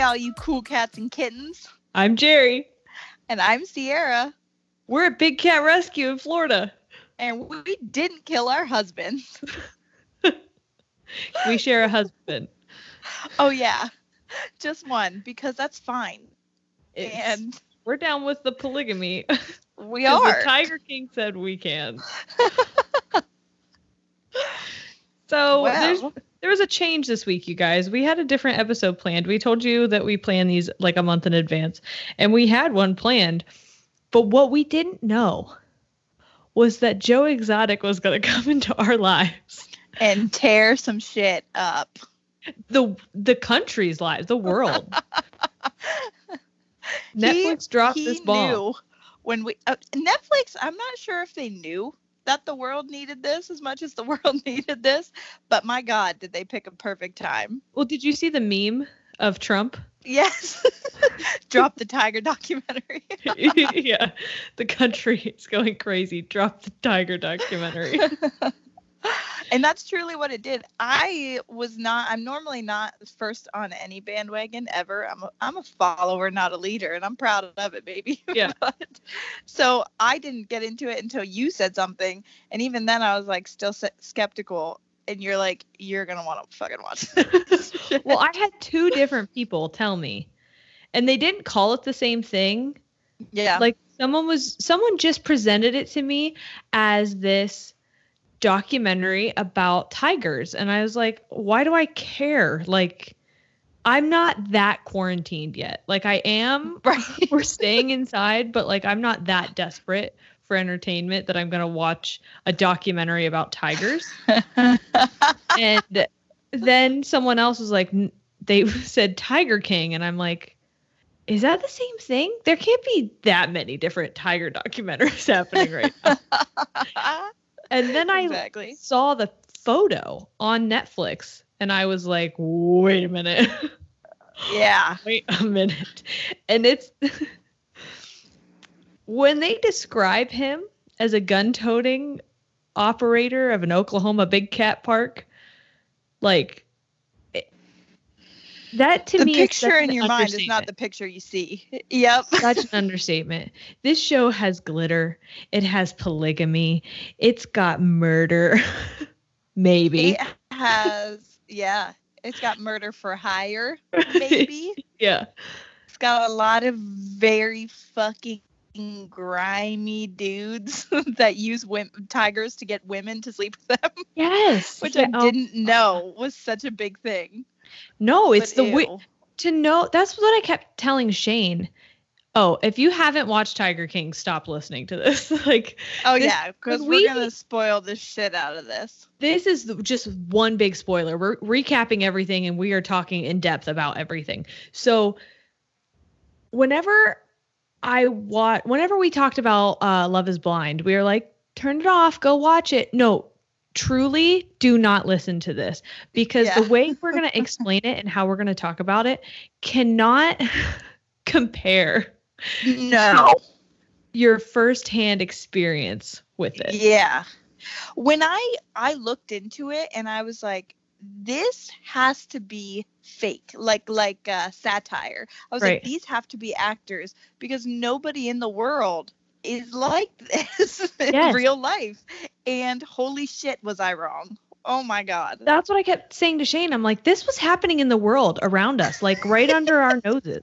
[0.00, 1.68] Hey, all you cool cats and kittens.
[1.94, 2.66] I'm Jerry.
[3.28, 4.32] And I'm Sierra.
[4.86, 6.72] We're at Big Cat Rescue in Florida.
[7.18, 9.44] And we didn't kill our husbands.
[11.46, 12.48] We share a husband.
[13.38, 13.88] Oh, yeah.
[14.58, 16.22] Just one, because that's fine.
[16.94, 19.26] It's- And we're down with the polygamy.
[19.76, 20.38] We are.
[20.38, 21.98] The Tiger King said we can.
[25.26, 27.90] so there's Well, there was a change this week, you guys.
[27.90, 29.26] We had a different episode planned.
[29.26, 31.80] We told you that we plan these like a month in advance,
[32.18, 33.44] and we had one planned.
[34.10, 35.54] But what we didn't know
[36.54, 39.68] was that Joe Exotic was going to come into our lives,
[39.98, 41.98] and tear some shit up.
[42.68, 44.94] the the country's lives, the world.
[47.16, 48.50] Netflix dropped he this bomb.
[48.50, 48.74] Knew
[49.22, 51.94] when we uh, Netflix, I'm not sure if they knew
[52.24, 55.12] that the world needed this as much as the world needed this,
[55.48, 57.62] but my God, did they pick a perfect time?
[57.74, 58.86] Well, did you see the meme
[59.18, 59.76] of Trump?
[60.04, 60.64] Yes,
[61.50, 63.04] drop the tiger documentary.
[63.36, 64.12] yeah,
[64.56, 66.22] the country is going crazy.
[66.22, 68.00] Drop the tiger documentary.
[69.50, 70.64] And that's truly what it did.
[70.78, 72.08] I was not.
[72.10, 75.08] I'm normally not first on any bandwagon ever.
[75.08, 78.22] I'm a, I'm a follower, not a leader, and I'm proud of it, baby.
[78.34, 78.52] Yeah.
[78.60, 79.00] but,
[79.46, 83.26] so I didn't get into it until you said something, and even then I was
[83.26, 84.80] like still se- skeptical.
[85.08, 87.00] And you're like, you're gonna want to fucking watch
[87.48, 87.72] this.
[88.04, 90.28] well, I had two different people tell me,
[90.94, 92.78] and they didn't call it the same thing.
[93.32, 96.36] yeah, Like someone was, someone just presented it to me
[96.72, 97.74] as this
[98.40, 102.62] documentary about tigers, and I was like, why do I care?
[102.66, 103.16] Like,
[103.84, 105.84] I'm not that quarantined yet.
[105.86, 106.80] Like, I am.
[106.84, 107.02] right.
[107.30, 112.20] we're staying inside, but like I'm not that desperate for entertainment that I'm gonna watch
[112.46, 114.04] a documentary about tigers.
[115.58, 116.06] and
[116.50, 117.90] then someone else was like,
[118.42, 120.56] they said Tiger King, and I'm like,
[121.26, 122.36] is that the same thing?
[122.44, 127.30] There can't be that many different tiger documentaries happening right now.
[127.70, 128.74] And then I exactly.
[128.74, 129.30] saw the
[129.64, 133.50] photo on Netflix, and I was like, wait a minute.
[134.52, 134.96] Yeah.
[135.06, 136.02] wait a minute.
[136.48, 136.90] And it's
[139.06, 140.62] when they describe him
[140.98, 142.20] as a gun toting
[142.76, 145.26] operator of an Oklahoma big cat park,
[146.20, 146.64] like
[148.74, 151.66] that to the me picture is in your mind is not the picture you see.
[151.90, 152.24] Yep.
[152.26, 153.52] such an understatement.
[153.82, 155.18] This show has glitter.
[155.52, 156.82] It has polygamy.
[157.18, 158.58] It's got murder.
[159.56, 160.10] Maybe.
[160.12, 160.20] It
[160.52, 161.92] has, yeah,
[162.24, 163.78] it's got murder for hire,
[164.14, 164.72] maybe.
[164.98, 165.26] Yeah.
[165.86, 168.40] it's got a lot of very fucking
[169.10, 170.86] grimy dudes
[171.18, 171.64] that use
[172.08, 174.80] tigers to get women to sleep with them, Yes.
[174.80, 177.44] which Yeah, I oh, didn't know was such a big thing.
[177.98, 178.98] No, it's But the way
[179.38, 179.88] to know.
[179.92, 181.68] That's what I kept telling Shane.
[182.34, 185.30] Oh, if you haven't watched Tiger King, stop listening to this.
[185.46, 189.08] like Oh this- yeah, because we- we're gonna spoil the shit out of this.
[189.18, 191.18] this is just one big spoiler.
[191.18, 194.46] We're recapping everything and we are talking in depth about everything.
[194.72, 195.16] So
[196.50, 197.18] whenever
[197.82, 201.86] I watch whenever we talked about uh Love is Blind, we were like, turn it
[201.86, 202.92] off, go watch it.
[202.94, 203.29] No,
[203.74, 205.82] truly do not listen to this
[206.12, 206.60] because Yeah.
[206.60, 209.22] the way we're going to explain it and how we're going to talk about it
[209.60, 210.40] cannot
[211.26, 212.14] compare
[212.64, 213.34] No.
[214.12, 216.74] your firsthand experience with it.
[216.74, 217.24] Yeah.
[217.94, 220.74] When I I looked into it and I was like,
[221.22, 225.26] this has to be fake, like like uh, satire.
[225.50, 225.74] I was Right.
[225.74, 230.10] like, these have to be actors because nobody in the world is like
[230.58, 231.34] this in Yes.
[231.34, 232.02] real life.
[232.46, 234.36] And holy shit, was I wrong?
[234.64, 235.38] Oh my god.
[235.40, 236.72] That's what I kept saying to Shane.
[236.72, 240.42] I'm like, this was happening in the world around us, like right under our noses.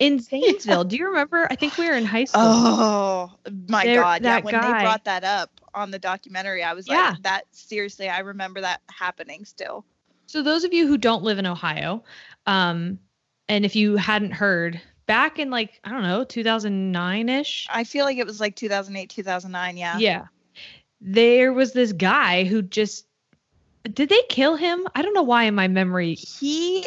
[0.00, 0.84] In Zanesville.
[0.84, 1.46] Do you remember?
[1.50, 2.42] I think we were in high school.
[2.44, 3.32] Oh
[3.68, 4.22] my There- god!
[4.22, 7.10] Yeah, that when guy- they brought that up on the documentary, I was Yeah.
[7.10, 9.84] like, "That seriously, I remember that happening still."
[10.26, 12.02] So those of you who don't live in Ohio,
[12.46, 12.98] um,
[13.48, 17.66] and if you hadn't heard, back in like I don't know, 2009 ish.
[17.70, 19.76] I feel like it was like 2008, 2009.
[19.76, 19.98] Yeah.
[19.98, 20.26] Yeah,
[21.00, 23.06] there was this guy who just
[23.92, 24.86] did they kill him?
[24.94, 26.14] I don't know why in my memory.
[26.14, 26.86] He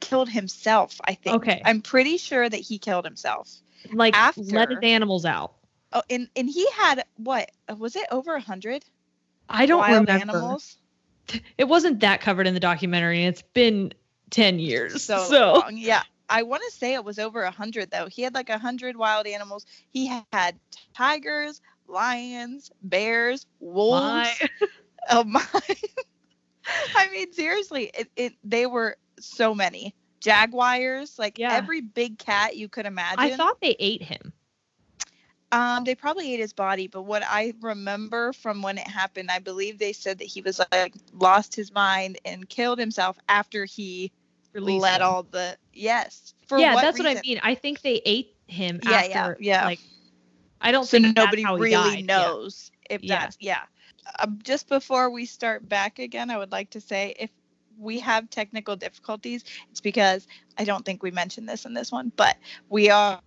[0.00, 1.00] killed himself.
[1.04, 1.36] I think.
[1.36, 1.62] Okay.
[1.64, 3.50] I'm pretty sure that he killed himself.
[3.92, 5.54] Like let his animals out.
[5.92, 8.84] Oh, and and he had what was it over a hundred
[9.48, 10.36] I don't wild remember.
[10.38, 10.76] animals?
[11.58, 13.92] It wasn't that covered in the documentary, it's been
[14.30, 15.02] 10 years.
[15.02, 15.76] So, So, long.
[15.76, 16.02] yeah.
[16.28, 18.06] I want to say it was over a hundred though.
[18.08, 19.66] He had like a hundred wild animals.
[19.90, 20.42] He had
[20.72, 21.44] tigers,
[21.86, 24.44] lions, bears, wolves.
[25.10, 25.42] Oh my!
[26.94, 31.48] I mean, seriously, it, it they were so many jaguars, like Yeah.
[31.48, 33.18] every big cat you could imagine.
[33.18, 34.32] I thought they ate him.
[35.52, 39.38] um, they probably ate his body, but what I remember from when it happened, I
[39.40, 44.12] believe they said that he was like lost his mind and killed himself after he
[44.56, 45.02] Released let him.
[45.02, 46.34] all the yes.
[46.46, 47.40] For yeah, what that's what I mean.
[47.42, 49.36] I think they ate him Yeah, yeah, after.
[49.38, 49.64] yeah.
[49.64, 49.80] Like,
[50.60, 52.04] I don't so think nobody really died.
[52.14, 52.32] Yeah.
[52.32, 53.06] knows if Yeah.
[53.06, 53.62] that's yeah.
[54.18, 57.30] Um, just before we start back again, I would like to say if
[57.78, 60.26] we have technical difficulties, it's because
[60.58, 62.36] I don't think we mentioned this in this one, but
[62.68, 63.20] we are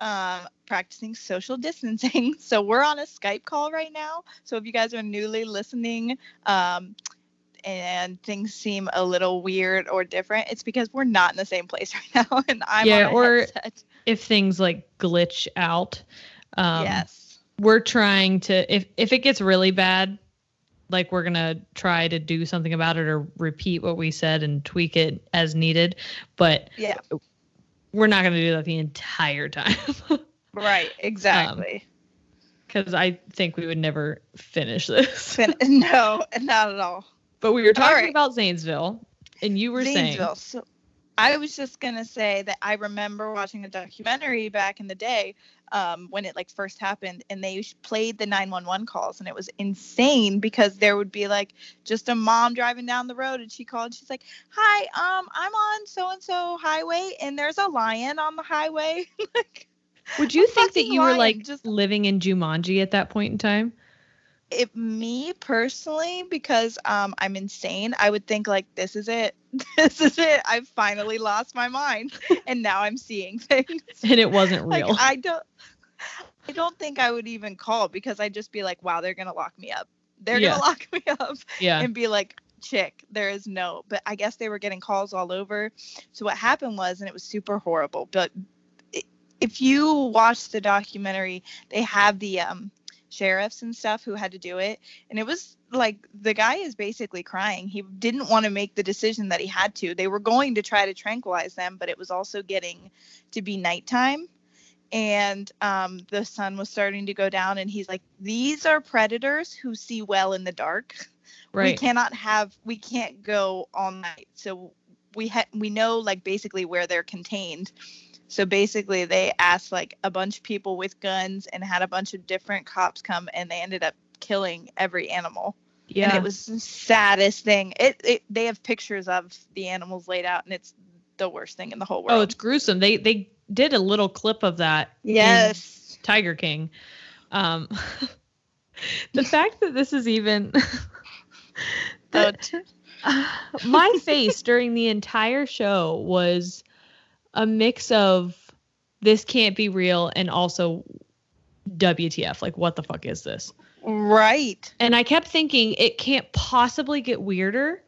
[0.00, 2.34] um, practicing social distancing.
[2.38, 4.22] So we're on a Skype call right now.
[4.44, 6.94] So if you guys are newly listening, um,
[7.64, 11.66] and things seem a little weird or different, it's because we're not in the same
[11.66, 13.82] place right now, and I'm Yeah, on or- headset.
[14.06, 16.02] If things like glitch out,
[16.56, 17.38] um, yes.
[17.60, 18.74] we're trying to.
[18.74, 20.18] If if it gets really bad,
[20.90, 24.64] like we're gonna try to do something about it or repeat what we said and
[24.64, 25.94] tweak it as needed.
[26.36, 26.96] But Yeah.
[27.92, 29.76] we're not gonna do that the entire time
[30.52, 30.90] Right.
[30.98, 31.86] Exactly.
[32.66, 35.38] because I think we would never finish this.
[35.62, 37.04] No, not at all.
[37.42, 38.08] But we were talking right.
[38.08, 39.04] about Zanesville,
[39.42, 40.16] and you were saying.
[40.16, 40.36] Zanesville.
[40.36, 40.64] So
[41.18, 45.34] I was just gonna say that I remember watching a documentary back in the day
[45.72, 49.50] um, when it like first happened, and they played the 911 calls, and it was
[49.58, 51.54] insane because there would be like
[51.84, 53.86] just a mom driving down the road, and she called.
[53.86, 54.82] And she's like, "Hi,
[55.18, 59.66] um, I'm on so and so highway, and there's a lion on the highway." like.
[60.20, 63.38] Would you think that you were like just- living in Jumanji at that point in
[63.38, 63.72] time?
[64.52, 69.34] If me personally, because um, I'm insane, I would think like, "This is it.
[69.76, 70.40] This is it.
[70.46, 72.12] I've finally lost my mind,
[72.46, 74.98] and now I'm seeing things." And it wasn't like real.
[74.98, 75.42] I don't
[76.48, 79.34] I don't think I would even call because I'd just be like, wow, they're gonna
[79.34, 79.88] lock me up.
[80.20, 80.50] They're Yeah.
[80.50, 81.84] gonna lock me up yeah.
[81.84, 85.32] and be like, chick, there is no but I guess they were getting calls all
[85.32, 85.70] over.
[86.12, 88.30] So what happened was and it was super horrible, but
[89.40, 92.70] if you watch the documentary, they have the um
[93.12, 94.80] sheriffs and stuff who had to do it.
[95.10, 97.68] And it was like the guy is basically crying.
[97.68, 99.94] He didn't want to make the decision that he had to.
[99.94, 102.90] They were going to try to tranquilize them but it was also getting
[103.32, 104.28] to be nighttime.
[104.92, 109.52] And um, the sun was starting to go down and he's like these are predators
[109.52, 110.94] who see well in the dark.
[111.70, 114.28] We cannot have we can't go all night.
[114.34, 114.72] So
[115.14, 117.72] we ha- we know like basically where they're contained
[118.32, 122.14] so basically they asked like a bunch of people with guns and had a bunch
[122.14, 125.56] of different cops come and they ended up killing every animal
[125.88, 126.08] yeah.
[126.08, 130.24] and it was the saddest thing it, it they have pictures of the animals laid
[130.24, 130.74] out and it's
[131.16, 132.78] the worst thing in the whole world oh, it's gruesome.
[132.78, 134.90] They they did a little clip of that.
[135.02, 136.70] yes Tiger King.
[137.30, 137.68] Um,
[139.12, 140.52] the fact that this is even
[142.10, 142.50] that
[143.64, 146.64] my face during the entire show was
[147.34, 148.36] a mix of
[149.00, 150.84] this can't be real and also
[151.76, 152.42] WTF.
[152.42, 153.52] Like, what the fuck is this?
[153.82, 154.72] Right.
[154.78, 157.82] And I kept thinking it can't possibly get weirder.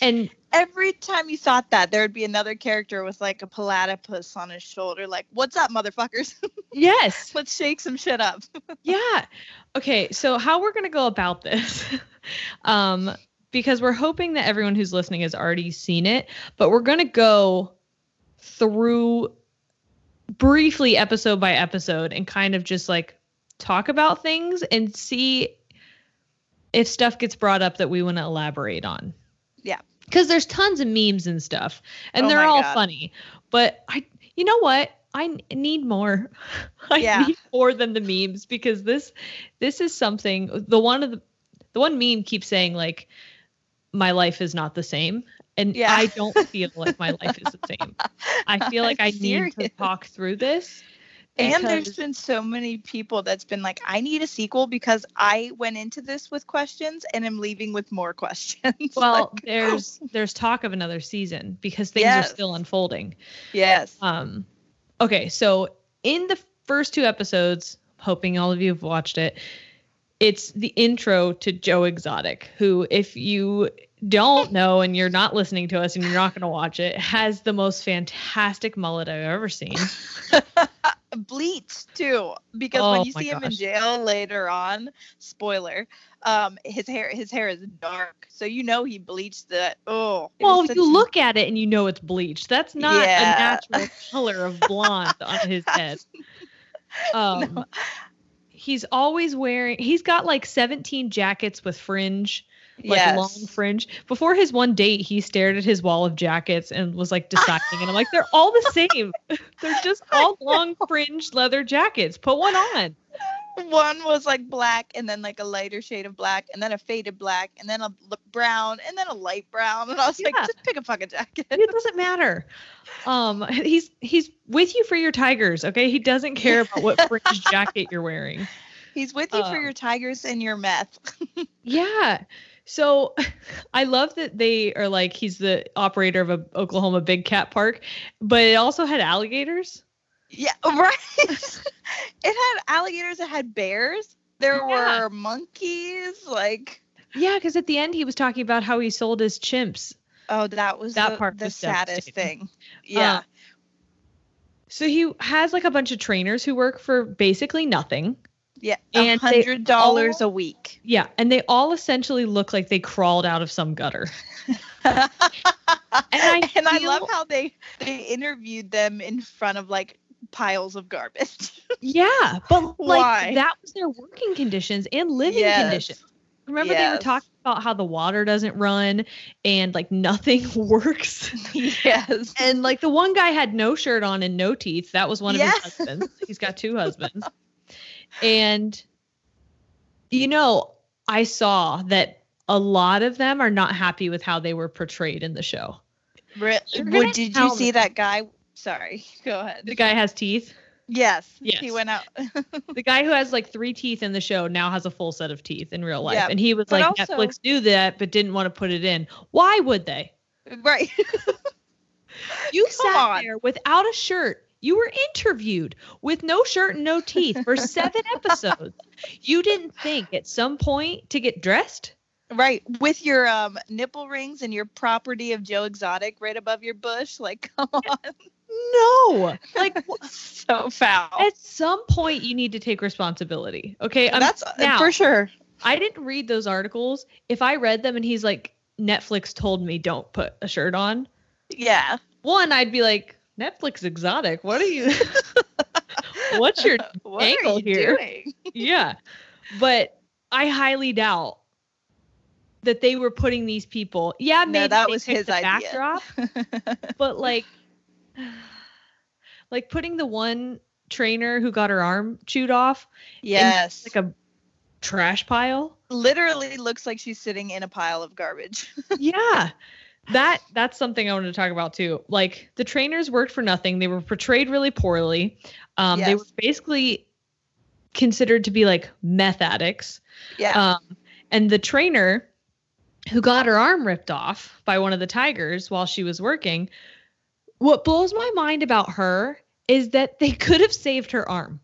[0.00, 4.36] And Every time you thought that, there would be another character with like a platypus
[4.36, 6.34] on his shoulder, like, what's up, motherfuckers?
[6.72, 8.42] yes, Let's shake some shit up.
[8.82, 9.26] yeah.
[9.74, 11.84] Okay, so how we're gonna go about this?
[12.64, 13.10] um,
[13.50, 17.72] because we're hoping that everyone who's listening has already seen it, but we're gonna go
[18.46, 19.32] through
[20.38, 23.14] briefly episode by episode and kind of just like
[23.58, 25.48] talk about things and see
[26.72, 29.14] if stuff gets brought up that we want to elaborate on.
[29.62, 29.80] Yeah.
[30.04, 31.82] Because there's tons of memes and stuff,
[32.14, 32.74] and Oh they're all God.
[32.74, 33.12] funny.
[33.50, 34.04] But I,
[34.36, 34.90] you know what?
[35.14, 36.30] I need more.
[36.90, 37.24] I Yeah.
[37.26, 39.10] need more than the memes because this,
[39.58, 40.50] this is something.
[40.68, 41.22] The one of the,
[41.72, 43.08] the one meme keeps saying like,
[43.92, 45.24] "My life is not the same,"
[45.56, 45.94] and Yeah.
[45.94, 47.94] I don't feel like my life is the same.
[48.46, 50.82] I feel like I need to talk through this.
[51.38, 55.52] And there's been so many people that's been like, I need a sequel because I
[55.58, 58.74] went into this with questions and I'm leaving with more questions.
[58.96, 62.30] well, Like, there's there's talk of another season because things Yes.
[62.30, 63.16] are still unfolding.
[63.52, 63.96] yes.
[64.00, 64.46] Um,
[65.00, 65.68] okay, so
[66.02, 69.38] in the first two episodes, hoping all of you have watched it,
[70.20, 73.68] it's the intro to Joe Exotic, who, if you
[74.08, 76.96] don't know and you're not listening to us and you're not going to watch it,
[76.98, 79.76] has the most fantastic mullet I've ever seen.
[81.16, 85.86] Bleached too, because Oh when you see him in jail later on, spoiler,
[86.24, 89.78] um, his hair his hair is dark, so you know he bleached that.
[89.86, 93.22] Oh, Well, you look at it and you know it's bleached, that's not Yeah.
[93.22, 95.98] a natural color of blonde on his head.
[97.14, 97.64] Um, No.
[98.48, 99.78] He's always wearing.
[99.78, 102.46] He's got like 17 jackets with fringe.
[102.78, 103.16] Like yes.
[103.16, 103.88] long fringe.
[104.06, 107.80] Before his one date, he stared at his wall of jackets and was like deciding,
[107.80, 109.12] and I'm like, they're all the same.
[109.60, 112.18] they're just all long fringe leather jackets.
[112.18, 112.94] Put one on.
[113.70, 116.78] One was like black, and then like a lighter shade of black, and then a
[116.78, 117.90] faded black, and then a
[118.30, 119.88] brown, and then a light brown.
[119.88, 121.46] And I was like, just pick a fucking jacket.
[121.50, 122.44] It doesn't matter.
[123.06, 125.64] Um, he's he's with you for your tigers.
[125.64, 128.46] Okay, he doesn't care about what fringe jacket you're wearing.
[128.92, 130.98] He's with you for Um, your tigers and your meth.
[131.62, 132.22] Yeah.
[132.66, 133.14] So
[133.74, 137.80] I love that they are like he's the operator of a Oklahoma big cat park,
[138.20, 139.82] but it also had alligators.
[140.28, 140.96] Yeah, right.
[141.18, 143.20] it had alligators.
[143.20, 144.16] It had bears.
[144.40, 145.02] There Yeah.
[145.04, 146.26] were monkeys.
[146.26, 146.82] Like,
[147.14, 149.94] Yeah, because at the end he was talking about how he sold his chimps.
[150.28, 152.48] oh, that was That the, part the saddest thing.
[152.84, 153.18] Yeah.
[153.18, 153.22] Uh,
[154.68, 158.16] So he has like a bunch of trainers who work for basically nothing.
[158.60, 158.76] Yeah.
[158.94, 160.80] and A hundred dollars a week.
[160.84, 164.06] Yeah, and they all essentially look like they crawled out of some gutter.
[164.84, 165.10] and
[166.12, 169.98] I and I love how they they interviewed them in front of like
[170.30, 171.62] piles of garbage.
[171.82, 173.34] Yeah, but like Why?
[173.34, 175.62] that was their working conditions and living Yes.
[175.62, 176.04] conditions.
[176.46, 179.04] Remember they were talking about how the water doesn't run
[179.44, 181.30] and like nothing works.
[181.54, 182.32] yes.
[182.40, 184.92] And like the one guy had no shirt on and no teeth.
[184.92, 185.62] That was one of Yes.
[185.64, 186.08] his husbands.
[186.26, 187.26] He's got two husbands.
[188.22, 188.80] And
[190.10, 190.72] you know,
[191.08, 195.22] I saw that a lot of them are not happy with how they were portrayed
[195.22, 195.76] in the show.
[196.38, 198.22] Re- What, did you see that guy?
[198.54, 199.04] Sorry.
[199.24, 199.62] Go ahead.
[199.64, 200.54] The guy has teeth.
[200.88, 201.28] Yes.
[201.40, 201.60] Yes.
[201.60, 202.04] He went out.
[202.74, 205.30] The guy who has like three teeth in the show now has a full set
[205.30, 206.14] of teeth in real life.
[206.14, 208.84] Yeah, and he was like, also- Netflix knew that, but didn't want to put it
[208.84, 209.08] in.
[209.32, 210.12] Why would they?
[210.62, 210.90] right.
[212.52, 213.22] You Come sat on.
[213.22, 214.45] there without a shirt.
[214.60, 218.74] You were interviewed with no shirt and no teeth for seven episodes.
[219.20, 221.94] You didn't think at some point to get dressed?
[222.32, 222.62] Right.
[222.80, 227.20] With your um nipple rings and your property of Joe Exotic right above your bush.
[227.20, 227.82] Like, come on.
[228.74, 229.36] No.
[229.54, 231.10] Like so foul.
[231.20, 233.76] at some point you need to take responsibility.
[233.80, 234.10] Okay.
[234.10, 235.30] I'm, That's uh, now, for sure.
[235.62, 237.06] I didn't read those articles.
[237.28, 241.08] If I read them and he's like, Netflix told me don't put a shirt on,
[241.50, 241.96] Yeah.
[242.22, 244.42] one, I'd be like, Netflix exotic.
[244.44, 244.90] What are you?
[246.38, 247.96] What's your what angle you here?
[247.96, 248.32] doing?
[248.54, 248.94] yeah.
[249.60, 250.00] But
[250.32, 251.38] I highly doubt
[252.62, 254.14] that they were putting these people.
[254.18, 255.70] Yeah, No, maybe that they was picked his the idea.
[255.70, 256.02] backdrop,
[256.98, 257.44] but like,
[259.50, 262.88] like putting the one trainer who got her arm chewed off,
[263.22, 263.86] yes.
[263.86, 264.12] like a
[264.80, 265.76] trash pile.
[265.90, 268.72] Literally looks like she's sitting in a pile of garbage.
[268.98, 269.50] yeah.
[270.12, 272.02] That that's something I wanted to talk about too.
[272.08, 273.78] Like the trainers worked for nothing.
[273.78, 275.38] They were portrayed really poorly.
[275.76, 277.06] Um, They were basically
[277.92, 280.00] considered to be like meth addicts.
[280.38, 280.74] Yeah.
[280.74, 280.96] Um,
[281.30, 282.28] and the trainer
[283.10, 286.70] who got her arm ripped off by one of the tigers while she was working,
[287.58, 291.60] what blows my mind about her is that they could have saved her arm.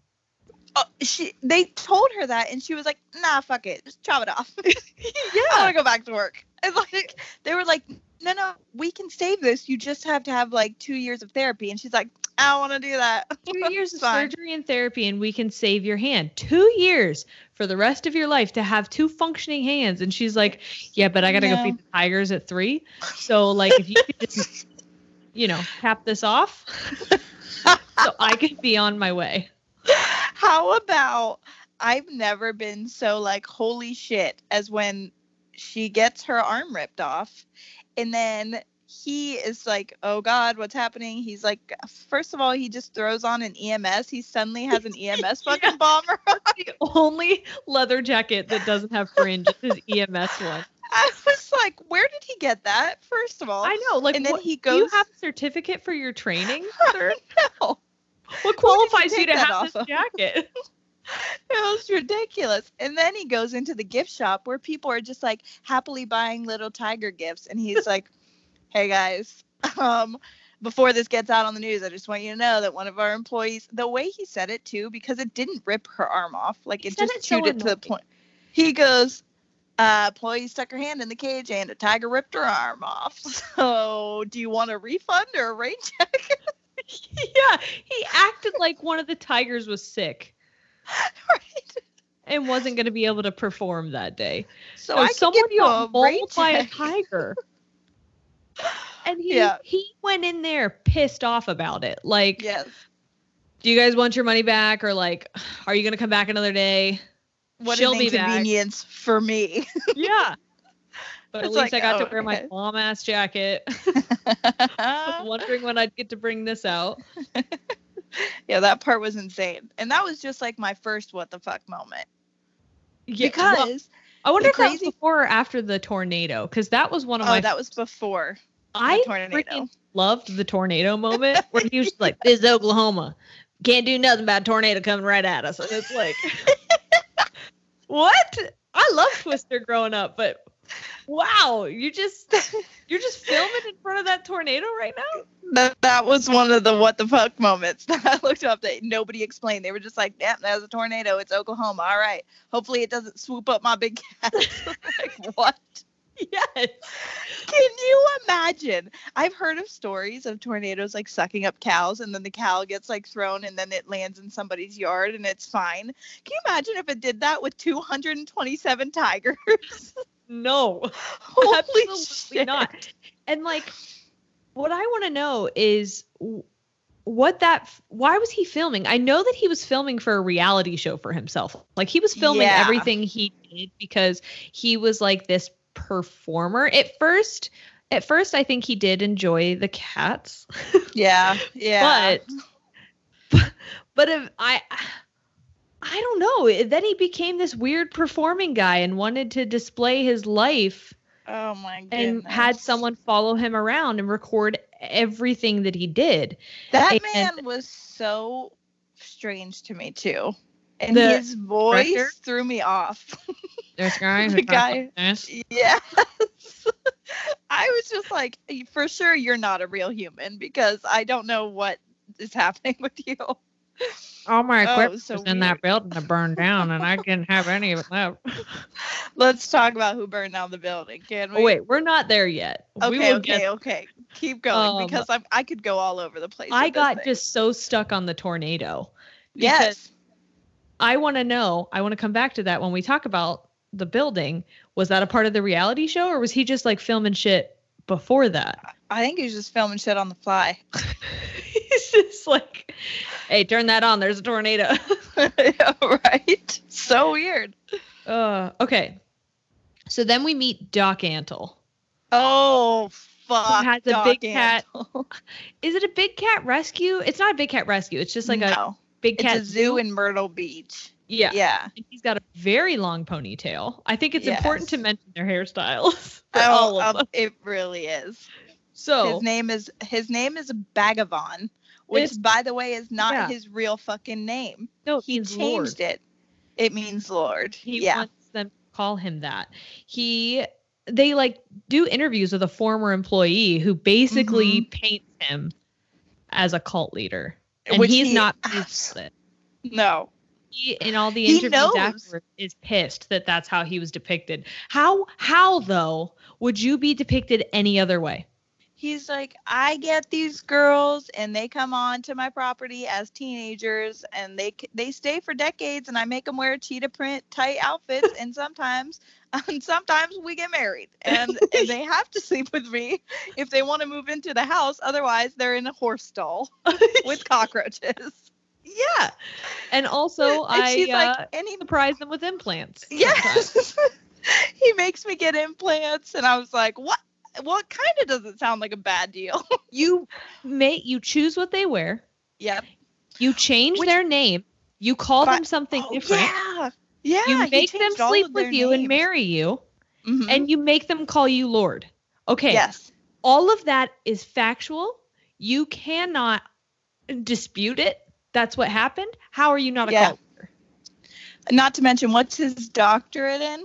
[0.74, 3.84] Oh, she they told her that and she was like, nah, fuck it.
[3.84, 4.50] Just chop it off.
[4.64, 5.42] Yeah.
[5.52, 6.44] I want to go back to work.
[6.62, 7.82] And like they were like,
[8.22, 9.68] no, no, we can save this.
[9.68, 11.70] You just have to have like two years of therapy.
[11.70, 13.26] And she's like, I don't want to do that.
[13.44, 16.30] Two years of surgery and therapy, and we can save your hand.
[16.36, 20.00] Two years for the rest of your life to have two functioning hands.
[20.00, 20.60] And she's like,
[20.94, 22.84] Yeah, but I got to go feed the tigers at three.
[23.14, 24.66] So, like, if you could just,
[25.34, 26.64] you know, cap this off,
[28.02, 29.50] so I could be on my way.
[29.84, 31.40] How about
[31.80, 35.12] I've never been so like holy shit as when
[35.52, 37.44] she gets her arm ripped off
[37.96, 41.72] and then he is like, "Oh god, what's happening?" He's like,
[42.08, 44.08] first of all, he just throws on an EMS.
[44.08, 46.18] He suddenly has an EMS fucking bomber.
[46.26, 46.36] on.
[46.56, 50.64] The only leather jacket that doesn't have fringe is his EMS one.
[50.94, 53.98] I was like, "Where did he get that?" First of all, I know.
[53.98, 57.14] Like, And then what, he do you have a certificate for your training, sir?
[57.62, 57.78] No.
[58.42, 59.86] What qualifies you take to have this of?
[59.86, 60.50] jacket?
[61.50, 62.70] It was ridiculous.
[62.78, 66.44] And then he goes into the gift shop where people are just like happily buying
[66.44, 67.46] little tiger gifts.
[67.46, 68.08] And he's like,
[68.70, 69.44] hey guys,
[69.78, 70.18] um,
[70.62, 72.86] before this gets out on the news, I just want you to know that one
[72.86, 76.34] of our employees, the way he said it too, because it didn't rip her arm
[76.34, 78.04] off, like He it just it so it to the point.
[78.52, 79.22] He goes,
[79.78, 83.18] uh, employee stuck her hand in the cage and a tiger ripped her arm off.
[83.56, 86.28] So do you want a refund or a rain check?
[86.88, 90.34] yeah, he acted like one of the tigers was sick
[91.30, 91.74] right.
[92.26, 94.46] and wasn't going to be able to perform that day.
[94.76, 97.34] So So someone give you a got mauled by a tiger.
[99.04, 99.56] And he Yeah.
[99.64, 101.98] he went in there pissed off about it.
[102.04, 102.68] Like, Yes.
[103.60, 105.28] do you guys want your money back or like
[105.66, 107.00] are you going to come back another day?
[107.58, 108.28] What She'll an be back.
[108.28, 109.66] inconvenience for me.
[109.96, 110.36] Yeah.
[111.32, 112.46] But at least like, I got oh, to wear my okay.
[112.48, 113.62] bomb ass jacket.
[113.66, 117.00] I was wondering when I'd get to bring this out.
[118.48, 119.70] yeah, that part was insane.
[119.78, 122.06] And that was just like my first what the fuck moment.
[123.06, 123.88] Yeah, well, Because
[124.24, 127.26] I wonder if that was before or after the tornado, because that was one of
[127.26, 127.40] oh, my.
[127.40, 128.38] that was before.
[128.74, 129.36] I tornado.
[129.36, 133.16] freaking loved the tornado moment where he was just like, "This is Oklahoma,
[133.64, 136.14] can't do nothing about a tornado coming right at us," and it's like,
[137.88, 138.38] what?
[138.74, 140.44] I loved Twister growing up, but
[141.06, 142.34] wow, you just
[142.88, 145.22] you're just filming in front of that tornado right now.
[145.52, 148.82] That that was one of the what the fuck moments that I looked up that
[148.82, 149.64] nobody explained.
[149.64, 151.18] They were just like, "Damn, that was a tornado.
[151.18, 151.82] It's Oklahoma.
[151.82, 152.24] All right.
[152.52, 155.58] Hopefully it doesn't swoop up my big cat." like what?
[156.30, 156.68] Yes.
[157.46, 158.90] Can you imagine?
[159.16, 162.88] I've heard of stories of tornadoes like sucking up cows and then the cow gets
[162.88, 165.86] like thrown and then it lands in somebody's yard and it's fine.
[165.86, 165.94] Can
[166.30, 169.36] you imagine if it did that with 227 tigers?
[170.32, 170.80] No.
[171.20, 172.04] Holy Absolutely
[172.38, 172.46] shit.
[172.46, 172.92] not.
[173.26, 173.64] And like,
[174.54, 176.04] what I want to know is
[177.04, 177.68] what that.
[177.88, 178.86] Why was he filming?
[178.86, 181.54] I know that he was filming for a reality show for himself.
[181.76, 182.60] Like he was filming Yeah.
[182.60, 186.66] everything he did because he was like this performer.
[186.66, 187.50] At first,
[187.90, 190.46] at first, I think he did enjoy the cats,
[190.94, 192.18] Yeah, yeah.
[193.30, 193.42] but
[193.94, 194.60] but if I.
[195.82, 196.64] I don't know.
[196.64, 200.94] Then he became this weird performing guy and wanted to display his life
[201.26, 202.24] oh my goodness.
[202.24, 206.36] and had someone follow him around and record everything that he did.
[206.70, 207.02] That and-
[207.36, 208.52] man was so
[208.94, 210.32] strange to me too.
[210.80, 212.10] And his voice director?
[212.24, 213.16] threw me off.
[213.78, 215.26] This guy, The guy- yes.
[217.50, 218.38] I was just like,
[218.70, 221.78] for sure you're not a real human because I don't know what
[222.18, 223.16] is happening with you.
[224.26, 227.28] All my Oh, equipment so was in that building that burned down, and I didn't
[227.30, 228.18] have any of it left.
[229.16, 231.40] Let's talk about who burned down the building, can we?
[231.40, 232.66] Oh wait, we're not there yet.
[232.76, 233.48] we Okay, will okay, get.
[233.48, 233.88] okay.
[234.14, 236.50] Keep going Um, because I'm I could go all over the place.
[236.52, 238.90] I got just so stuck on the tornado.
[239.34, 239.90] yes.
[240.78, 241.68] I want to know.
[241.72, 244.44] I want to come back to that when we talk about the building.
[244.74, 247.56] Was that a part of the reality show, or was he just like filming shit
[247.86, 248.58] before that?
[248.90, 250.58] I think he was just filming shit on the fly.
[252.10, 252.74] Just like,
[253.28, 254.00] "Hey, turn that on.
[254.00, 254.68] There's a tornado."
[255.38, 256.60] Yeah, right?
[256.68, 257.54] So weird.
[258.06, 258.98] Uh, okay.
[259.88, 261.54] So then we meet Doc Antle.
[262.10, 262.88] Oh
[263.26, 263.64] fuck.
[263.64, 264.64] has a Doc big cat.
[264.74, 265.06] Antle.
[265.60, 267.00] Is it a big cat rescue?
[267.04, 268.00] It's not a big cat rescue.
[268.00, 270.92] It's just like a no, big it's cat a zoo in Myrtle Beach.
[271.08, 271.30] yeah.
[271.34, 271.68] Yeah.
[271.76, 273.82] And he's got a very long ponytail.
[273.86, 274.38] I think it's Yes.
[274.38, 276.22] important to mention their hairstyles.
[276.34, 277.06] Oh, all of them.
[277.12, 278.26] it really is.
[278.72, 281.50] So His name is his name is Bhagavan,
[281.86, 283.28] which It's- by the way is not yeah.
[283.28, 284.68] his real fucking name.
[284.86, 285.80] no, He changed Lord.
[285.80, 286.00] it.
[286.56, 287.54] It means Lord.
[287.54, 287.96] He yeah.
[287.98, 289.48] wants them to call him that.
[289.86, 290.44] He
[290.86, 294.70] they like do interviews with a former employee who basically mm-hmm.
[294.70, 295.52] paints him
[296.30, 297.36] as a cult leader.
[297.66, 299.12] And Which he's he not pleased abs- with it.
[299.64, 300.10] No.
[300.50, 304.44] He in all the interviews afterwards is pissed that that's how he was depicted.
[304.68, 308.26] How how though would you be depicted any other way?
[308.82, 314.04] He's like, I get these girls and they come on to my property as teenagers
[314.12, 318.08] and they they stay for decades and I make them wear cheetah print tight outfits
[318.18, 318.98] and sometimes
[319.32, 323.00] and sometimes we get married and, and they have to sleep with me
[323.36, 326.48] if they want to move into the house otherwise they're in a horse stall
[327.04, 328.32] with cockroaches.
[328.64, 329.10] Yeah.
[329.70, 332.84] And also and I she's uh, like, and he surprise them with implants.
[332.90, 333.76] Yes.
[334.54, 336.98] he makes me get implants and I was like, what?
[337.42, 339.42] Well, it kind of doesn't sound like a bad deal.
[339.74, 340.06] You
[340.44, 342.04] make you choose what they wear.
[342.38, 342.64] yep.
[343.18, 344.44] You change Which- their name.
[344.78, 346.22] You call But- them something Oh, different.
[346.22, 346.70] Yeah.
[347.02, 347.26] Yeah.
[347.26, 349.60] you make them sleep with you and marry you,
[350.06, 350.26] Mhm.
[350.28, 351.86] and you make them call you Lord.
[352.28, 352.52] Okay.
[352.52, 352.92] Yes.
[353.24, 354.94] All of that is factual.
[355.38, 356.42] You cannot
[357.22, 357.98] dispute it.
[358.32, 359.12] That's what happened.
[359.30, 360.06] How are you not a Yeah.
[360.08, 360.20] cult?
[361.50, 363.64] Not to mention, what's his doctorate in?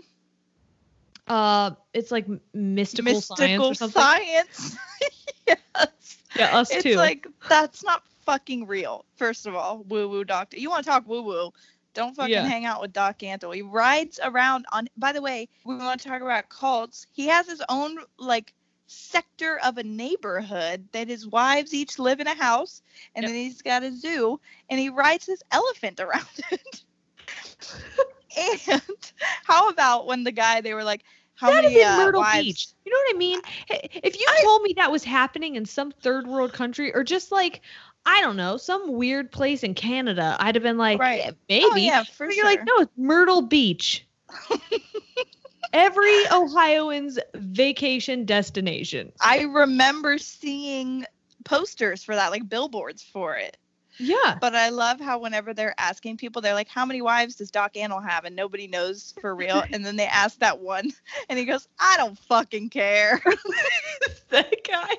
[1.27, 4.03] Uh, it's like m- mystical, science Mystical or something.
[4.03, 4.77] science.
[5.47, 6.23] yes.
[6.33, 6.89] Yeah, us It's too.
[6.89, 9.05] It's like that's not fucking real.
[9.15, 10.57] First of all, woo woo doctor.
[10.57, 11.51] You want to talk woo woo?
[11.93, 12.43] Don't fucking Yeah.
[12.43, 13.55] hang out with Doc Antle.
[13.55, 14.87] He rides around on.
[14.97, 17.07] By the way, we want to talk about cults.
[17.11, 18.53] He has his own like
[18.87, 22.81] sector of a neighborhood that his wives each live in a house,
[23.15, 23.27] and Yep.
[23.27, 26.83] then he's got a zoo, and he rides his elephant around it.
[28.37, 28.81] And
[29.45, 31.03] how about when the guy they were like,
[31.35, 32.25] how That is many in uh, Myrtle?
[32.33, 32.67] Beach.
[32.85, 33.41] You know what I mean?
[33.67, 37.03] Hey, If you I- told me that was happening in some third world country or
[37.03, 37.61] just like,
[38.05, 41.23] I don't know, some weird place in Canada, I'd have been like, Right.
[41.25, 41.65] yeah, maybe.
[41.71, 42.43] Oh yeah, for but sure.
[42.43, 44.05] you're like, no, it's Myrtle Beach.
[45.73, 49.11] Every Ohioan's vacation destination.
[49.19, 51.05] I remember seeing
[51.43, 53.57] posters for that, like billboards for it.
[53.99, 54.37] Yeah.
[54.39, 57.73] But I love how whenever they're asking people, they're like, "How many wives does Doc
[57.73, 59.63] Antle have?" And nobody knows for real.
[59.71, 60.91] and then they ask that one,
[61.29, 63.21] and he goes, "I don't fucking care."
[64.29, 64.93] that guy.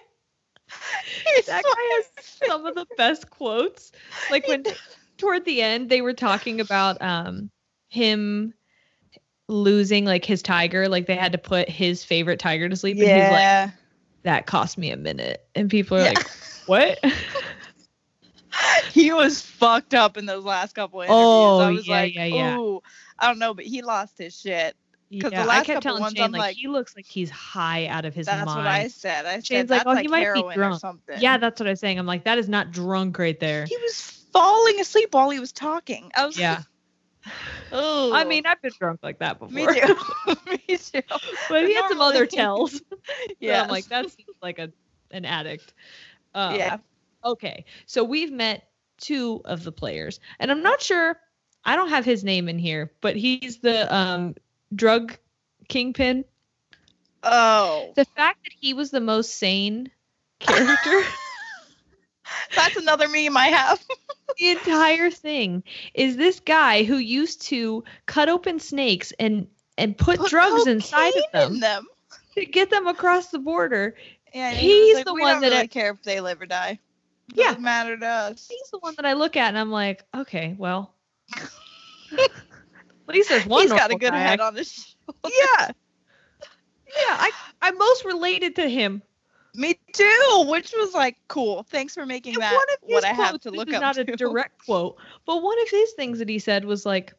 [1.34, 3.92] He's That guy has some of the best quotes.
[4.30, 4.64] Like when
[5.16, 7.50] toward the end they were talking about um
[7.88, 8.54] him
[9.48, 13.04] losing like his tiger, like they had to put his favorite tiger to sleep and
[13.04, 13.70] he's like yeah.
[14.24, 15.42] that cost me a minute.
[15.54, 16.10] And people are Yeah.
[16.10, 16.30] like,
[16.66, 16.98] "What?"
[18.92, 21.18] he was fucked up in those last couple interviews.
[21.24, 22.58] Oh, I was yeah, like, yeah, yeah.
[22.58, 22.80] "Ooh,
[23.18, 24.74] I don't know," but he lost his shit.
[25.10, 26.94] 'Cause the yeah, I last kept couple telling ones, Shane I'm like, like, he looks
[26.94, 28.48] like he's high out of his That's mind.
[28.48, 29.26] That's what I said.
[29.26, 31.20] I Shane's said like, that's "Oh, like he might be drunk." something.
[31.20, 31.98] Yeah, that's what I was saying.
[31.98, 33.64] I'm like, that is not drunk right there.
[33.64, 34.00] he was
[34.32, 36.10] falling asleep while he was talking.
[36.14, 36.62] I was Yeah.
[37.72, 39.54] oh, I mean, I've been drunk like that before.
[39.54, 39.96] me too,
[40.46, 41.02] me too.
[41.48, 42.82] but he had some other tells.
[43.40, 44.70] yeah, I'm like that seems like a
[45.10, 45.72] an addict.
[46.34, 46.76] Uh, yeah.
[47.24, 51.18] Okay, so we've met two of the players, and I'm not sure.
[51.64, 54.34] I don't have his name in here, but he's the um
[54.74, 55.16] drug
[55.68, 56.24] kingpin.
[57.22, 59.90] Oh, The fact that he was the most sane
[60.38, 61.02] character,
[62.54, 63.82] that's another meme I have.
[64.38, 70.18] the entire thing is this guy who used to cut open snakes and and put,
[70.18, 71.86] Put drugs inside of them, in them.
[72.36, 73.94] to get them across the border.
[74.34, 76.78] Yeah, and He's like, the one that really I- care if they live or die.
[77.34, 77.46] Yeah.
[77.48, 78.48] Doesn't matter to us.
[78.50, 80.94] He's the one that I look at and I'm like, okay, well,
[81.36, 83.62] at least there's one.
[83.62, 84.18] He's got a good guy.
[84.18, 85.18] head on his shoulder.
[85.24, 87.16] Yeah, yeah.
[87.18, 87.30] I
[87.62, 89.02] I'm most related to him.
[89.54, 91.64] Me too, which was like cool.
[91.64, 93.74] Thanks for making And that one of what his I have quotes- to look is
[93.74, 94.00] up not to.
[94.02, 97.12] a direct quote, but one of his things that he said was like,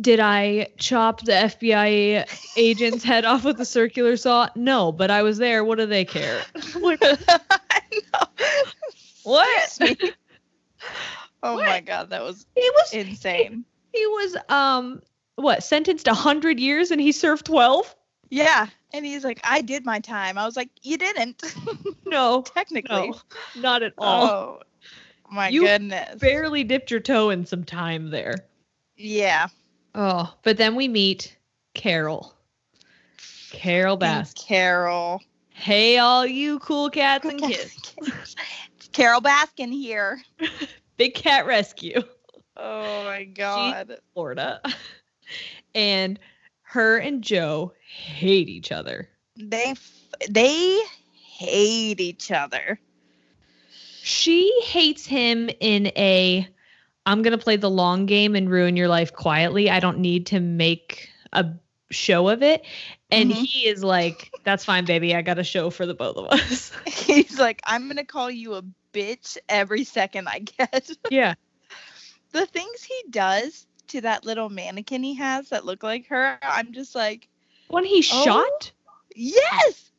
[0.00, 4.48] "Did I chop the FBI agent's head off with a circular saw?
[4.54, 5.64] No, but I was there.
[5.64, 6.42] What do they care?
[6.80, 7.02] Like,
[9.24, 9.78] What?
[11.44, 11.66] Oh What?
[11.66, 13.64] my god, that was He was insane.
[13.92, 15.02] he was um
[15.36, 17.94] what sentenced a hundred years and he served twelve?
[18.30, 21.42] Yeah, and he's like, "I did my time." I was like, "You didn't."
[22.06, 23.10] No, Technically.
[23.10, 23.16] no,
[23.54, 24.26] not at all.
[24.28, 24.60] Oh
[25.30, 26.20] my You goodness.
[26.20, 28.34] Barely dipped your toe in some time there.
[28.96, 29.48] yeah.
[29.94, 31.36] Oh, but then we meet
[31.74, 32.34] Carol.
[33.50, 34.34] Carol Bass.
[34.34, 35.22] Carol.
[35.62, 37.94] Hey, all you cool cats and kids.
[38.90, 40.20] Carole Baskin here.
[40.96, 42.02] Big Cat Rescue,
[42.56, 43.98] Oh my god.
[44.12, 44.60] Florida.
[45.74, 46.18] And
[46.62, 49.08] her and Joe hate each other.
[49.36, 50.80] They f- they
[51.14, 52.78] hate each other.
[54.02, 56.46] She hates him in a
[57.06, 59.70] I'm going to play the long game and ruin your life quietly.
[59.70, 61.46] I don't need to make a
[61.90, 62.66] show of it.
[63.12, 63.44] And Mhm.
[63.44, 65.14] he is like, that's fine, baby.
[65.14, 66.72] I got a show for the both of us.
[66.86, 70.90] He's like, I'm gonna call you a bitch every second I get.
[71.10, 71.34] yeah.
[72.32, 76.72] the things he does to that little mannequin he has that look like her, I'm
[76.72, 77.28] just like,
[77.68, 78.24] When he Oh.
[78.24, 78.72] shot?
[79.14, 79.90] yes.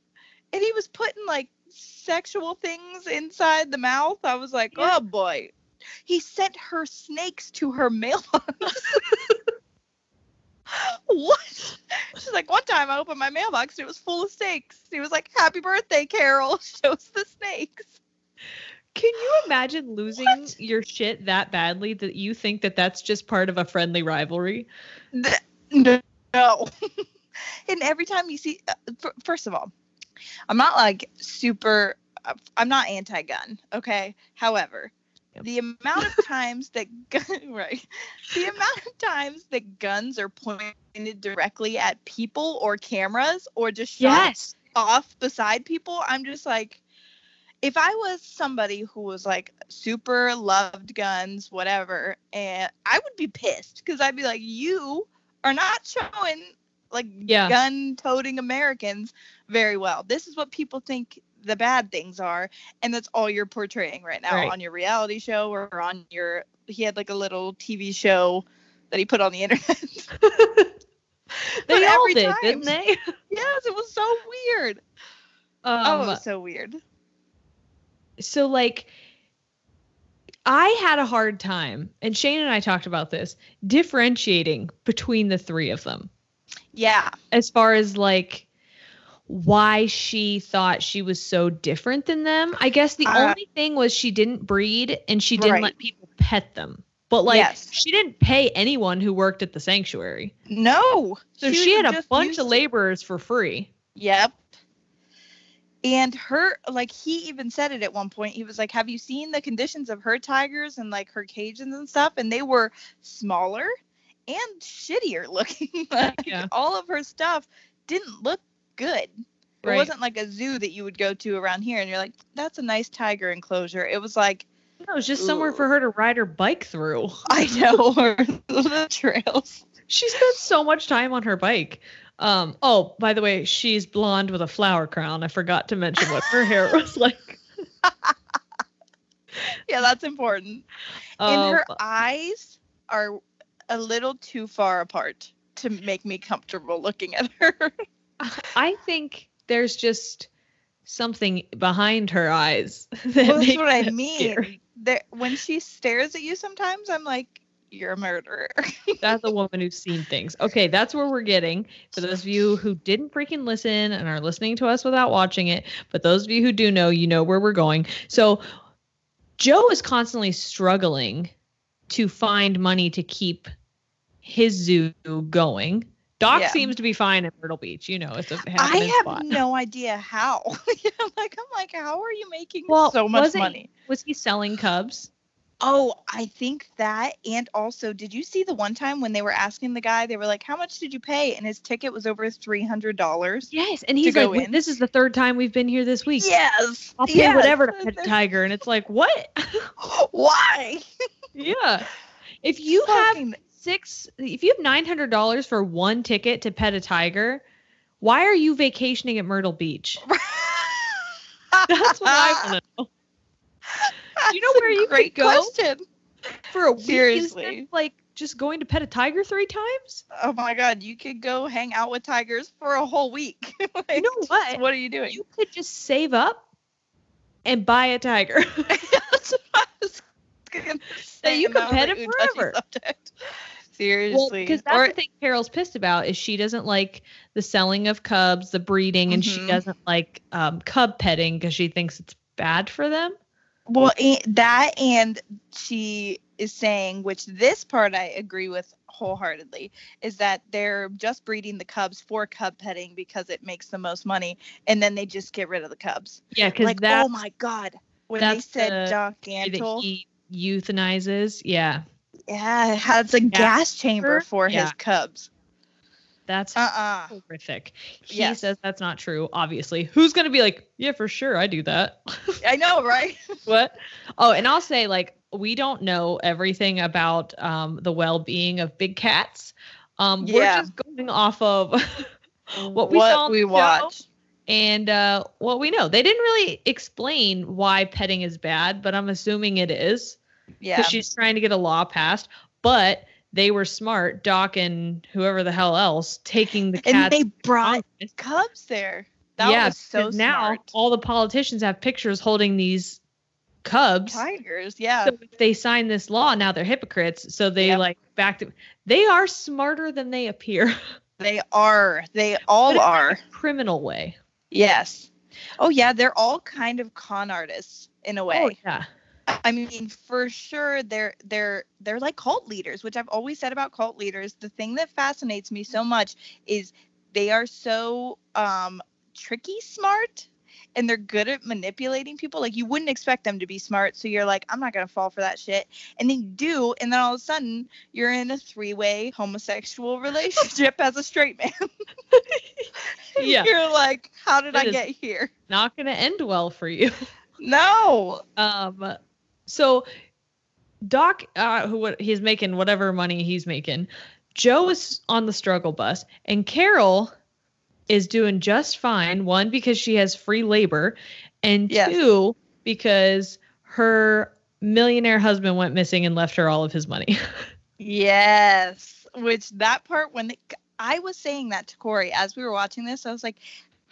[0.51, 4.17] And he was putting like sexual things inside the mouth.
[4.23, 4.95] I was like, Yeah.
[4.97, 5.49] oh boy.
[6.05, 8.97] He sent her snakes to her mailbox.
[11.07, 11.39] what?
[12.15, 14.79] She's like, one time I opened my mailbox and it was full of snakes.
[14.91, 16.57] He was like, happy birthday, Carol.
[16.61, 17.99] Shows the snakes.
[18.93, 23.49] Can you imagine losing your shit that badly that you think that that's just part
[23.49, 24.67] of a friendly rivalry?
[25.71, 25.99] No.
[27.67, 29.71] and every time you see, uh, f- first of all,
[30.47, 34.15] I'm not like super, uh, I'm not anti gun, okay?
[34.35, 34.91] However,
[35.35, 35.45] Yep.
[35.45, 37.85] the amount of times that, gun, right,
[38.33, 43.93] the amount of times that guns are pointed directly at people or cameras or just
[43.93, 44.33] shot
[44.75, 46.81] off beside people, I'm just like,
[47.61, 53.27] if I was somebody who was like super loved guns, whatever, and I would be
[53.27, 55.07] pissed because I'd be like, you
[55.43, 56.43] are not showing
[56.91, 57.47] like Yeah.
[57.47, 59.13] gun toting Americans
[59.49, 60.03] very well.
[60.07, 62.49] This is what people think the bad things are,
[62.81, 64.51] and that's all you're portraying right now Right.
[64.51, 66.45] on your reality show or on your.
[66.67, 68.45] He had like a little TV show
[68.89, 69.83] that he put on the internet.
[71.67, 72.85] They all did, time- didn't they?
[73.31, 74.05] yes, it was so
[74.57, 74.79] weird.
[75.63, 76.75] oh, it Um, was so weird.
[78.19, 78.85] so like
[80.45, 85.37] I had a hard time, and Shane and I talked about this, differentiating between the
[85.37, 86.09] three of them
[86.73, 87.09] Yeah.
[87.31, 88.45] as far as like
[89.33, 92.53] why she thought she was so different than them.
[92.59, 95.63] I guess the Uh, only thing was she didn't breed and she didn't Right.
[95.63, 96.83] let people pet them.
[97.09, 97.67] But like Yes.
[97.71, 100.35] she didn't pay anyone who worked at the sanctuary.
[100.47, 101.17] No.
[101.37, 103.71] So she, was had a bunch of to- laborers for free.
[103.95, 104.33] Yep.
[105.83, 108.35] And her, like, he even said it at one point.
[108.35, 111.61] He was like, Have you seen the conditions of her tigers and like her cages
[111.67, 112.13] and stuff?
[112.17, 113.67] And they were smaller
[114.27, 115.87] and shittier looking.
[115.91, 116.45] like, Yeah.
[116.51, 117.47] all of her stuff
[117.87, 118.39] didn't look
[118.75, 119.09] good.
[119.63, 122.13] It wasn't like a zoo that you would go to around here and you're like,
[122.35, 123.85] That's a nice tiger enclosure.
[123.85, 124.45] It was like,
[124.79, 127.09] It was just somewhere for her to ride her bike through.
[127.29, 128.15] I know, or
[128.47, 129.65] the trails.
[129.87, 131.79] She spent so much time on her bike.
[132.19, 135.23] Um, oh, by the way, she's blonde with a flower crown.
[135.23, 137.39] I forgot to mention what her hair was like.
[139.67, 140.63] Yeah, that's important.
[141.19, 142.59] Um, and her eyes
[142.89, 143.19] are
[143.69, 147.71] a little too far apart to make me comfortable looking at her.
[148.55, 150.27] I think there's just
[150.85, 152.87] something behind her eyes.
[153.05, 154.59] That Well, that's what I mean.
[154.75, 158.49] There, when she stares at you, sometimes I'm like, "You're a murderer."
[159.01, 160.35] That's a woman who's seen things.
[160.39, 161.67] Okay, that's where we're getting.
[161.91, 165.47] For those of you who didn't freaking listen and are listening to us without watching
[165.47, 167.85] it, but those of you who do know, you know where we're going.
[168.07, 168.41] So
[169.37, 171.29] Joe is constantly struggling
[171.89, 173.47] to find money to keep
[174.21, 174.93] his zoo
[175.29, 175.83] going.
[176.23, 176.47] Doc Yeah.
[176.49, 177.89] seems to be fine at Myrtle Beach.
[177.89, 179.25] You know, it's a I happening have spot.
[179.25, 180.41] no idea how.
[180.47, 183.69] I'm like, I'm like, how are you making Well, so much was it- money?
[183.87, 185.09] Was he selling cubs?
[185.65, 187.13] Oh, I think that.
[187.29, 190.07] And also, did you see the one time when they were asking the guy?
[190.07, 192.97] They were like, "How much did you pay?" And his ticket was over three hundred
[192.97, 193.47] dollars.
[193.51, 196.23] Yes, and he's like, go "This is the third time we've been here this week.
[196.25, 197.35] Yes, I'll pay yes.
[197.35, 199.31] whatever to pet a tiger." And it's like, "What?"
[200.11, 200.79] Why?
[201.33, 201.85] yeah.
[202.41, 206.51] If you have Fucking- six, if you have nine hundred dollars for one ticket to
[206.51, 207.41] pet a tiger,
[207.99, 209.97] why are you vacationing at Myrtle Beach?
[211.67, 212.89] That's what I want to know.
[214.33, 215.23] You know where you could great go?
[215.23, 215.77] question.
[216.51, 217.43] For a week Seriously.
[217.43, 220.03] instead like just going to pet a tiger three times.
[220.21, 223.53] Oh my god, you could go hang out with tigers for a whole week.
[223.75, 224.59] Like, You know what?
[224.59, 225.11] What are you doing?
[225.11, 226.43] You could just save up
[227.45, 228.43] and buy a tiger.
[228.57, 230.01] That's what I was
[230.51, 232.53] gonna say, you and could pet ooh-touchy forever.
[233.73, 234.43] Well, Seriously.
[234.43, 237.01] because that's Or- the thing Carol's pissed about is she doesn't like
[237.33, 239.47] the selling of cubs, the breeding, and she Mhm.
[239.47, 243.15] doesn't like um, cub petting because she thinks it's bad for them.
[243.65, 243.91] Well,
[244.27, 245.19] that and
[245.55, 251.57] she is saying, which this part I agree with wholeheartedly, is that they're just breeding
[251.57, 255.33] the cubs for cub petting because it makes the most money, and then they just
[255.33, 256.21] get rid of the cubs.
[256.35, 257.75] Yeah, because Like, oh my god,
[258.07, 261.41] when they said the Doc Antle, he euthanizes.
[261.45, 261.83] Yeah,
[262.27, 264.63] yeah, it has a gas chamber for Yeah.
[264.63, 265.29] his cubs.
[266.25, 267.73] that's Uh uh horrific.
[268.01, 268.39] He Yes.
[268.39, 269.27] says that's not true.
[269.33, 272.01] Obviously, who's gonna be like, yeah, for sure, I do that.
[272.47, 273.17] I know, right?
[273.45, 273.75] what?
[274.17, 278.95] Oh, and I'll say like we don't know everything about um, the well-being of big
[278.95, 279.53] cats.
[279.99, 280.35] Um, Yeah.
[280.35, 281.71] We're just going off of
[282.53, 284.07] what we saw on we the watched.
[284.47, 285.87] and uh, what we know.
[285.87, 290.17] They didn't really explain why petting is bad, but I'm assuming it is
[290.59, 290.77] Yeah.
[290.77, 292.29] because she's trying to get a law passed.
[292.61, 296.93] But they were smart, Doc and whoever the hell else, taking the cats.
[296.93, 298.13] and they brought Congress.
[298.15, 299.07] cubs there.
[299.37, 303.01] That yeah, was so because now all the politicians have pictures holding these
[303.63, 304.13] cubs.
[304.13, 305.05] Tigers, yeah.
[305.05, 307.33] So if they sign this law, now they're hypocrites.
[307.33, 307.79] So they Yep.
[307.79, 308.53] like back to
[308.85, 310.73] they are smarter than they appear.
[311.19, 312.03] They are.
[312.11, 313.11] They all are.
[313.11, 314.17] a criminal way.
[314.51, 315.09] Yes.
[315.57, 318.41] Oh yeah, they're all kind of con artists in a oh, way.
[318.41, 318.83] Oh yeah.
[319.27, 323.71] I mean, for sure, they're they're they're like cult leaders, which I've always said about
[323.71, 324.35] cult leaders.
[324.39, 326.73] The thing that fascinates me so much is
[327.13, 328.81] they are so um,
[329.13, 330.27] tricky, smart,
[330.75, 332.41] and they're good at manipulating people.
[332.41, 335.09] Like you wouldn't expect them to be smart, so you're like, I'm not gonna fall
[335.09, 338.31] for that shit, and then you do, and then all of a sudden you're in
[338.31, 341.51] a three-way homosexual relationship as a straight man.
[343.19, 343.43] Yeah.
[343.45, 345.31] you're like, how did It I get here?
[345.47, 346.91] Not gonna end well for you.
[347.39, 348.21] No.
[348.37, 348.97] Um,
[349.45, 349.85] so
[350.85, 353.87] Doc, uh, who what he's making whatever money he's making.
[354.33, 357.11] Joe is on the struggle bus, and Carole
[357.87, 359.25] is doing just fine.
[359.25, 360.95] One because she has free labor,
[361.41, 361.89] and Yes.
[361.89, 367.17] two because her millionaire husband went missing and left her all of his money.
[367.79, 370.39] Yes, which that part when it,
[370.79, 373.35] I was saying that to Corey as we were watching this, I was like,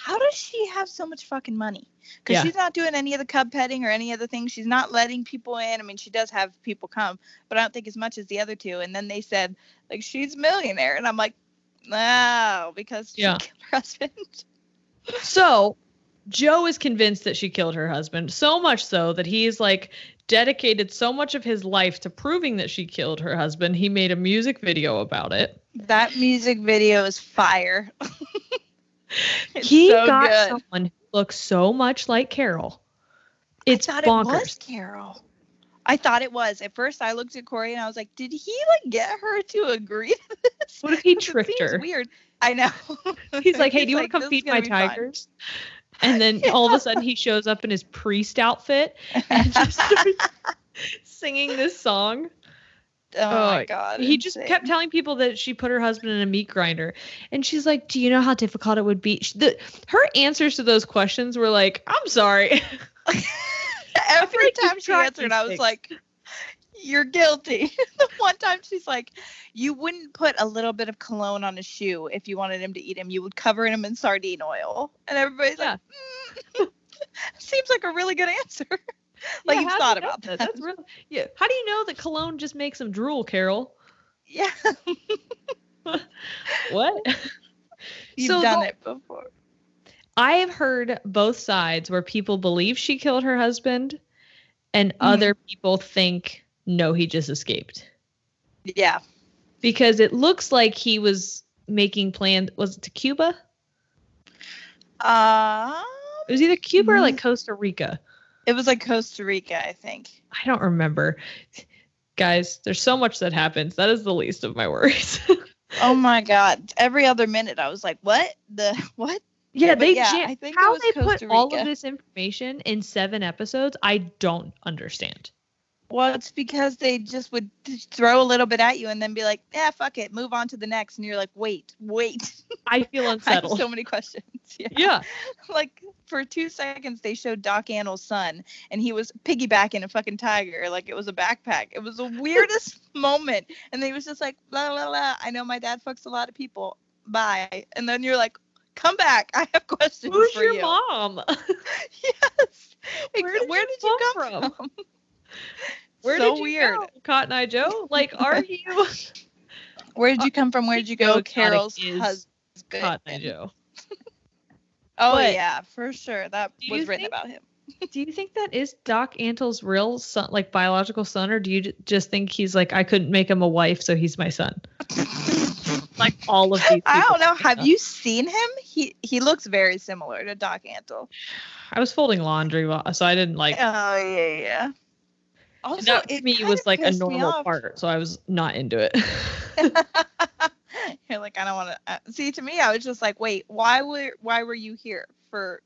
[0.03, 1.87] how does she have so much fucking money?
[2.23, 2.43] Because Yeah.
[2.43, 4.51] she's not doing any of the cub petting or any of the things.
[4.51, 5.79] She's not letting people in.
[5.79, 8.39] I mean, she does have people come, but I don't think as much as the
[8.39, 8.79] other two.
[8.79, 9.55] And then they said
[9.89, 11.33] like she's a millionaire, and I'm like,
[11.85, 13.37] no, because she Yeah.
[13.37, 14.11] killed her husband.
[15.21, 15.77] So
[16.29, 19.91] Joe is convinced that she killed her husband, so much so that he's like
[20.27, 23.75] dedicated so much of his life to proving that she killed her husband.
[23.75, 25.61] He made a music video about it.
[25.75, 27.91] that music video is fire.
[29.61, 30.47] He so got good.
[30.49, 32.81] someone who looks so much like Carole.
[33.65, 34.35] It's I thought bonkers.
[34.35, 35.21] it was Carole.
[35.85, 36.61] I thought it was.
[36.61, 39.41] At first, I looked at Corey and I was like, "Did he like get her
[39.41, 41.79] to agree to this?" What if he tricked her?
[41.79, 42.07] Weird.
[42.41, 42.69] I know.
[43.41, 45.27] He's like, "Hey, do you want to come feed my be fun." tigers?"
[46.01, 48.95] And then all of a sudden, he shows up in his priest outfit
[49.29, 50.27] and just starts
[51.03, 52.29] singing this song.
[53.17, 53.99] Oh, my Oh, god.
[53.99, 56.93] he just kept telling people that she put her husband in a meat grinder
[57.31, 60.55] and she's like do you know how difficult it would be She- the, her answers
[60.57, 62.61] to those questions were like i'm sorry
[64.09, 65.91] Every like time she answered, I was like,
[66.81, 69.11] "You're guilty." the one time she's like,
[69.53, 72.73] "You wouldn't put a little bit of cologne on a shoe if you wanted him
[72.73, 73.09] to eat him.
[73.09, 75.79] You would cover him in sardine oil." And everybody's like,
[76.59, 76.67] mm.
[77.39, 78.65] "Seems like a really good answer."
[79.45, 80.39] like Yeah, you've thought you know about that.
[80.39, 80.75] that's real
[81.09, 83.75] yeah how do you know that cologne just makes them drool carole
[84.27, 84.49] yeah,
[86.71, 86.93] what
[88.15, 89.25] you've So done the- it before.
[90.17, 93.99] i have heard both sides where people believe she killed her husband
[94.73, 95.01] and Mm-hmm.
[95.01, 97.89] other people think no he just escaped
[98.63, 98.99] Yeah.
[99.61, 103.35] because it looks like he was making plans was it to cuba
[104.99, 105.81] Uh,
[106.27, 107.01] it was either cuba or Mm-hmm.
[107.01, 107.99] like costa rica
[108.45, 110.09] it was like Costa Rica, I think.
[110.31, 111.17] I don't remember.
[112.15, 113.75] Guys, there's so much that happens.
[113.75, 115.19] That is the least of my worries.
[115.81, 116.73] Oh my god!
[116.75, 119.21] Every other minute, I was like, "What the what?"
[119.53, 121.65] yeah, but they yeah, jam- I think it how was they put Costa all of
[121.65, 123.77] this information in seven episodes.
[123.81, 125.31] I don't understand.
[125.93, 127.49] Well, it's because they just would
[127.91, 130.47] throw a little bit at you and then be like, "Yeah, fuck it, move on
[130.49, 132.33] to the next." And you're like, "Wait, wait."
[132.67, 133.53] I feel unsettled.
[133.53, 134.23] I have so many questions.
[134.59, 134.67] Yeah.
[134.77, 135.01] yeah,
[135.49, 140.17] Like for two seconds, they showed Doc Antle's son, and he was piggybacking a fucking
[140.17, 141.67] tiger, like it was a backpack.
[141.71, 145.45] It was the weirdest moment, and he was just like, "La la la." I know
[145.45, 146.75] my dad fucks a lot of people.
[147.07, 147.65] Bye.
[147.77, 148.37] And then you're like,
[148.75, 149.31] "Come back.
[149.33, 151.21] I have questions who's your you." mom?
[152.03, 152.75] yes.
[153.19, 154.51] Where did Where you did you come come from?
[154.51, 154.85] from?
[156.01, 156.77] Where so did you weird.
[156.77, 157.87] go, Cotton Eye Joe?
[157.91, 158.87] Like, are you
[159.95, 160.67] Where did you come from?
[160.67, 161.21] Where did you go?
[161.21, 162.25] Carole's husband.
[162.69, 163.51] Cotton Eye Joe?
[164.97, 166.29] Oh But- yeah, for sure.
[166.29, 167.41] That was written think- about him.
[167.91, 171.73] Do you think that is Doc Antle's real son, like biological son, or do you
[171.85, 174.59] just think he's like I couldn't make him a wife, so he's my son?
[175.97, 176.81] Like all of these.
[176.85, 177.33] I don't know.
[177.35, 177.65] Have that.
[177.65, 178.49] you seen him?
[178.61, 181.07] He he looks very similar to Doc Antle.
[181.71, 183.55] I was folding laundry, so I didn't like.
[183.57, 184.71] Oh yeah, yeah.
[185.63, 188.79] Also, that to it me was like a normal part, so I was not into
[188.79, 188.95] it.
[191.09, 192.31] You're like, I don't want to uh, see.
[192.31, 195.61] To me, I was just like, wait, why were why were you here for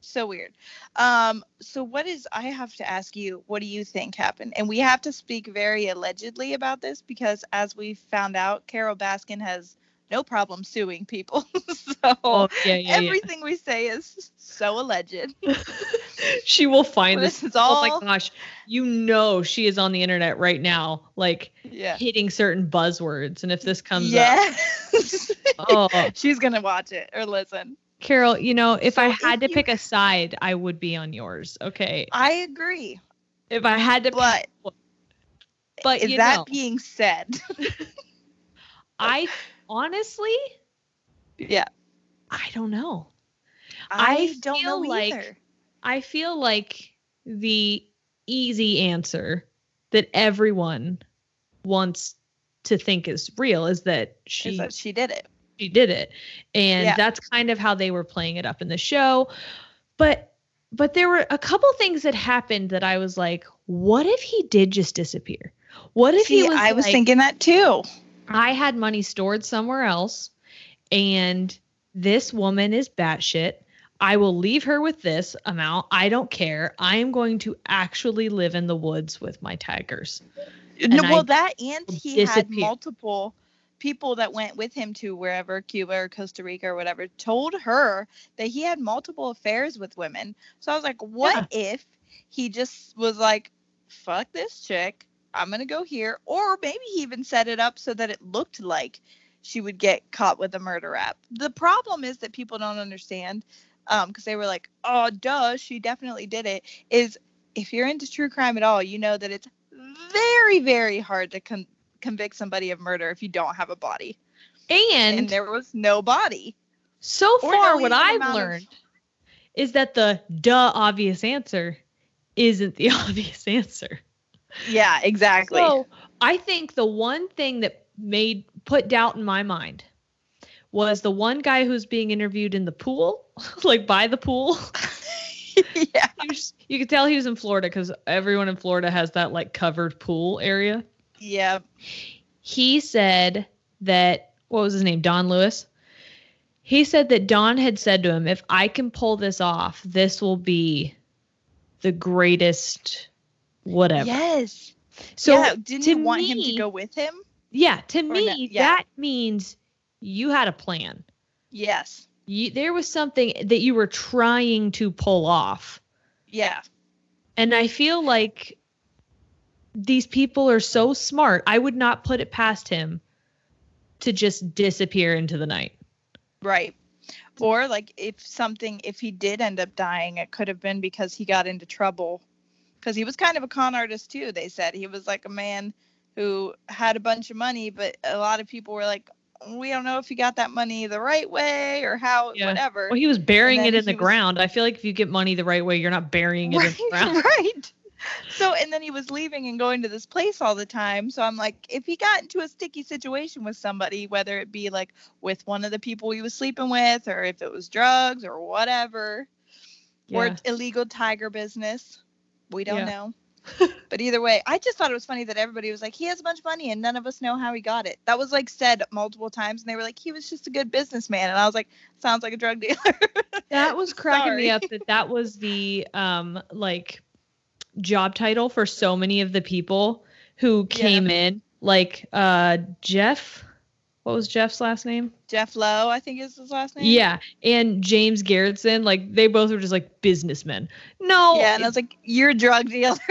[0.00, 0.52] So weird.
[0.96, 4.54] Um, so what is I have to ask you, what do you think happened?
[4.56, 8.96] And we have to speak very allegedly about this because as we found out, Carole
[8.96, 9.76] Baskin has
[10.10, 11.44] no problem suing people.
[11.68, 13.10] so Oh, yeah, yeah, yeah.
[13.10, 15.34] everything we say is so alleged.
[16.44, 17.42] she will find This this.
[17.42, 18.30] is Oh all my gosh.
[18.66, 21.96] You know she is on the internet right now, like yeah.
[21.96, 23.42] hitting certain buzzwords.
[23.42, 24.38] And if this comes up,
[25.58, 27.76] oh She's gonna watch it or listen.
[28.00, 30.96] Carole, you know, if I had if to you- pick a side, I would be
[30.96, 31.56] on yours.
[31.60, 32.06] Okay.
[32.12, 33.00] I agree.
[33.50, 34.46] If I had to But
[35.82, 37.40] but you that know, being said?
[38.98, 39.28] I
[39.68, 40.34] honestly
[41.38, 41.64] yeah.
[42.30, 43.08] I don't know.
[43.90, 45.38] I, I don't know feel like- either.
[45.82, 46.92] I feel like
[47.26, 47.86] the
[48.26, 49.46] easy answer
[49.90, 50.98] that everyone
[51.64, 52.14] wants
[52.64, 55.26] to think is real is that she Is that she did it.
[55.58, 56.10] she did it
[56.54, 56.96] and Yeah.
[56.96, 59.28] that's kind of how they were playing it up in the show
[59.96, 60.32] but
[60.72, 64.42] but there were a couple things that happened that i was like what if he
[64.44, 65.52] did just disappear
[65.92, 67.82] what if See, he was I was like, thinking that too.
[68.28, 70.30] I had money stored somewhere else
[70.92, 71.58] and
[71.96, 73.54] this woman is batshit.
[73.98, 75.86] I will leave her with this amount.
[75.90, 76.74] I don't care.
[76.78, 80.22] I am going to actually live in the woods with my tigers.
[80.86, 83.34] No, I well, that and he had multiple
[83.78, 88.06] people that went with him to wherever Cuba or Costa Rica or whatever told her
[88.36, 90.34] that he had multiple affairs with women.
[90.60, 91.86] So I was like, what if
[92.28, 93.50] he just was like,
[93.88, 97.94] fuck this chick, I'm gonna go here, or maybe he even set it up so
[97.94, 99.00] that it looked like
[99.42, 101.16] she would get caught with a murder rap.
[101.30, 103.44] The problem is that people don't understand,
[103.86, 106.64] um, because they were like, oh, duh, she definitely did it.
[106.90, 107.18] Is
[107.54, 109.46] if you're into true crime at all, you know that it's
[110.12, 111.66] very, very hard to con-
[112.00, 114.18] convict somebody of murder if you don't have a body.
[114.68, 116.56] and, And, there was no body.
[117.00, 118.66] so far no what i've amount of- learned
[119.54, 121.78] is that the duh obvious answer
[122.34, 124.00] isn't the obvious answer
[124.68, 125.58] Yeah, exactly.
[125.58, 125.86] So
[126.20, 129.84] I think the one thing that made put doubt in my mind
[130.72, 133.24] was the one guy who's being interviewed in the pool,
[133.64, 134.58] like by the pool.
[135.74, 136.08] yeah.
[136.28, 139.52] Was- you could tell he was in Florida because everyone in Florida has that like
[139.52, 140.84] covered pool area.
[141.18, 141.60] Yeah.
[142.40, 143.46] He said
[143.82, 145.00] that what was his name?
[145.00, 145.66] Don Lewis.
[146.62, 150.20] He said that Don had said to him, "If I can pull this off, this
[150.20, 150.96] will be
[151.80, 153.08] the greatest
[153.66, 154.74] whatever." Yes.
[155.16, 157.14] So yeah, didn't you want him to go with him?
[157.50, 158.62] Yeah, to no- me, yeah.
[158.62, 159.56] that means
[160.00, 161.04] you had a plan.
[161.50, 162.08] Yes.
[162.26, 165.80] You, there was something that you were trying to pull off.
[166.26, 166.60] Yeah.
[167.36, 168.58] And I feel like
[169.74, 171.42] these people are so smart.
[171.46, 173.00] I would not put it past him
[174.00, 175.72] to just disappear into the night.
[176.42, 176.74] Right.
[177.40, 181.14] Or like if something if he did end up dying, it could have been because
[181.14, 182.22] he got into trouble.
[182.80, 184.74] Because he was kind of a con artist too, they said.
[184.74, 185.72] He was like a man
[186.14, 189.10] who had a bunch of money, but a lot of people were like,
[189.56, 192.46] We don't know if he got that money the right way or how Yeah.
[192.46, 192.88] whatever.
[192.90, 194.38] Well, he was burying it in the was- ground.
[194.38, 196.72] I feel like if you get money the right way, you're not burying it in
[196.72, 197.24] the ground.
[197.24, 197.72] right.
[198.30, 201.10] So and then he was leaving and going to this place all the time.
[201.10, 204.68] So I'm like, if he got into a sticky situation with somebody, whether it be
[204.70, 208.22] like with one of the people he was sleeping with, or if it was drugs
[208.24, 209.26] or whatever,
[210.12, 212.02] or illegal tiger business,
[212.50, 212.84] we don't Yeah.
[212.84, 213.12] know.
[213.90, 216.18] but either way, I just thought it was funny that everybody was like, he has
[216.18, 217.98] a bunch of money and none of us know how he got it.
[218.06, 220.70] That was like said multiple times, and they were like, he was just a good
[220.70, 221.68] businessman, and I was like,
[222.00, 222.76] sounds like a drug dealer.
[223.50, 227.00] That was cracking me up that that was the um like
[227.80, 230.04] job title for so many of the people
[230.36, 230.78] who Yeah.
[230.78, 233.44] came in like uh Jeff
[234.06, 235.12] what was Jeff's last name?
[235.26, 236.84] Jeff Lowe, I think is his last name.
[236.84, 240.68] Yeah, and James Garretson like they both were just like businessmen.
[241.00, 243.00] No, Yeah, and I was like, you're drug dealers.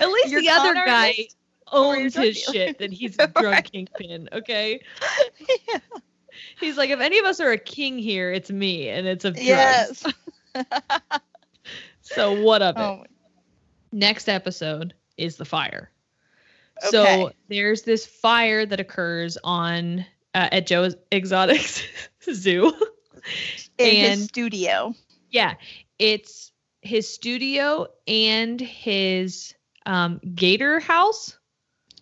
[0.00, 1.36] at least you're the other guy artist
[1.70, 2.52] or oh, you're owns his dealer.
[2.52, 4.80] shit that he's a drug kingpin, okay?
[5.68, 5.78] Yeah.
[6.58, 9.30] He's like if any of us are a king here, it's me and it's a
[9.30, 9.46] drugs.
[9.46, 10.04] Yes.
[12.00, 12.84] So what of oh it?
[12.84, 13.04] Oh,
[13.92, 15.92] next episode is the fire.
[16.78, 16.90] Okay.
[16.90, 20.00] So there's this fire that occurs on
[20.34, 21.82] uh, at Joe's Exotics
[22.32, 22.72] Zoo.
[23.78, 24.94] in And- his studio.
[25.30, 25.54] yeah,
[25.98, 26.52] it's
[26.82, 29.54] his studio and his
[29.86, 31.36] um, gator house.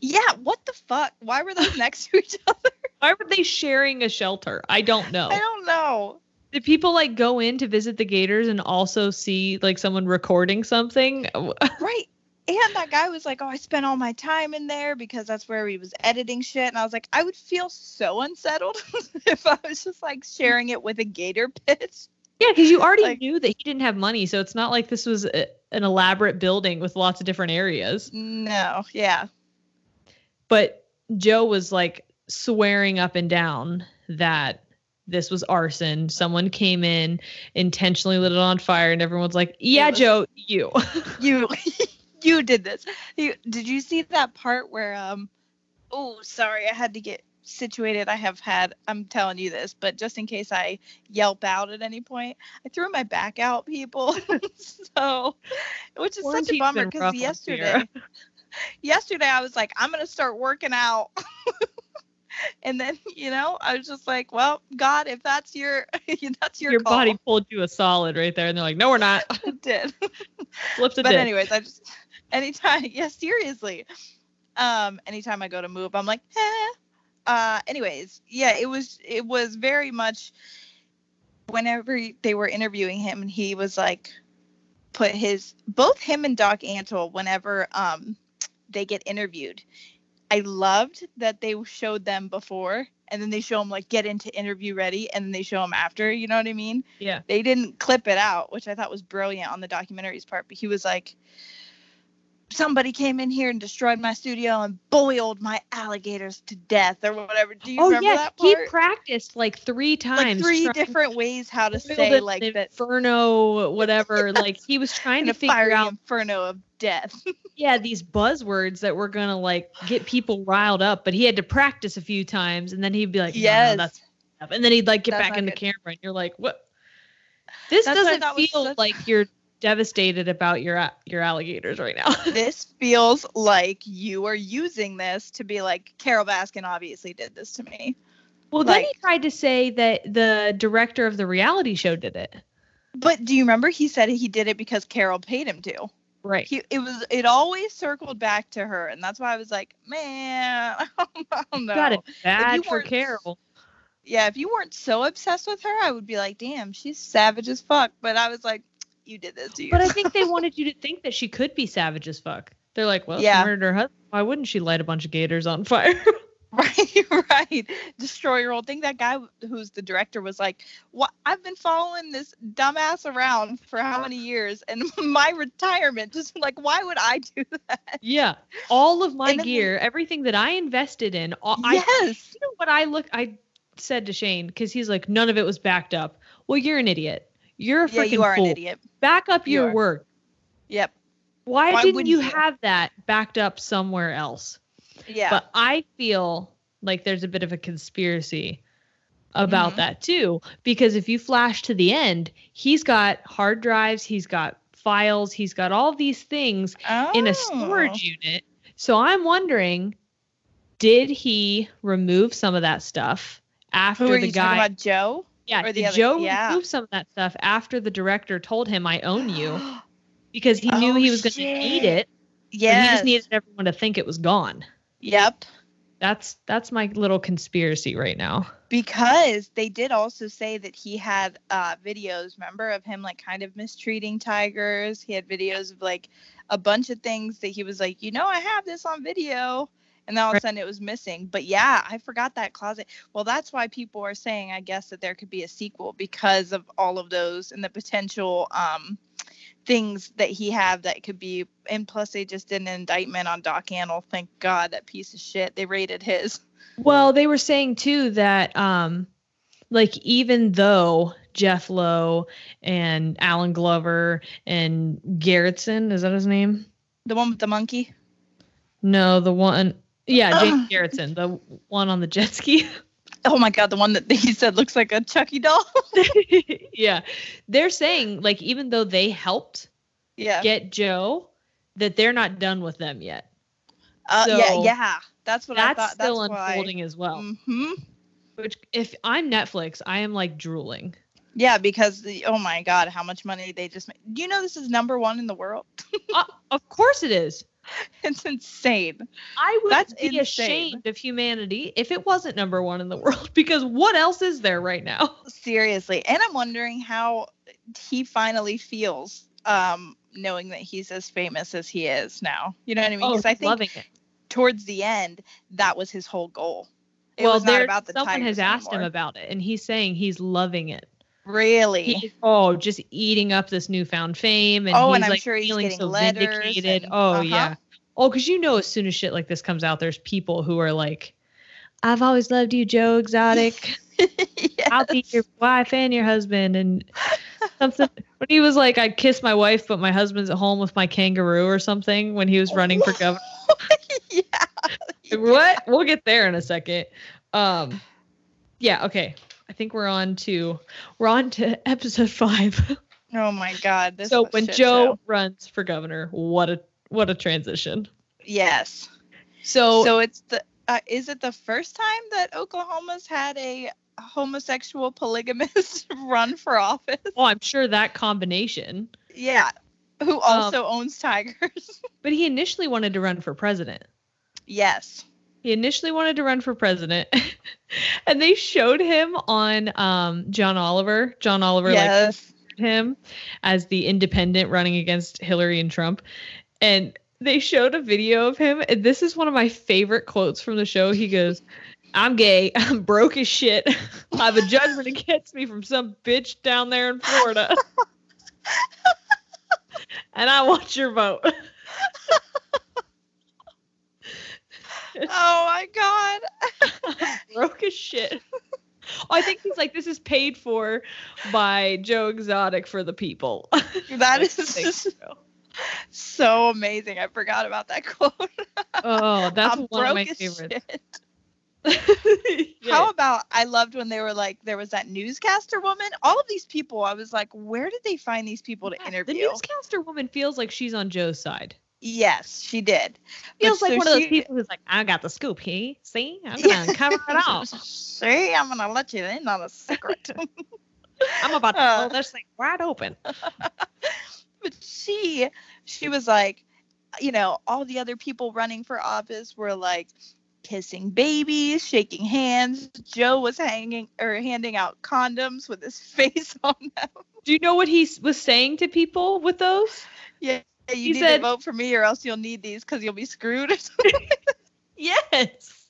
[0.00, 1.12] Yeah, what the fuck?
[1.20, 2.70] Why were those next to each other?
[2.98, 4.62] Why were they sharing a shelter?
[4.68, 5.28] I don't know.
[5.30, 6.20] I don't know.
[6.52, 10.62] Did people like go in to visit the gators and also see like someone recording
[10.64, 11.26] something?
[11.34, 12.04] Right.
[12.46, 15.48] And that guy was like, "Oh, I spent all my time in there because that's
[15.48, 18.76] where he was editing shit." And I was like, I would feel so unsettled
[19.26, 22.08] if I was just like sharing it with a gator pit.
[22.40, 24.88] Yeah, because you already Like- knew that he didn't have money, so it's not like
[24.88, 28.10] this was a, an elaborate building with lots of different areas.
[28.12, 29.26] No, yeah.
[30.48, 30.86] But
[31.16, 34.64] Joe was like swearing up and down that
[35.06, 36.08] this was arson.
[36.10, 37.20] Someone came in,
[37.54, 40.70] intentionally lit it on fire, and everyone's like, "Yeah, Joe, you."
[41.20, 41.48] You
[42.24, 42.84] you did this.
[43.16, 45.28] You, did you see that part where um
[45.90, 48.08] oh sorry, I had to get situated.
[48.08, 51.82] I have had I'm telling you this, but just in case I yelp out at
[51.82, 54.16] any point, I threw my back out, people.
[54.96, 55.36] so
[55.96, 57.82] which is such a bummer because yesterday
[58.82, 61.10] yesterday I was like, I'm gonna start working out.
[62.62, 65.86] and then, you know, I was just like, well, God, if that's your
[66.40, 66.98] that's your, Your call.
[66.98, 69.94] body pulled you a solid right there, and they're like, "No, we're not." It did.
[70.76, 71.18] Flipped a but did.
[71.18, 71.90] anyways, I just
[72.34, 73.86] anytime, yeah, seriously.
[74.56, 76.68] Um, anytime I go to move, I'm like, eh.
[77.26, 80.32] Uh, anyways, yeah, it was it was very much
[81.48, 84.10] whenever they were interviewing him, and he was like,
[84.92, 88.16] put his both him and Doc Antle whenever um
[88.68, 89.62] they get interviewed.
[90.30, 94.36] I loved that they showed them before and then they show them like get into
[94.36, 96.82] interview ready and then they show them after, you know what I mean?
[96.98, 97.20] Yeah.
[97.28, 100.56] They didn't clip it out, which I thought was brilliant on the documentary's part, but
[100.56, 101.14] he was like
[102.50, 107.12] somebody came in here and destroyed my studio and boiled my alligators to death or
[107.12, 107.54] whatever.
[107.54, 108.58] Do you oh remember yeah, that part?
[108.58, 110.40] he practiced like three times.
[110.40, 114.32] like three different ways how to say like that inferno, whatever.
[114.34, 117.14] like he was trying in to figure fiery out, inferno of death.
[117.56, 121.04] yeah, these buzzwords that were gonna like get people riled up.
[121.04, 123.44] But he had to practice a few times, and then he'd be like, "No, no,
[123.44, 123.76] Yes.
[123.76, 124.02] that's
[124.40, 126.60] enough." and then he'd like get That's back in the camera, and you're like, "What?"
[127.70, 129.26] This That's doesn't feel like you're
[129.60, 132.10] devastated about your your alligators right now.
[132.32, 137.52] this feels like you are using this to be like Carole Baskin obviously did this
[137.54, 137.96] to me.
[138.50, 142.34] well, then he tried to say that the director of the reality show did it.
[142.94, 145.88] But do you remember he said he did it because Carole paid him to?
[146.22, 146.46] Right.
[146.46, 149.74] He it was it always circled back to her, and that's why I was like,
[149.86, 151.74] man, I don't know.
[151.74, 153.38] Got it bad for Carole.
[154.04, 157.48] Yeah, if you weren't so obsessed with her, I would be like, damn, she's savage
[157.48, 157.90] as fuck.
[158.00, 158.62] But I was like,
[159.04, 159.70] you did this to you.
[159.70, 162.52] But I think they wanted you to think that she could be savage as fuck.
[162.74, 163.42] They're like, well, Yeah.
[163.42, 164.00] she murdered her husband.
[164.10, 166.02] Why wouldn't she light a bunch of gators on fire?
[166.54, 167.66] Right, right.
[167.98, 168.82] Destroy your whole thing.
[168.82, 171.10] That guy who's the director was like, "What?
[171.26, 176.60] I've been following this dumbass around for how many years, and my retirement just like,
[176.60, 178.36] why would I do that?" yeah.
[178.70, 182.34] All of my then gear, everything that I invested in, all, I yes.
[182.34, 183.34] you know what I look I
[183.76, 186.20] said to Shane because he's like, none of it was backed up.
[186.46, 187.30] Well, you're an idiot.
[187.56, 188.44] You're a Yeah, freaking you are fool.
[188.46, 188.80] an idiot.
[189.00, 189.74] Back up You your are.
[189.74, 190.06] work.
[190.68, 190.92] Yep.
[191.44, 192.30] Why, Why didn't you you?
[192.30, 194.58] have that backed up somewhere else?
[195.06, 195.30] Yeah.
[195.30, 196.52] But I feel
[196.82, 198.60] like there's a bit of a conspiracy
[199.34, 199.76] about Mhm.
[199.76, 200.40] that too.
[200.62, 205.54] Because if you flash to the end, he's got hard drives, he's got files, he's
[205.54, 206.76] got all these things
[207.14, 207.32] in a Oh.
[207.32, 208.44] storage unit.
[208.76, 209.96] So I'm wondering,
[210.78, 213.42] did he remove some of that stuff
[213.72, 214.54] after the guy?
[214.66, 215.26] about, Joe?
[215.46, 216.48] Yeah, or the other- Joe yeah.
[216.48, 219.60] remove some of that stuff after the director told him, "I own you,"
[220.32, 222.08] because he knew Oh, he was going to need it.
[222.50, 224.64] Yeah, he just needed everyone to think it was gone.
[225.00, 225.44] Yep.
[226.00, 228.46] That's that's my little conspiracy right now.
[228.68, 233.42] because they did also say that he had uh videos remember of him like kind
[233.42, 236.08] of mistreating tigers he had videos of like
[236.50, 239.68] a bunch of things that he was like you know i have this on video
[240.06, 241.26] and then all of a sudden it was missing.
[241.26, 242.88] But yeah i forgot that closet.
[243.12, 246.52] Well that's why people are saying i guess that there could be a sequel because
[246.52, 248.98] of all of those and the potential um
[249.66, 253.40] things that he have that could be and plus they just did an indictment on
[253.40, 254.04] doc Antle.
[254.10, 255.56] thank god that piece of shit.
[255.56, 256.40] They raided his.
[256.76, 259.06] Well, they were saying too that um
[259.70, 262.28] like even though Jeff Lowe
[262.62, 266.66] and Alan Glover and Garretson, is that his name?
[267.06, 267.92] the one with the monkey?
[268.82, 269.74] No, the one
[270.06, 270.70] yeah, James Ugh.
[270.70, 271.28] Garretson, the
[271.68, 272.68] one on the jet ski.
[273.26, 275.64] Oh my god, the one that he said looks like a Chucky doll.
[276.74, 277.00] yeah.
[277.48, 279.70] They're saying like even though they helped
[280.18, 280.42] yeah.
[280.42, 281.30] get Joe,
[281.76, 283.30] that they're not done with them yet.
[284.10, 284.96] Uh, yeah, so yeah.
[285.24, 285.90] That's what I That's thought.
[285.92, 286.48] still that's why.
[286.50, 287.22] unfolding as well.
[287.46, 287.72] hmm
[288.34, 290.94] Which if I'm Netflix, I am like drooling.
[291.34, 293.96] Yeah, because the, oh my god, how much money they just made.
[294.12, 295.66] Do you know this is number one in the world?
[296.14, 297.44] uh, of course it is.
[298.02, 298.98] it's insane.
[299.36, 300.18] I would That's be insane.
[300.18, 304.40] ashamed of humanity if it wasn't number one in the world because what else is
[304.40, 305.16] there right now?
[305.28, 306.04] Seriously.
[306.06, 307.26] And I'm wondering how
[307.78, 312.54] he finally feels um knowing that he's as famous as he is now.
[312.66, 313.10] You know what I mean?
[313.10, 313.86] Oh, 'Cause I think loving it.
[314.28, 316.68] towards the end that was his whole goal.
[317.16, 319.40] It well, was not there, about the someone has Tigers asked him about it, and
[319.42, 320.88] he's saying he's loving it.
[321.26, 322.12] Really?
[322.22, 325.46] Oh, just eating up this newfound fame, and Oh, he's and I'm like sure he's
[325.46, 326.84] feeling so vindicated.
[326.84, 327.22] and- oh uh-huh.
[327.22, 327.54] yeah.
[327.96, 330.58] Oh, because you know, as soon as shit like this comes out, there's people who
[330.58, 331.14] are like,
[331.82, 333.76] "I've always loved you, Joe Exotic.
[334.70, 336.84] I'll be your wife and your husband." And
[337.58, 340.74] something when he was like, "I'd kiss my wife, but my husband's at home with
[340.74, 343.20] my kangaroo" or something when he was running for governor.
[344.10, 344.22] yeah.
[345.12, 345.62] what?
[345.68, 346.86] We'll get there in a second.
[347.32, 347.80] Um,
[348.58, 348.86] yeah.
[348.86, 349.14] Okay.
[349.54, 350.58] I think we're on to
[350.98, 352.76] we're on to episode five.
[353.14, 353.96] Oh my god.
[353.96, 354.98] This so when Joe show.
[355.06, 357.86] runs for governor, what a what a transition.
[358.24, 358.88] Yes.
[359.44, 364.90] So, So it's the uh, is it the first time that Oklahoma's had a homosexual
[364.90, 366.98] polygamist run for office?
[367.16, 368.88] oh, I'm sure that combination.
[369.14, 369.52] Yeah.
[370.02, 371.80] Who also owns tigers?
[372.02, 373.84] But he initially wanted to run for president.
[374.48, 375.04] yes.
[375.44, 377.06] He initially wanted to run for president,
[378.06, 381.14] and they showed him on um, John Oliver.
[381.20, 382.32] John Oliver like yes.
[382.56, 382.96] him
[383.42, 386.00] as the independent running against Hillary and Trump.
[386.62, 388.62] And they showed a video of him.
[388.70, 390.92] And this is one of my favorite quotes from the show.
[390.92, 391.42] He goes,
[391.92, 392.50] I'm gay.
[392.56, 393.68] I'm broke as shit.
[394.18, 397.54] I have a judgment against me from some bitch down there in Florida.
[400.14, 401.20] and I want your vote.
[401.22, 401.30] oh
[405.08, 406.20] Oh my god.
[407.34, 408.20] broke as shit.
[409.10, 410.82] I think he's like, this is paid for
[411.32, 413.48] by Joe Exotic for the people.
[413.90, 414.90] That is so.
[415.90, 416.98] so amazing.
[416.98, 418.12] I forgot about that quote.
[418.82, 420.66] Oh, that's I'm one of my favorites.
[422.70, 425.86] How about I loved when they were like there was that newscaster woman.
[426.02, 428.88] All of these people, I was like, where did they find these people to Yeah,
[428.88, 429.14] interview?
[429.14, 431.54] The newscaster woman feels like she's on Joe's side.
[431.84, 432.98] Yes, she did.
[433.40, 435.78] Feels But like so one of those people who's like, I got the scoop, he
[435.82, 437.44] see, I'm gonna cover it all.
[437.54, 440.10] See, I'm gonna let you in on a secret.
[441.22, 441.88] I'm about to Uh.
[441.90, 442.96] this thing wide open.
[444.42, 445.28] but she
[445.64, 446.44] she was like
[447.00, 449.88] you know all the other people running for office were like
[450.42, 456.54] kissing babies shaking hands joe was hanging or handing out condoms with his face on
[456.76, 456.88] them
[457.24, 459.88] Do you know what he was saying to people with those?
[460.20, 462.82] yeah you He need said- to vote for me or else you'll need these because
[462.82, 463.92] you'll be screwed or something.
[464.76, 465.60] Yes.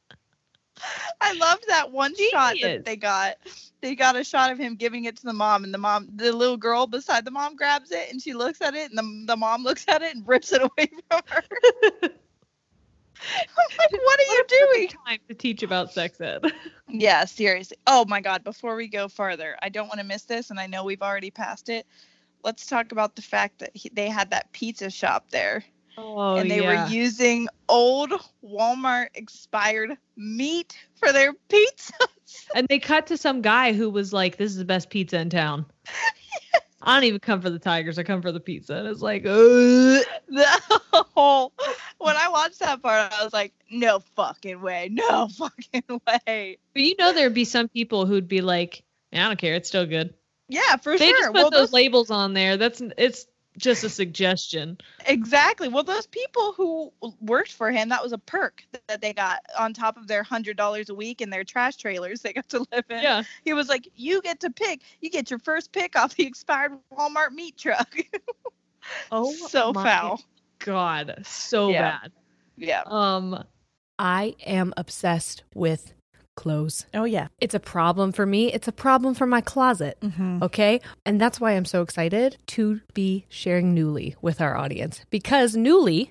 [1.21, 3.37] i loved that one shot that they got
[3.81, 6.33] they got a shot of him giving it to the mom and the mom the
[6.33, 9.37] little girl beside the mom grabs it and she looks at it and the, the
[9.37, 11.43] mom looks at it and rips it away from her
[12.03, 16.43] like, what are you doing Time to teach about sex ed.
[16.89, 17.77] Yeah, seriously.
[17.87, 18.45] Oh my God.
[18.45, 21.31] Before we go further, I don't want to miss this, and I know we've already
[21.31, 21.87] passed it.
[22.45, 25.65] Let's talk about the fact that he, they had that pizza shop there,
[25.97, 26.87] Oh, and they yeah.
[26.87, 28.13] were using old
[28.45, 31.95] Walmart expired meat for their pizza.
[32.55, 35.31] and they cut to some guy who was like, "This is the best pizza in
[35.31, 35.67] town."
[36.87, 37.99] I don't even come for the tigers.
[37.99, 38.75] I come for the pizza.
[38.75, 40.05] And it's like, Ugh.
[40.29, 41.53] the whole.
[41.99, 44.91] When I watched that part, I was like, no fucking way.
[44.93, 46.59] No fucking way.
[46.75, 48.85] But you know, there'd be some people who'd be like,
[49.15, 49.55] I don't care.
[49.55, 50.13] It's still good.
[50.49, 51.17] Yeah, for They sure.
[51.19, 52.57] just put well, those those labels on there.
[52.57, 53.27] That's it's
[53.57, 54.79] just a suggestion.
[55.07, 55.69] Exactly.
[55.69, 59.73] Well, those people who worked for him, that was a perk that they got on
[59.73, 62.85] top of their hundred dollars a week in their trash trailers they got to live
[62.91, 63.03] in.
[63.03, 63.23] Yeah.
[63.45, 64.83] He was like, "You get to pick.
[65.01, 67.97] You get your first pick off the expired Walmart meat truck."
[69.11, 70.21] Oh, so my foul.
[70.59, 71.99] God, so Yeah.
[72.03, 72.13] bad.
[72.59, 72.83] Yeah.
[72.85, 73.45] Um,
[73.99, 75.95] I am obsessed with
[76.35, 76.87] clothes.
[76.95, 77.29] Oh yeah.
[77.41, 78.53] It's a problem for me.
[78.53, 79.99] It's a problem for my closet.
[80.01, 80.43] Mm-hmm.
[80.43, 80.81] Okay.
[81.05, 86.11] And that's why I'm so excited to be sharing Nuuly with our audience because Nuuly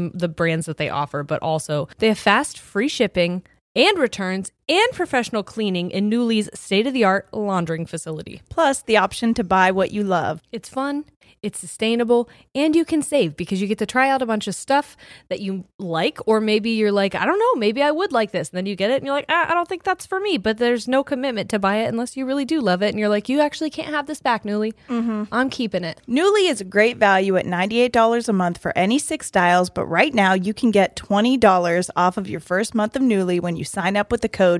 [0.00, 3.42] the brands that they offer, but also they have fast, free shipping
[3.76, 8.40] and returns and professional cleaning in Nuuly's state of the art laundering facility.
[8.48, 10.42] Plus, the option to buy what you love.
[10.52, 11.04] It's fun.
[11.42, 14.54] It's sustainable and you can save because you get to try out a bunch of
[14.54, 14.94] stuff
[15.28, 18.50] that you like, or maybe you're like, I don't know, maybe I would like this.
[18.50, 20.36] And then you get it and you're like, ah, I don't think that's for me,
[20.36, 22.90] but there's no commitment to buy it unless you really do love it.
[22.90, 24.74] And you're like, you actually can't have this back, Nuuly.
[24.88, 25.24] Mm-hmm.
[25.32, 26.02] I'm keeping it.
[26.06, 30.12] Nuuly is a great value at $98 a month for any six styles, but right
[30.12, 33.96] now you can get $20 off of your first month of Nuuly when you sign
[33.96, 34.59] up with the code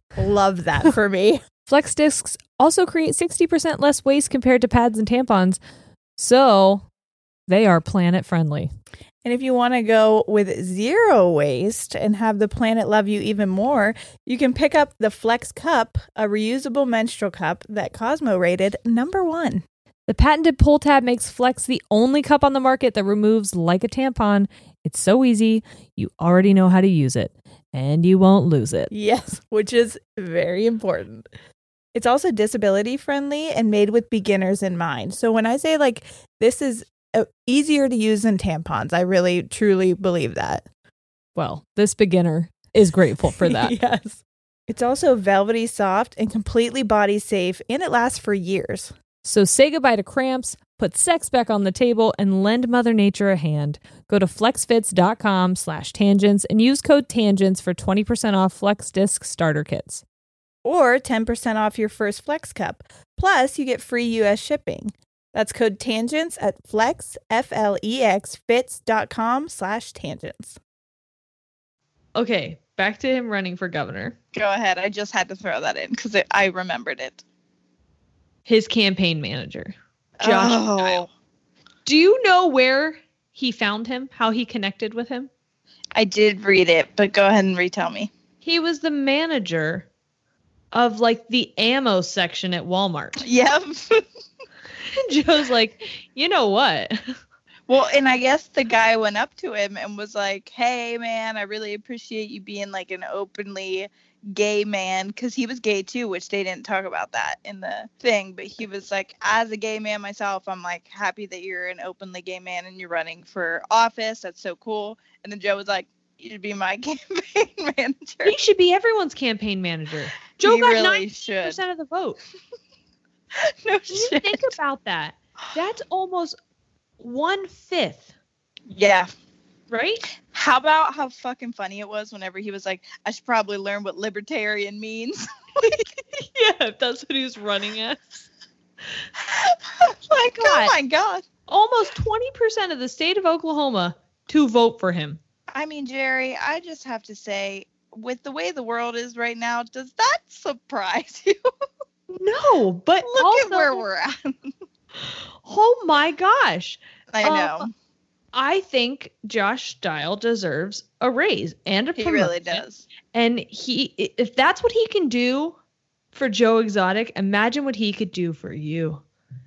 [0.17, 1.41] love that for me.
[1.67, 5.57] Flex discs also create 60% less waste compared to pads and tampons,
[6.17, 6.81] so
[7.47, 8.69] they are planet friendly.
[9.23, 13.21] And if you want to go with zero waste and have the planet love you
[13.21, 13.93] even more,
[14.25, 19.23] you can pick up the Flex Cup, a reusable menstrual cup that Cosmo rated number
[19.23, 19.63] one.
[20.07, 23.83] The patented pull tab makes Flex the only cup on the market that removes like
[23.83, 24.47] a tampon.
[24.83, 25.63] It's so easy,
[25.95, 27.31] you already know how to use it,
[27.73, 28.89] and you won't lose it.
[28.91, 31.27] Yes, which is very important.
[31.93, 35.13] It's also disability friendly and made with beginners in mind.
[35.13, 36.03] So when I say like
[36.39, 40.65] this is uh, easier to use than tampons, I really truly believe that.
[41.35, 43.81] Well, this beginner is grateful for that.
[43.81, 44.23] yes.
[44.67, 48.93] It's also velvety soft and completely body safe and it lasts for years.
[49.23, 53.29] So say goodbye to cramps, put sex back on the table, and lend Mother Nature
[53.29, 53.77] a hand.
[54.07, 59.63] Go to flexfits.com slash tangents and use code tangents for 20% off Flex Disc starter
[59.63, 60.03] kits.
[60.63, 62.83] Or 10% off your first Flex Cup.
[63.15, 64.91] Plus, you get free US shipping.
[65.35, 70.59] That's code tangents at flex, F L E X, fits.com slash tangents.
[72.15, 74.17] Okay, back to him running for governor.
[74.33, 74.79] Go ahead.
[74.79, 77.23] I just had to throw that in because I remembered it.
[78.43, 79.75] His campaign manager,
[80.23, 80.51] Josh.
[80.51, 81.09] Oh.
[81.85, 82.95] Do you know where
[83.31, 84.09] he found him?
[84.11, 85.29] How he connected with him?
[85.93, 88.11] I did read it, but go ahead and retell me.
[88.39, 89.89] He was the manager
[90.71, 93.21] of like the ammo section at Walmart.
[93.25, 93.63] Yep.
[95.09, 95.81] Joe's like,
[96.15, 96.91] you know what?
[97.67, 101.37] well, and I guess the guy went up to him and was like, "Hey, man,
[101.37, 103.87] I really appreciate you being like an openly
[104.33, 107.89] gay man because he was gay too, which they didn't talk about that in the
[107.99, 108.33] thing.
[108.33, 111.79] But he was like, as a gay man myself, I'm like happy that you're an
[111.81, 114.21] openly gay man and you're running for office.
[114.21, 114.97] That's so cool.
[115.23, 118.23] And then Joe was like, you should be my campaign manager.
[118.25, 120.05] He should be everyone's campaign manager.
[120.37, 121.43] Joe He got really nine should.
[121.45, 122.19] percent of the vote.
[123.65, 124.23] no When you shit.
[124.23, 125.15] think about that,
[125.55, 126.35] that's almost
[126.97, 128.13] one fifth.
[128.65, 129.07] Yeah.
[129.71, 130.19] Right?
[130.31, 133.83] How about how fucking funny it was whenever he was like, I should probably learn
[133.83, 135.27] what libertarian means.
[135.63, 137.97] yeah, if that's what he was running as.
[140.11, 141.23] like, oh my god.
[141.47, 143.95] Almost 20% of the state of Oklahoma
[144.29, 145.19] to vote for him.
[145.53, 147.65] I mean, Jerry, I just have to say,
[147.95, 151.35] with the way the world is right now, does that surprise you?
[152.19, 154.15] No, but Look also, at where we're at.
[155.45, 156.79] Oh my gosh.
[157.13, 157.73] I Uh, know.
[158.33, 162.13] I think Josh Dial deserves a raise and a promotion.
[162.13, 162.87] he really does.
[163.13, 165.55] And he if that's what he can do
[166.11, 169.01] for Joe Exotic, imagine what he could do for you.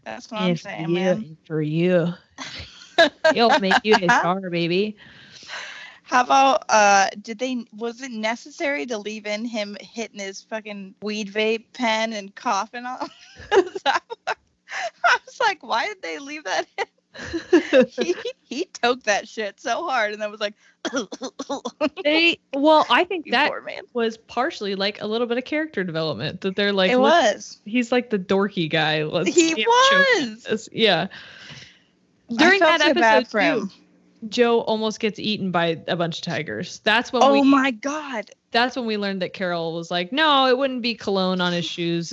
[0.04, 1.36] That's what I'm saying, you- man.
[1.46, 2.12] For you.
[3.32, 4.96] He'll make you a star, baby.
[6.02, 10.94] How about uh did they was it necessary to leave in him hitting his fucking
[11.02, 13.08] weed vape pen and coughing on?
[13.50, 14.36] Was that what-
[15.04, 16.84] I was like, why did they leave that in?
[17.92, 20.54] He he took that shit so hard and then was like
[22.04, 23.82] They well, I think that man.
[23.92, 27.60] was partially like a little bit of character development that they're like it was.
[27.64, 29.04] he's like the dorky guy.
[29.04, 30.68] Let's He see him choke was.
[30.72, 31.08] Yeah.
[32.34, 33.70] During that so episode too.
[34.28, 36.80] Joe almost gets eaten by a bunch of tigers.
[36.80, 38.30] That's when Oh we my god.
[38.50, 41.64] that's when we learned that Carole was like, no, it wouldn't be cologne on his
[41.66, 42.12] shoes.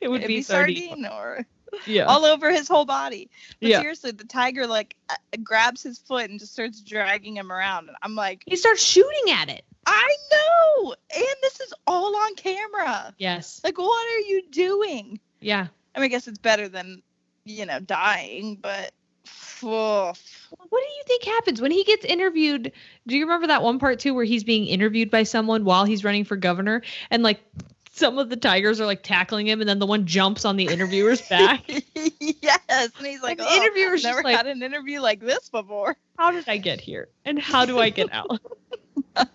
[0.00, 0.88] it would It'd be, be sardine.
[0.88, 1.46] sardine or
[1.86, 2.04] Yeah.
[2.04, 3.30] all over his whole body.
[3.60, 3.80] But Yeah.
[3.80, 7.88] seriously, the tiger like uh, grabs his foot and just starts dragging him around.
[7.88, 9.64] And I'm like, he starts shooting at it.
[9.86, 13.14] I know, and this is all on camera.
[13.18, 13.60] Yes.
[13.64, 15.18] Like, what are you doing?
[15.40, 15.68] Yeah.
[15.94, 17.02] I mean, I guess it's better than
[17.44, 18.92] you know dying, but
[19.62, 20.12] oh,
[20.50, 22.72] What do you think happens when he gets interviewed?
[23.06, 26.04] Do you remember that one part too where he's being interviewed by someone while he's
[26.04, 27.40] running for governor and like
[27.98, 30.66] some of the tigers are like tackling him and then the one jumps on the
[30.66, 31.62] interviewer's back?
[31.68, 35.48] yes, and he's like, the oh, interviewer's never just like- had an interview like this
[35.48, 35.96] before.
[36.16, 37.08] How did I get here?
[37.24, 38.40] And how do I get out?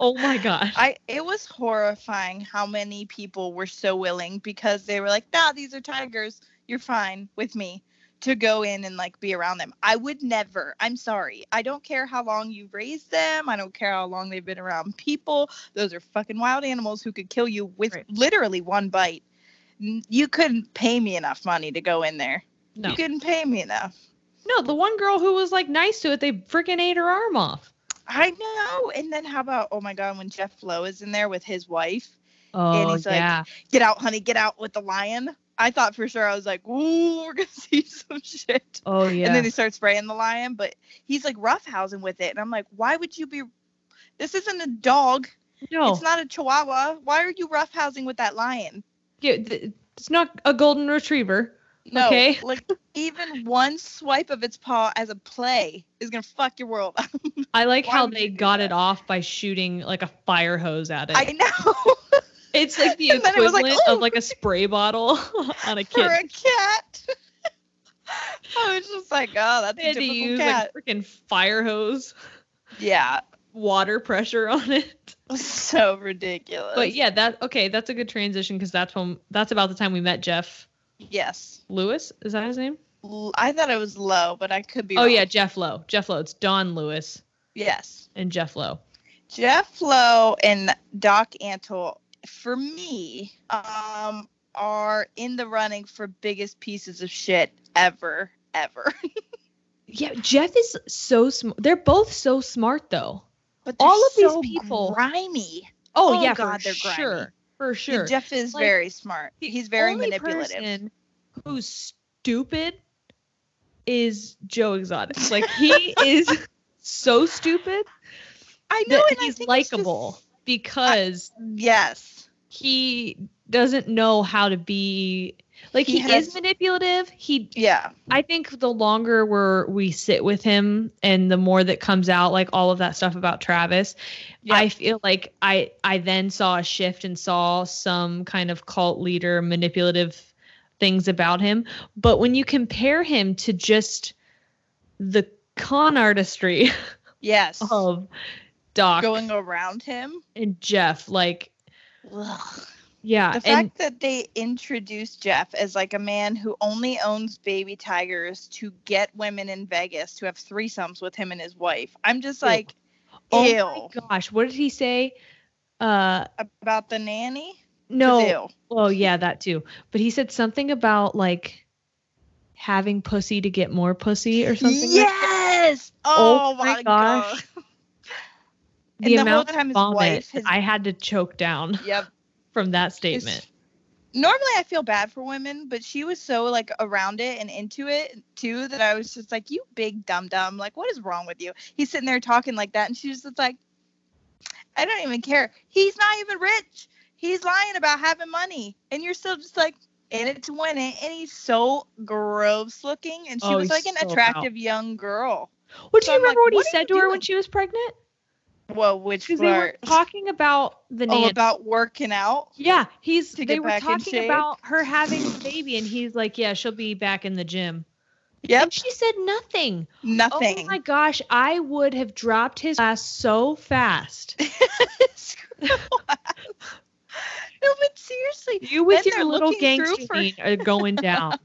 [0.00, 0.72] oh my gosh.
[0.76, 5.52] I it was horrifying how many people were so willing because they were like, nah,
[5.52, 6.40] these are tigers.
[6.66, 7.82] You're fine with me
[8.24, 9.72] to go in and like be around them.
[9.82, 10.74] I would never.
[10.80, 11.44] I'm sorry.
[11.52, 13.48] I don't care how long you raised them.
[13.48, 15.50] I don't care how long they've been around people.
[15.74, 18.06] Those are fucking wild animals who could kill you with Right.
[18.08, 19.22] literally one bite.
[19.78, 22.42] You couldn't pay me enough money to go in there.
[22.76, 22.88] No.
[22.90, 23.96] You couldn't pay me enough.
[24.46, 27.36] No, the one girl who was like nice to it, they freaking ate her arm
[27.36, 27.72] off.
[28.06, 28.90] I know.
[28.90, 31.68] And then how about oh my god when Jeff Lowe is in there with his
[31.68, 32.08] wife?
[32.54, 33.44] Oh he's like, yeah.
[33.70, 35.34] get out, honey, get out with the lion.
[35.58, 38.80] I thought for sure I was like, ooh, we're gonna see some shit.
[38.86, 39.26] oh yeah.
[39.26, 40.74] And then he starts spraying the lion, but
[41.04, 43.42] he's like roughhousing with it, and I'm like, why would you be?
[44.18, 45.28] This isn't a dog.
[45.70, 46.96] no, It's not a chihuahua.
[47.04, 48.82] Why are you roughhousing with that lion?
[49.20, 51.52] Yeah, th- it's not a golden retriever.
[51.92, 52.38] No, Okay.
[52.42, 56.94] like even one swipe of its paw as a play is gonna fuck your world
[56.96, 57.10] up.
[57.52, 58.66] I like Why how they got that?
[58.66, 61.16] it off by shooting like a fire hose at it.
[61.16, 61.94] I know.
[62.54, 65.18] it's like the equivalent like, of like a spray bottle
[65.66, 66.24] on a cat For kid.
[66.24, 67.06] a cat.
[68.58, 70.70] I was just like, oh, that's They a had to use cat.
[70.74, 72.14] like freaking fire hose,
[72.78, 73.20] yeah,
[73.52, 75.16] water pressure on it.
[75.36, 76.72] so ridiculous.
[76.74, 77.68] But yeah, that okay.
[77.68, 81.62] That's a good transition because that's when that's about the time we met Jeff yes.
[81.68, 82.12] Lewis.
[82.22, 82.78] Is that his name?
[83.36, 84.96] I thought it was low, but I could be.
[84.96, 85.10] Oh wrong.
[85.10, 85.84] yeah, Jeff Lowe.
[85.88, 86.20] Jeff Lowe.
[86.20, 87.22] It's Don Lewis
[87.54, 88.08] Yes.
[88.14, 88.78] and Jeff Lowe.
[89.28, 97.02] Jeff Lowe and Doc Antle, for me, um, are in the running for biggest pieces
[97.02, 98.92] of shit ever, ever.
[99.86, 101.62] Yeah, Jeff is so smart.
[101.62, 103.22] They're both so smart though.
[103.64, 105.70] But All of these people- grimy.
[105.94, 106.96] Oh, Oh, yeah, God, for they're grimy.
[106.96, 108.04] sure, for sure.
[108.06, 109.32] Jeff is Like, very smart.
[109.40, 110.50] He's very only manipulative.
[110.56, 110.90] person
[111.44, 112.74] who's stupid
[113.86, 115.30] is Joe Exotic.
[115.30, 116.28] Like he is
[116.80, 117.84] so stupid
[118.70, 120.12] I know, that and he's likable.
[120.12, 122.28] just- because Yes.
[122.48, 123.16] he
[123.50, 125.34] doesn't know how to be
[125.72, 127.08] like He he, has- is manipulative.
[127.10, 127.90] He Yeah.
[128.10, 132.32] I think the longer we're we sit with him and the more that comes out,
[132.32, 133.94] like all of that stuff about Travis,
[134.42, 134.54] Yeah.
[134.56, 139.00] I feel like I I then saw a shift and saw some kind of cult
[139.00, 140.20] leader manipulative
[140.80, 141.64] things about him.
[141.96, 144.14] But when you compare him to just
[144.98, 145.26] the
[145.56, 146.70] con artistry
[147.20, 147.62] Yes.
[147.70, 148.06] of
[148.74, 150.12] Doc Going around him.
[150.36, 151.50] and Jeff, like
[152.12, 152.66] Ugh.
[153.02, 157.38] yeah, The and fact that they introduced Jeff as like a man who only owns
[157.38, 161.94] baby tigers to get women in Vegas to have threesomes with him and his wife.
[162.02, 162.48] I'm just Ew.
[162.48, 162.74] like,
[163.32, 163.64] oh ew.
[163.64, 165.12] my gosh, what did he say?
[165.80, 166.26] Uh
[166.62, 167.54] About the nanny?
[167.88, 168.26] no.
[168.26, 168.48] Ew.
[168.70, 169.62] Well, yeah, that too.
[169.92, 171.64] But he said something about like
[172.54, 174.90] having pussy to get more pussy or something.
[174.90, 175.66] like that.
[175.68, 175.92] Yes.
[176.04, 177.46] Oh, Oh my my gosh.
[177.56, 177.64] god.
[179.00, 181.78] The the whole amount time of his vomit wife has- I had to choke down
[181.86, 182.06] Yep.
[182.52, 183.46] from that statement.
[184.14, 187.88] Normally I feel bad for women, but she was so like around it and into
[187.88, 190.56] it too that I was just like, "You big dumb dumb!
[190.56, 193.38] Like, what is wrong with you?" He's sitting there talking like that, and she's just
[193.38, 193.56] like,
[194.76, 195.52] "I don't even care.
[195.68, 196.88] He's not even rich.
[197.16, 199.74] He's lying about having money, and you're still just like
[200.10, 203.86] in it to win it." And he's so gross looking, and she Oh, was like
[203.86, 205.50] an so attractive young girl.
[205.90, 207.34] What do So you I'm like, remember what he what said to her when she
[207.34, 207.94] was pregnant?
[208.68, 212.48] Whoa, which Because they were talking about the Oh, about working out.
[212.56, 216.72] yeah, he's they were talking about her having a baby, and he's like, "Yeah, she'll
[216.72, 217.84] be back in the gym."
[218.42, 218.62] Yep.
[218.62, 219.86] And she said nothing.
[220.02, 220.58] Nothing.
[220.60, 224.40] Oh my gosh, I would have dropped his ass so fast.
[227.62, 230.12] No, but seriously, You with then your little gangster
[230.42, 231.34] are going down.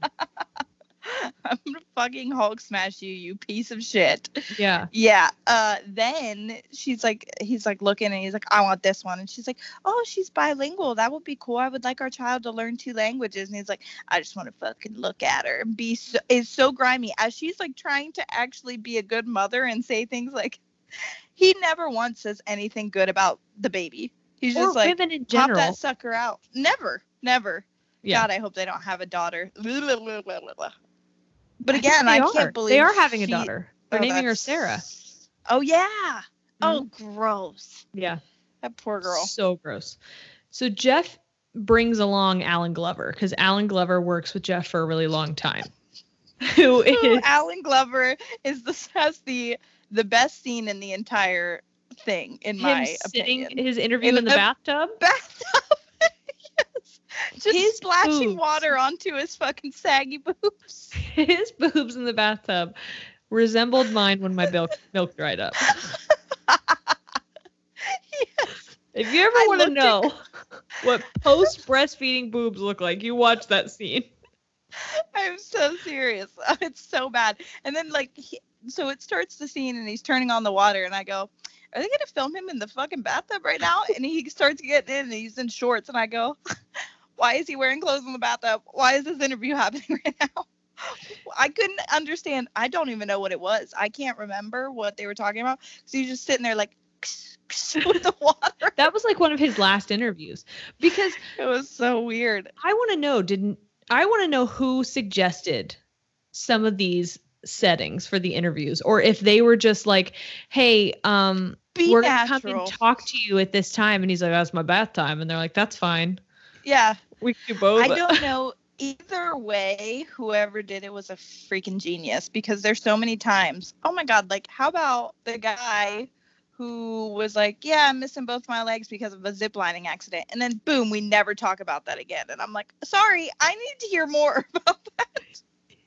[1.44, 4.28] I'm gonna fucking Hulk smash you, you piece of shit.
[4.58, 4.86] yeah.
[4.92, 5.30] Yeah.
[5.46, 9.18] Uh then she's like he's like looking and he's like, I want this one.
[9.18, 10.94] And she's like, Oh, she's bilingual.
[10.94, 11.58] That would be cool.
[11.58, 13.48] I would like our child to learn two languages.
[13.48, 16.48] And he's like, I just want to fucking look at her and be so is
[16.48, 17.12] so grimy.
[17.18, 20.58] As she's like trying to actually be a good mother and say things like
[21.34, 24.12] he never once says anything good about the baby.
[24.40, 26.40] He's Or just like women in pop that sucker out.
[26.54, 27.02] Never.
[27.22, 27.64] Never.
[28.02, 28.22] Yeah.
[28.22, 29.52] God, I hope they don't have a daughter.
[31.64, 33.68] But again, they I can't believe they are having a daughter.
[33.90, 34.82] They're Oh, naming her Sarah.
[35.48, 36.20] Oh yeah.
[36.62, 37.14] Oh, mm-hmm.
[37.14, 37.86] gross.
[37.94, 38.18] Yeah.
[38.62, 39.24] That poor girl.
[39.24, 39.98] So gross.
[40.50, 41.18] So Jeff
[41.54, 45.64] brings along Allen Glover because Allen Glover works with Jeff for a really long time.
[46.56, 49.58] Who is Allen Glover is the has the
[49.90, 51.60] the best scene in the entire
[52.04, 53.66] thing, in him my sitting opinion.
[53.66, 54.88] his interview In in, the a bathtub?
[55.00, 55.69] bathtub.
[57.34, 58.40] Just His splashing boobs.
[58.40, 60.90] water onto his fucking saggy boobs.
[61.14, 62.74] His boobs in the bathtub
[63.30, 65.54] resembled mine when my milk milk dried up.
[68.38, 68.76] yes.
[68.94, 70.12] If you ever want to looked at- know
[70.82, 74.04] what post breastfeeding boobs look like, you watch that scene.
[75.14, 76.30] I'm so serious.
[76.60, 77.38] It's so bad.
[77.64, 80.84] And then like he, so it starts the scene and he's turning on the water
[80.84, 81.28] and I go,
[81.74, 83.82] Are they gonna film him in the fucking bathtub right now?
[83.94, 86.36] And he starts getting in and he's in shorts and I go,
[87.20, 88.62] Why is he wearing clothes in the bathtub?
[88.72, 90.46] Why is this interview happening right now?
[91.36, 92.48] I couldn't understand.
[92.56, 93.74] I don't even know what it was.
[93.78, 95.58] I can't remember what they were talking about.
[95.84, 96.70] So he's just sitting there like
[97.74, 98.72] with the water.
[98.76, 100.46] That was like one of his last interviews
[100.80, 102.50] because It was so weird.
[102.64, 103.58] I want to know didn't
[103.90, 105.76] I want to know who suggested
[106.32, 110.12] some of these settings for the interviews or if they were just like
[110.48, 114.22] hey um Be we're gonna come and talk to you at this time and he's
[114.22, 116.18] like that's my bath time and they're like that's fine
[116.64, 116.94] Yeah.
[117.22, 118.54] we do both I don't know.
[118.78, 123.74] Either way, whoever did it was a freaking genius because there's so many times.
[123.84, 126.08] Oh my god, like how about the guy
[126.52, 130.24] who was like, Yeah, I'm missing both my legs because of a zip lining accident.
[130.30, 132.26] And then boom, we never talk about that again.
[132.30, 135.42] And I'm like, sorry, I need to hear more about that.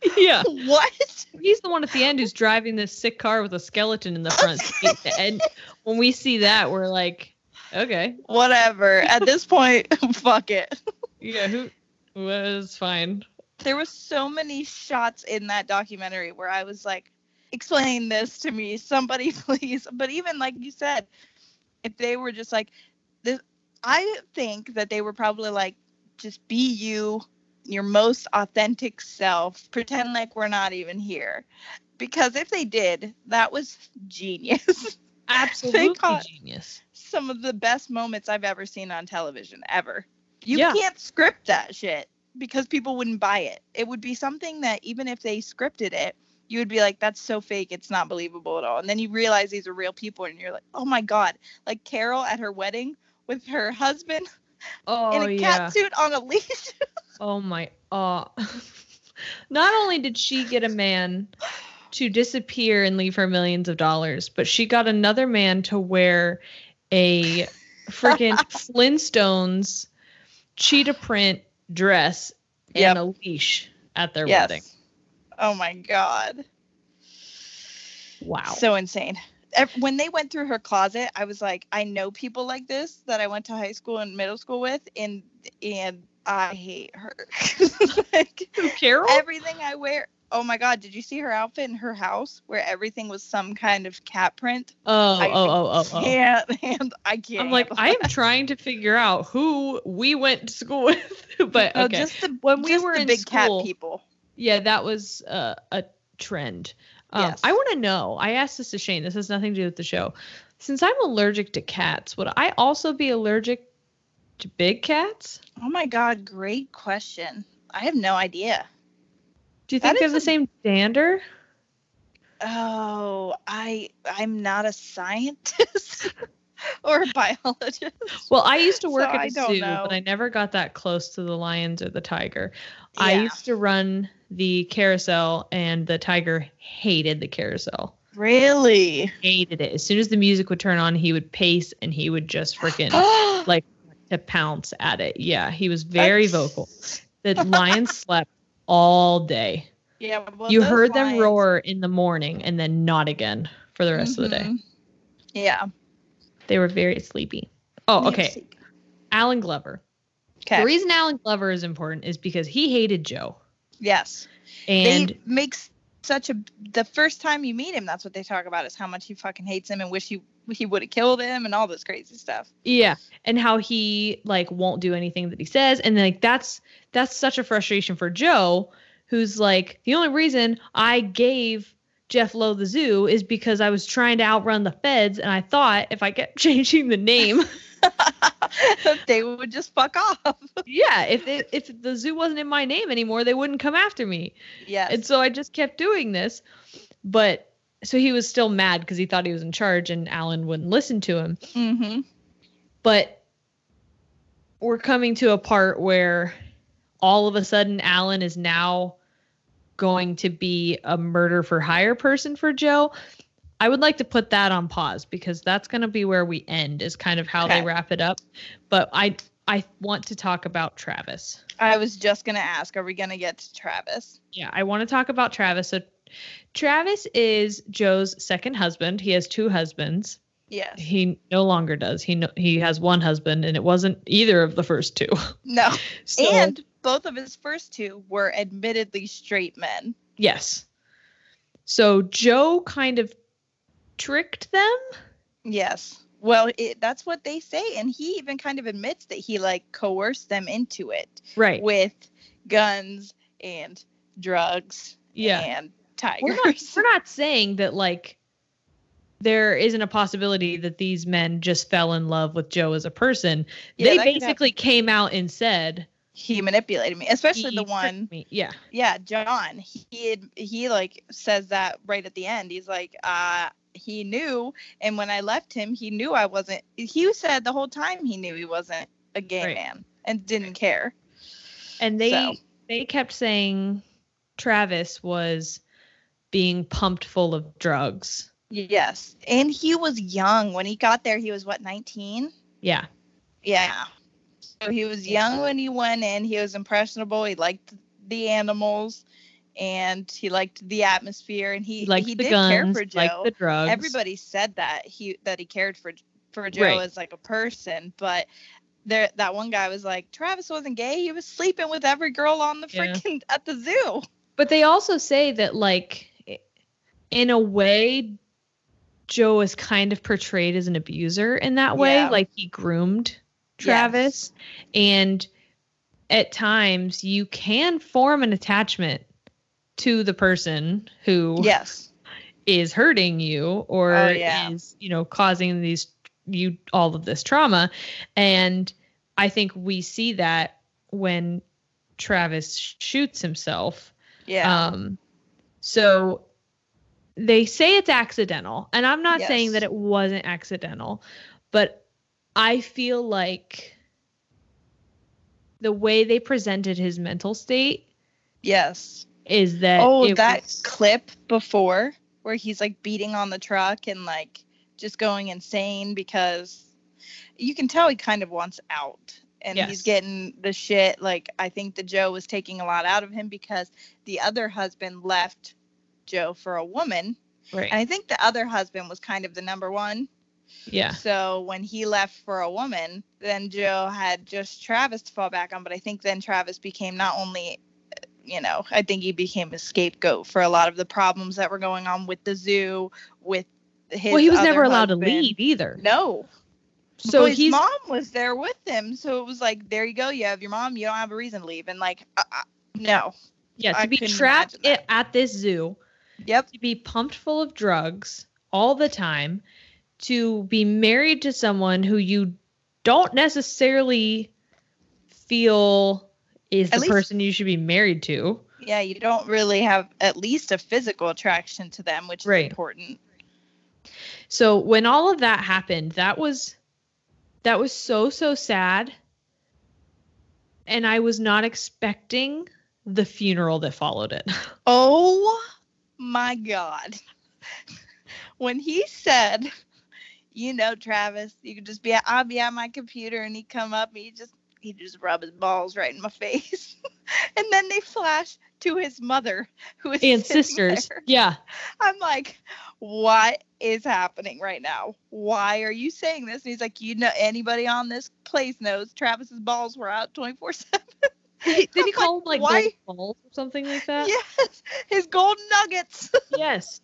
[0.17, 1.25] yeah What?
[1.41, 4.23] he's the one at the end who's driving this sick car with a skeleton in
[4.23, 5.41] the front seat and
[5.83, 7.33] when we see that we're like
[7.73, 9.01] okay Whatever.
[9.01, 10.81] At this point, fuck it.
[11.23, 11.69] Yeah who
[12.15, 13.23] was fine
[13.59, 17.11] there was so many shots in that documentary where I was like,
[17.51, 19.87] explain this to me, somebody please.
[19.91, 21.07] But even like you said,
[21.83, 22.69] if they were just like
[23.23, 23.39] this
[23.83, 25.75] I think that they were probably like,
[26.17, 27.21] just be you,
[27.65, 31.43] your most authentic self, pretend like we're not even here.
[31.97, 34.97] Because if they did, that was genius.
[35.29, 40.05] absolutely genius Some of the best moments I've ever seen on television ever.
[40.45, 40.73] You Yeah.
[40.73, 43.61] can't script that shit because people wouldn't buy it.
[43.73, 46.15] It would be something that even if they scripted it,
[46.47, 47.69] you would be like, that's so fake.
[47.71, 48.79] It's not believable at all.
[48.79, 51.33] And then you realize these are real people and you're like, oh my God.
[51.65, 52.95] Like Carole at her wedding
[53.27, 54.27] with her husband
[54.87, 56.73] oh in a yeah cat suit on a leash.
[57.19, 58.25] Oh my uh
[59.49, 61.27] Not only did she get a man
[61.91, 66.41] to disappear and leave her millions of dollars, but she got another man to wear
[66.91, 67.47] a
[67.89, 69.87] freaking Flintstones
[70.55, 71.41] cheetah print
[71.71, 72.31] dress
[72.75, 72.97] and Yep.
[72.97, 74.49] a leash at their yes.
[74.49, 74.63] wedding.
[75.37, 76.45] Oh my God.
[78.21, 78.53] Wow.
[78.57, 79.17] So insane.
[79.79, 83.21] When they went through her closet, I was like, I know people like this that
[83.21, 85.21] I went to high school and middle school with, and
[85.61, 87.13] and I hate her.
[88.13, 89.05] like Carole?
[89.11, 90.07] everything I wear.
[90.33, 93.53] Oh my god, did you see her outfit in her house where everything was some
[93.53, 94.73] kind of cat print?
[94.85, 96.01] oh, I oh, oh, oh, oh.
[96.03, 97.41] Can't and I can't.
[97.45, 101.25] I'm like, I am trying to figure out who we went to school with.
[101.37, 101.99] but No, okay.
[101.99, 104.01] just the When we were the in big school- cat people.
[104.35, 105.83] Yeah, that was uh, a
[106.17, 106.73] trend.
[107.11, 107.41] Um, Yes.
[107.43, 108.17] I want to know.
[108.19, 109.03] I asked this to Shane.
[109.03, 110.15] This has nothing to do with the show.
[110.57, 113.69] Since I'm allergic to cats, would I also be allergic
[114.39, 115.39] to big cats?
[115.61, 117.45] Oh my god, great question.
[117.69, 118.65] I have no idea.
[119.67, 121.21] Do you think they have the same dander?
[122.41, 126.13] Oh, I I'm not a scientist
[126.83, 127.93] or a biologist.
[128.29, 129.81] Well, I used to work So at a zoo, know.
[129.83, 132.51] but I never got that close to the lions or the tiger.
[132.97, 137.97] I used to run the carousel, and the tiger hated the carousel.
[138.15, 139.11] Really?
[139.21, 139.73] Hated it.
[139.73, 142.57] As soon as the music would turn on, he would pace and he would just
[142.57, 142.91] freaking
[143.47, 143.65] like
[144.11, 145.19] to pounce at it.
[145.19, 146.69] Yeah, he was very That's- vocal.
[147.23, 148.29] The lions slept
[148.65, 149.69] all day.
[149.99, 150.25] Yeah.
[150.37, 154.17] Well, you heard them roar in the morning and then not again for the rest
[154.17, 154.43] of the day.
[154.43, 154.63] Mhm.
[155.33, 155.67] Yeah.
[156.47, 157.49] They were very sleepy.
[157.87, 158.45] Oh, okay.
[159.11, 159.81] Allen Glover.
[160.39, 160.59] Okay.
[160.59, 163.37] The reason Allen Glover is important is because he hated Joe.
[163.79, 164.27] yes.
[164.67, 165.69] And they makes
[166.03, 166.35] such a
[166.73, 169.13] the first time you meet him, that's what they talk about is how much he
[169.13, 172.15] fucking hates him and wish he he would have killed him and all this crazy
[172.15, 172.49] stuff.
[172.63, 177.15] yeah, and how he like won't do anything that he says and like that's that's
[177.15, 178.71] such a frustration for Joe
[179.07, 181.73] who's like the only reason I gave
[182.09, 185.41] Jeff Lowe the zoo is because I was trying to outrun the feds and I
[185.41, 187.41] thought if I kept changing the name
[189.07, 190.37] they would just fuck off.
[190.65, 194.05] yeah, if it, if the zoo wasn't in my name anymore, they wouldn't come after
[194.05, 194.33] me.
[194.67, 194.87] Yeah.
[194.89, 196.41] And so I just kept doing this.
[197.03, 197.52] But
[197.83, 200.69] so he was still mad because he thought he was in charge and Allen wouldn't
[200.69, 201.37] listen to him.
[201.53, 202.01] mm-hmm.
[202.81, 203.23] But
[204.59, 206.33] we're coming to a part where
[207.01, 208.95] all of a sudden Allen is now
[209.77, 212.91] going to be a murder for hire person for Joe.
[213.59, 216.43] I would like to put that on pause because that's going to be where we
[216.47, 217.59] end is kind of how Okay.
[217.59, 218.19] they wrap it up.
[218.69, 219.15] But I
[219.47, 221.43] I want to talk about Travis.
[221.59, 224.21] I was just gonna ask, are we gonna get to Travis?
[224.31, 225.67] Yeah, I want to talk about Travis.
[225.69, 225.79] So
[226.53, 229.01] Travis is Joe's second husband.
[229.01, 230.19] He has two husbands.
[230.49, 230.79] Yes.
[230.79, 232.03] He no longer does.
[232.03, 235.07] He no, he has one husband and it wasn't either of the first two.
[235.45, 235.69] No.
[236.05, 239.95] So and both of his first two were admittedly straight men.
[240.17, 240.65] yes.
[241.65, 243.13] So Joe kind of
[243.97, 244.77] tricked them.
[245.45, 246.03] Yes.
[246.19, 249.71] Well, it, that's what they say, and he even kind of admits that he like
[249.71, 251.61] coerced them into it Right.
[251.61, 251.93] with
[252.47, 253.81] guns and
[254.19, 255.39] drugs Yeah.
[255.39, 255.71] and
[256.03, 256.21] tigers.
[256.23, 258.17] We're not we're not saying that like
[259.21, 262.91] there isn't a possibility that these men just fell in love with Joe as a
[262.91, 263.45] person.
[263.77, 268.07] Yeah, they basically came out and said he manipulated me, especially "He the one.
[268.11, 268.51] me." Yeah.
[268.71, 269.57] Yeah, John.
[269.57, 272.51] He had, he like says that right at the end.
[272.51, 276.61] He's like, uh, he knew, and when I left him, he knew I wasn't.
[276.75, 279.55] He said the whole time he knew he wasn't a gay Right.
[279.55, 280.93] man and didn't care.
[281.79, 282.35] and they So-
[282.69, 283.81] they kept saying
[284.37, 285.59] Travis was
[286.33, 288.31] being pumped full of drugs.
[288.49, 291.17] Yes, and he was young when he got there.
[291.17, 292.31] He was what, nineteen?
[292.59, 292.85] Yeah.
[293.43, 293.85] Yeah.
[294.61, 296.25] So he was young when he went in.
[296.25, 297.23] He was impressionable.
[297.23, 297.73] He liked
[298.07, 299.05] the animals,
[299.59, 301.53] and he liked the atmosphere.
[301.53, 302.97] And he He liked he the did care for Joe.
[302.99, 303.71] liked the drugs.
[303.71, 305.93] Everybody said that he that he cared for
[306.31, 306.81] for Joe Right.
[306.81, 308.25] as like a person, but
[308.85, 311.01] there that one guy was like Travis wasn't gay.
[311.01, 312.85] He was sleeping with every girl on the Yeah.
[312.85, 314.01] freaking at the zoo.
[314.35, 316.12] But they also say that like i-
[317.13, 318.17] in a way
[319.07, 322.09] Joe is kind of portrayed as an abuser in that way, Yeah.
[322.09, 323.15] like he groomed
[323.57, 324.31] Travis
[324.73, 325.25] and
[326.09, 329.03] at times you can form an attachment
[329.77, 331.91] to the person who Yes.
[332.45, 334.49] is hurting you or Oh, yeah.
[334.49, 335.87] is you know causing these
[336.25, 337.69] you all of this trauma
[338.15, 338.71] and
[339.17, 340.57] i think we see that
[340.89, 341.41] when
[341.97, 343.93] travis shoots himself
[344.25, 344.69] Yeah.
[344.71, 344.97] um
[345.61, 346.25] so
[347.15, 351.01] they say it's accidental and i'm not saying that it wasn't accidental
[351.51, 351.85] but
[352.35, 353.75] i feel like
[355.61, 357.87] the way they presented his mental state
[358.41, 359.05] yes.
[359.25, 364.05] is that oh, that was- clip before where he's like beating on the truck and
[364.05, 364.43] like
[364.77, 366.65] just going insane because
[367.37, 369.19] you can tell he kind of wants out.
[369.41, 369.69] And Yes.
[369.69, 371.01] he's getting the shit.
[371.01, 373.69] Like, I think the Joe was taking a lot out of him because
[374.05, 375.55] the other husband left
[376.05, 377.15] Joe for a woman.
[377.51, 380.07] right And I think the other husband was kind of the number one.
[380.65, 385.29] yeah So when he left for a woman, then Joe had just Travis to fall
[385.29, 385.63] back on.
[385.63, 387.59] But I think then Travis became not only,
[388.23, 391.51] you know, I think he became a scapegoat for a lot of the problems that
[391.51, 393.45] were going on with the zoo, with
[393.89, 394.11] his.
[394.11, 396.27] well he was never allowed to leave either No.
[396.97, 400.09] So his mom was there with him, so it was like, there you go.
[400.09, 400.77] You have your mom.
[400.77, 401.67] You don't have a reason to leave.
[401.67, 402.41] And like, uh, uh,
[402.75, 403.13] no.
[403.57, 405.75] yeah I to be trapped at this zoo
[406.25, 406.51] Yep.
[406.51, 409.41] to be pumped full of drugs all the time,
[409.99, 412.33] to be married to someone who you
[412.83, 414.31] don't necessarily
[415.09, 416.09] feel
[416.51, 418.39] is At the least- person you should be married to.
[418.59, 422.49] Yeah, you don't really have at least a physical attraction to them, which is Right.
[422.49, 422.99] important.
[424.29, 426.55] So when all of that happened, that was
[427.43, 428.93] that was so so sad.
[430.65, 432.47] And I was not expecting
[432.85, 434.23] the funeral that followed it.
[434.65, 435.41] Oh
[436.03, 436.95] my God.
[438.37, 439.51] When he said,
[440.33, 443.73] you know, Travis, you could just be, I'll be at my computer and he'd come
[443.73, 446.75] up and he just, he'd just rub his balls right in my face.
[447.37, 449.47] and then they flash to his mother
[449.77, 450.87] who is and sisters.
[450.87, 451.03] there.
[451.05, 451.35] Yeah.
[451.79, 452.41] I'm like,
[452.79, 454.95] what is happening right now?
[455.09, 456.43] Why are you saying this?
[456.43, 460.53] And he's like, you know, anybody on this place knows Travis's balls were out 24
[460.53, 460.81] 7.
[461.45, 462.69] Did he, call them like why?
[462.85, 464.07] balls or something like that?
[464.07, 466.09] Yes, his gold nuggets.
[466.37, 466.81] Yes.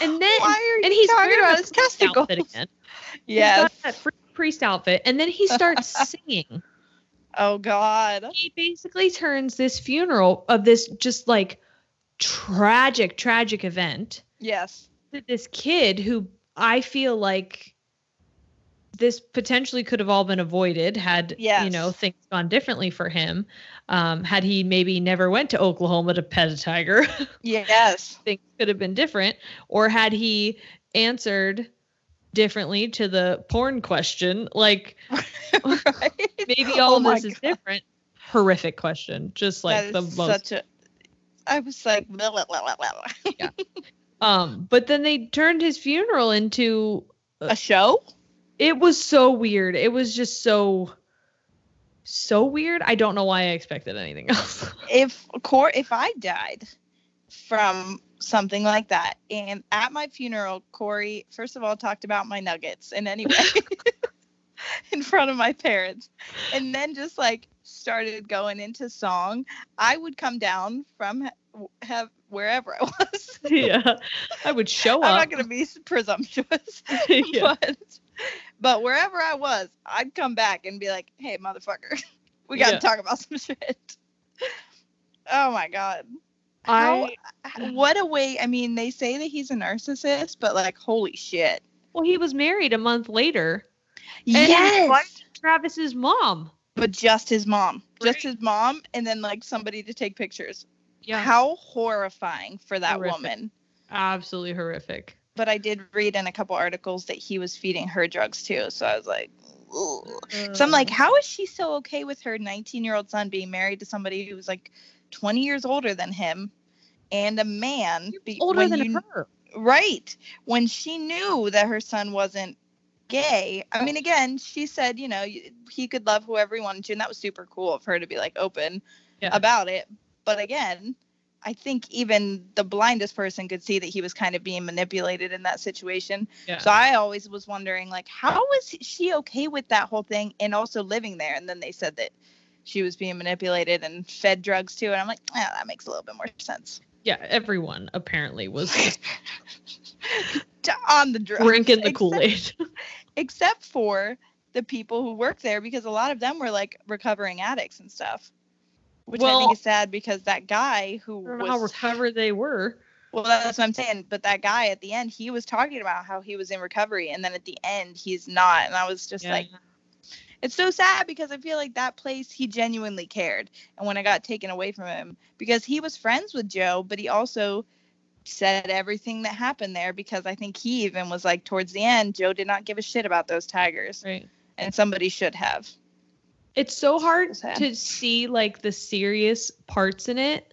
[0.00, 2.54] And then Why are and he's talking about his outfit testicles?
[2.54, 2.66] again.
[3.26, 3.70] Yes.
[3.82, 3.96] that
[4.34, 6.62] priest outfit, and then he starts singing.
[7.36, 8.26] Oh God.
[8.32, 11.60] He basically turns this funeral of this just like
[12.18, 14.88] tragic, tragic event Yes.
[15.26, 17.74] this kid who I feel like
[18.98, 21.34] this potentially could have all been avoided had
[21.64, 23.46] you know things gone differently for him.
[23.88, 27.06] Um, had he maybe never went to Oklahoma to pet a tiger,
[27.42, 28.18] Yes.
[28.24, 29.36] things could have been different.
[29.68, 30.58] Or had he
[30.94, 31.70] answered
[32.34, 34.96] differently to the porn question, like
[35.64, 36.30] right?
[36.46, 37.48] maybe all Oh of my this is God.
[37.48, 37.82] different.
[38.20, 40.62] Horrific question, just like the most such a.
[41.46, 43.48] I was like, blah, blah, blah, blah.
[44.20, 47.04] Um, but then they turned his funeral into
[47.40, 48.02] a show.
[48.58, 49.76] It was so weird.
[49.76, 50.92] It was just so
[52.04, 52.80] so weird.
[52.82, 54.70] I don't know why I expected anything else.
[54.90, 56.66] If Cor, if I died
[57.48, 62.40] from something like that, and at my funeral, Corey first of all talked about my
[62.40, 63.34] nuggets in any way
[64.92, 66.08] in front of my parents,
[66.52, 69.44] and then just like started going into song,
[69.76, 71.28] I would come down from
[71.82, 73.38] have wherever I was.
[73.50, 73.96] yeah.
[74.44, 75.04] I would show up.
[75.04, 77.54] I'm not gonna be presumptuous, Yeah.
[77.60, 77.76] but
[78.60, 82.02] but wherever I was, I'd come back and be like, "Hey, motherfucker,
[82.48, 82.78] we got to Yeah.
[82.78, 83.96] talk about some shit."
[85.30, 86.06] Oh my god,
[86.64, 87.06] how,
[87.44, 88.38] I what a way!
[88.40, 91.62] I mean, they say that he's a narcissist, but like, holy shit!
[91.92, 93.64] well, he was married a month later.
[94.26, 96.50] And yes, his Travis's mom.
[96.76, 100.66] but just his mom, just his mom, and then like somebody to take pictures.
[101.02, 101.18] Yeah.
[101.22, 103.16] How horrifying for that Horrific.
[103.22, 103.50] woman.
[103.90, 105.18] Absolutely horrific.
[105.38, 108.70] But I did read in a couple articles that he was feeding her drugs too,
[108.70, 109.30] so I was like.
[109.70, 110.08] Ugh.
[110.54, 110.92] So I'm like, mm.
[110.92, 114.24] how is she so okay with her 19 year old son being married to somebody
[114.24, 114.72] who was like
[115.10, 116.50] 20 years older than him
[117.12, 118.12] and a man?
[118.24, 119.28] be- older than you- her.
[119.54, 120.16] Right.
[120.44, 122.56] When she knew that her son wasn't
[123.08, 123.64] gay.
[123.72, 125.24] I mean, again, she said, you know,
[125.70, 126.92] he could love whoever he wanted to.
[126.92, 128.82] And that was super cool of her to be like open
[129.20, 129.30] Yeah.
[129.32, 129.86] about it.
[130.24, 130.94] But again,
[131.44, 135.32] I think even the blindest person could see that he was kind of being manipulated
[135.32, 136.26] in that situation.
[136.48, 136.58] Yeah.
[136.58, 140.54] So I always was wondering, like, how was she okay with that whole thing and
[140.54, 141.34] also living there?
[141.34, 142.10] And then they said that
[142.64, 144.86] she was being manipulated and fed drugs too.
[144.86, 146.80] And I'm like, yeah, that makes a little bit more sense.
[147.04, 148.74] yeah, everyone apparently was
[150.90, 151.44] On the drugs.
[151.44, 152.52] drinking the except- Kool-Aid.
[153.16, 154.18] except for
[154.52, 157.90] the people who work there because a lot of them were like recovering addicts and
[157.90, 158.30] stuff.
[159.10, 162.14] Which I think is sad because that guy who I don't know how was recovered
[162.14, 162.76] they were.
[163.12, 164.06] well, that's what I'm saying.
[164.08, 167.10] But that guy at the end, he was talking about how he was in recovery,
[167.10, 168.66] and then at the end, he's not.
[168.66, 169.32] And I was just Yeah.
[169.32, 169.48] like,
[170.42, 173.50] it's so sad because I feel like that place he genuinely cared.
[173.76, 176.98] And when I got taken away from him, because he was friends with Joe, but
[176.98, 177.64] he also
[178.24, 182.14] said everything that happened there because I think he even was like towards the end,
[182.14, 184.28] Joe did not give a shit about those tigers, Right.
[184.58, 185.66] and somebody should have.
[186.54, 187.56] It's so hard sad.
[187.56, 190.52] to see like the serious parts in it.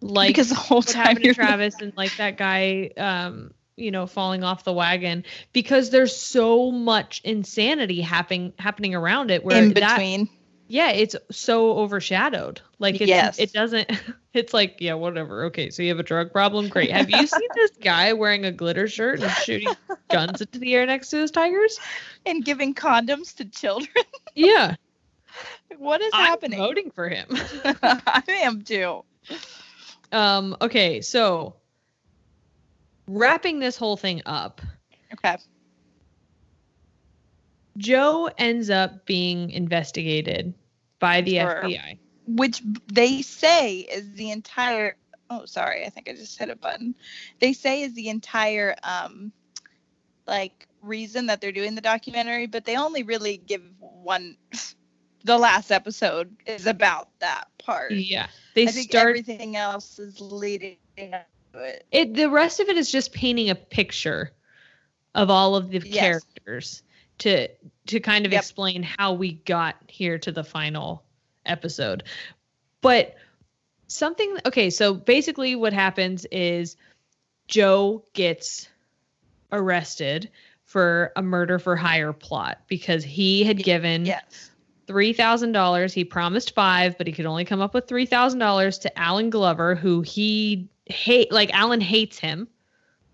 [0.00, 3.52] Like because the whole what time happened to you're Travis and like that guy um
[3.76, 9.44] you know falling off the wagon because there's so much insanity happening happening around it
[9.44, 10.28] where in that between.
[10.68, 13.38] yeah it's so overshadowed like it's, Yes.
[13.38, 13.90] it doesn't
[14.34, 17.48] it's like yeah whatever okay so you have a drug problem great have you seen
[17.54, 19.68] this guy wearing a glitter shirt and shooting
[20.10, 21.78] guns into the air next to his tigers
[22.26, 24.04] and giving condoms to children.
[24.34, 24.76] yeah
[25.78, 26.58] what is i'm happening?
[26.58, 27.26] voting for him
[27.82, 29.04] I am too.
[30.12, 31.56] um okay so
[33.08, 34.60] wrapping this whole thing up
[35.12, 35.36] Okay.
[37.76, 40.54] Joe ends up being investigated
[40.98, 41.62] by the Sure.
[41.62, 41.98] FBI.
[42.26, 42.62] Which
[42.92, 44.96] they say is the entire
[45.30, 46.94] oh sorry, I think I just hit a button.
[47.40, 49.32] They say is the entire um
[50.26, 54.36] like reason that they're doing the documentary, but they only really give one
[55.24, 57.92] the last episode is about that part.
[57.92, 58.28] Yeah.
[58.54, 60.76] They I think start everything else is leading
[61.12, 61.86] up to it.
[61.92, 64.32] it the rest of it is just painting a picture
[65.14, 65.98] of all of the Yes.
[66.24, 66.82] characters
[67.18, 67.48] to
[67.86, 68.40] to kind of Yep.
[68.40, 71.02] explain how we got here to the final
[71.44, 72.04] episode
[72.80, 73.16] but
[73.88, 76.76] something okay so basically what happens is
[77.48, 78.68] joe gets
[79.52, 80.30] arrested
[80.64, 84.50] for a murder for hire plot because he had given Yes.
[84.90, 85.92] $3,000.
[85.92, 90.00] He promised 5, but he could only come up with $3,000 to Allen Glover who
[90.00, 92.48] he hate like Allen hates him,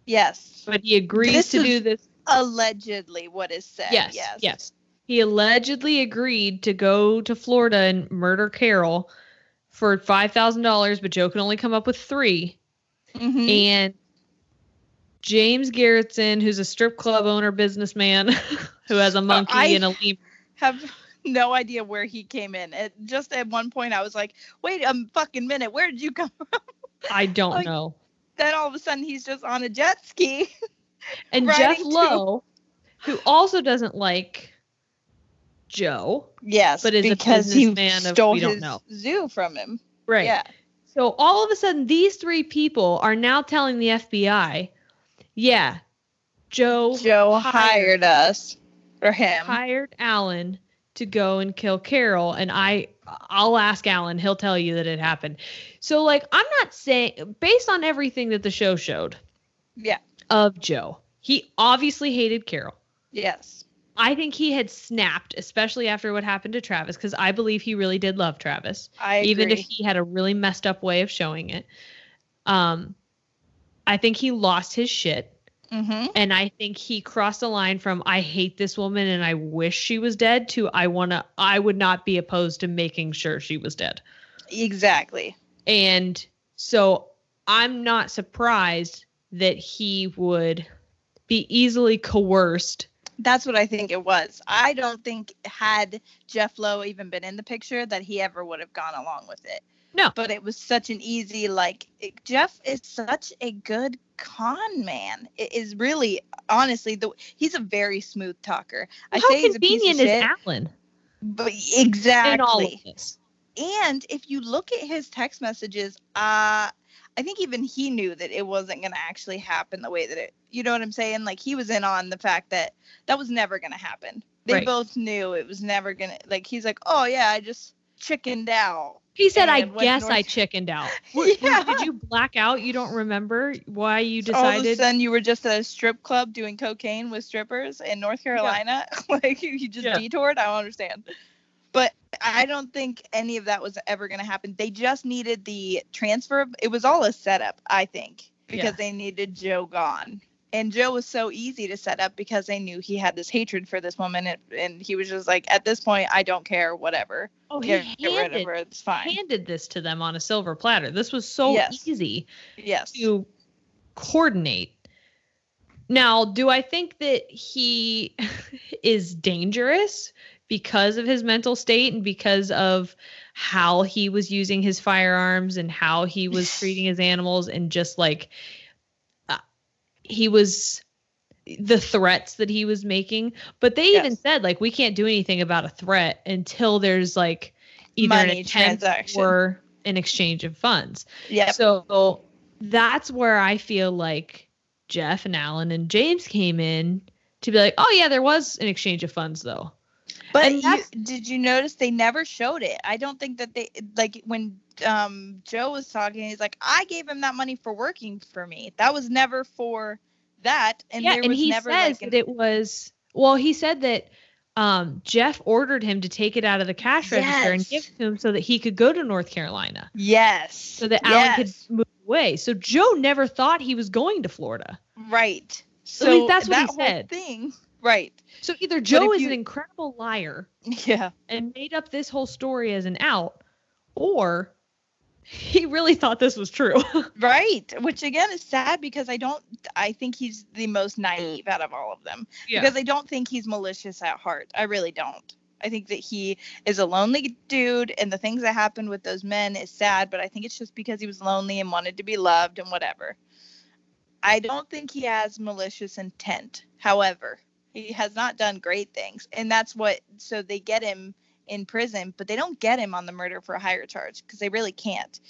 [0.06, 0.62] Yes.
[0.66, 2.08] but he agrees This to do this.
[2.26, 3.88] Allegedly what is said.
[3.92, 4.38] Yes, Yes.
[4.40, 4.72] yes.
[5.04, 9.10] He allegedly agreed to go to Florida and murder Carole
[9.68, 12.58] for $5,000, but Joe could only come up with 3.
[13.14, 13.48] Mhm.
[13.50, 13.94] And
[15.22, 18.28] James Garretson, who's a strip club owner businessman
[18.88, 20.18] who has a monkey I- and a lemur
[20.56, 20.92] have
[21.26, 22.72] no idea where he came in.
[22.72, 26.12] It, just at one point, I was like, "Wait a fucking minute, where did you
[26.12, 26.60] come from?"
[27.10, 27.94] I don't Like, know.
[28.36, 30.48] Then all of a sudden, he's just on a jet ski.
[31.32, 32.44] And Jeff to- Lowe,
[33.04, 34.52] who also doesn't like
[35.68, 38.82] Joe, Yes, But is a because he businessman of- stole we don't his know.
[38.92, 39.78] zoo from him.
[40.06, 40.24] right?
[40.24, 40.42] Yeah,
[40.86, 44.68] So all of a sudden, these three people are now telling the FBI,
[45.34, 45.78] "Yeah,
[46.50, 48.56] Joe Joe hired us
[49.02, 49.44] or him.
[49.44, 50.58] hired Allen
[50.96, 54.18] to go and kill Carole, and I I'll ask Allen.
[54.18, 55.36] He'll tell you that it happened.
[55.80, 59.16] So like, I'm not saying based on everything that the show showed
[59.76, 59.98] Yeah.
[60.30, 62.74] of Joe, he obviously hated Carole.
[63.12, 63.64] Yes.
[63.98, 67.74] I think he had snapped, especially after what happened to Travis, because I believe he
[67.74, 69.30] really did love Travis, I agree.
[69.30, 71.64] even if he had a really messed up way of showing it.
[72.44, 72.94] Um,
[73.86, 75.32] I think he lost his shit,
[75.72, 76.06] Mm-hmm.
[76.14, 79.76] and I think he crossed the line from "I hate this woman and I wish
[79.76, 83.56] she was dead" to "I wanna, I would not be opposed to making sure she
[83.56, 84.00] was dead."
[84.50, 85.36] Exactly.
[85.66, 86.24] And
[86.54, 87.08] so
[87.46, 90.66] I'm not surprised that he would
[91.26, 92.86] be easily coerced.
[93.18, 94.40] That's what I think it was.
[94.46, 98.60] I don't think had Jeff Lowe even been in the picture that he ever would
[98.60, 99.62] have gone along with it.
[99.96, 100.10] No.
[100.14, 105.28] But it was such an easy like it- Jeff is such a good con man.
[105.36, 108.88] It is really honestly the he's a very smooth talker.
[109.12, 110.68] I How say he's a piece convenient of is shit, Allen
[111.22, 112.40] but exactly.
[112.40, 113.18] all of this?
[113.58, 116.70] And if you look at his text messages, uh
[117.18, 120.18] I think even he knew that it wasn't going to actually happen the way that
[120.18, 121.24] it you know what I'm saying?
[121.24, 122.74] Like he was in on the fact that
[123.06, 124.22] that was never going to happen.
[124.44, 124.66] They Right.
[124.66, 128.48] both knew it was never going to like he's like, "Oh yeah, I just chickened
[128.50, 131.64] out." He said, "I guess north- I chickened out." What- Yeah.
[131.64, 132.60] Did you black out?
[132.62, 134.44] You don't remember why you decided?
[134.44, 134.78] All of a decided?
[134.78, 138.84] sudden you were just at a strip club doing cocaine with strippers in North Carolina.
[139.08, 139.98] like you just Yeah.
[139.98, 140.38] detoured.
[140.38, 141.04] I don't understand.
[141.72, 144.54] But I don't think any of that was ever going to happen.
[144.56, 146.46] They just needed the transfer.
[146.62, 148.70] It was all a setup, I think, because Yeah.
[148.72, 150.20] they needed Joe gone.
[150.56, 153.68] And Joe was so easy to set up because they knew he had this hatred
[153.68, 154.26] for this woman.
[154.26, 157.28] And, and he was just like, at this point, I don't care, whatever.
[157.50, 158.54] oh, he Get, handed, of her.
[158.54, 159.06] It's fine.
[159.08, 160.90] handed this to them on a silver platter.
[160.90, 161.86] This was so Yes.
[161.86, 162.26] easy
[162.56, 162.90] yes.
[162.92, 163.26] to
[163.94, 164.72] coordinate.
[165.90, 168.16] Now, do I think that he
[168.82, 170.12] is dangerous
[170.48, 172.96] because of his mental state and because of
[173.34, 177.98] how he was using his firearms and how he was treating his animals and just
[177.98, 178.30] like
[180.10, 180.82] he was
[181.58, 185.40] the threats that he was making but they even said like we can't do anything
[185.40, 187.54] about a threat until there's like
[187.94, 189.20] either Money an transaction.
[189.22, 191.52] or an exchange of funds Yeah.
[191.52, 192.24] so
[192.60, 194.48] that's where I feel like
[194.88, 197.02] Jeff and Allen and James came in
[197.42, 199.72] to be like, oh yeah, there was an exchange of funds though.
[200.32, 202.78] But you, did you notice they never showed it?
[202.84, 206.28] I don't think that they like when um Joe was talking.
[206.28, 208.72] He's like, I gave him that money for working for me.
[208.76, 209.98] That was never for
[210.42, 212.92] that, and yeah, there and was he never says like an, that it was.
[213.14, 214.08] Well, he said that
[214.56, 217.96] um, Jeff ordered him to take it out of the cash register and give it
[217.98, 221.54] to him so that he could go to North Carolina, yes, so that Allen could
[221.70, 222.36] move away.
[222.36, 224.78] So Joe never thought he was going to Florida.
[225.10, 225.62] right.
[225.84, 227.08] So At least that's what he that whole said.
[227.08, 228.12] Thing, right?
[228.40, 230.48] So either Joe is you- an incredible liar
[230.84, 233.42] Yeah, and made up this whole story as an out,
[233.94, 234.52] or
[235.28, 236.74] he really thought this was true.
[237.20, 237.74] right.
[237.80, 239.42] Which again is sad because I don't.
[239.74, 242.60] I think he's the most naive out of all of them Yeah.
[242.60, 244.50] because I don't think he's malicious at heart.
[244.54, 245.34] I really don't.
[245.62, 246.36] I think that he
[246.66, 250.20] is a lonely dude, and the things that happened with those men is sad, but
[250.20, 253.16] I think it's just because he was lonely and wanted to be loved and whatever.
[254.22, 256.66] I don't think he has malicious intent.
[256.78, 257.38] However,
[257.72, 260.00] he has not done great things, and that's what.
[260.18, 261.14] So they get him
[261.48, 264.38] in prison, but they don't get him on the murder for a hire charge because
[264.38, 265.20] they really can't.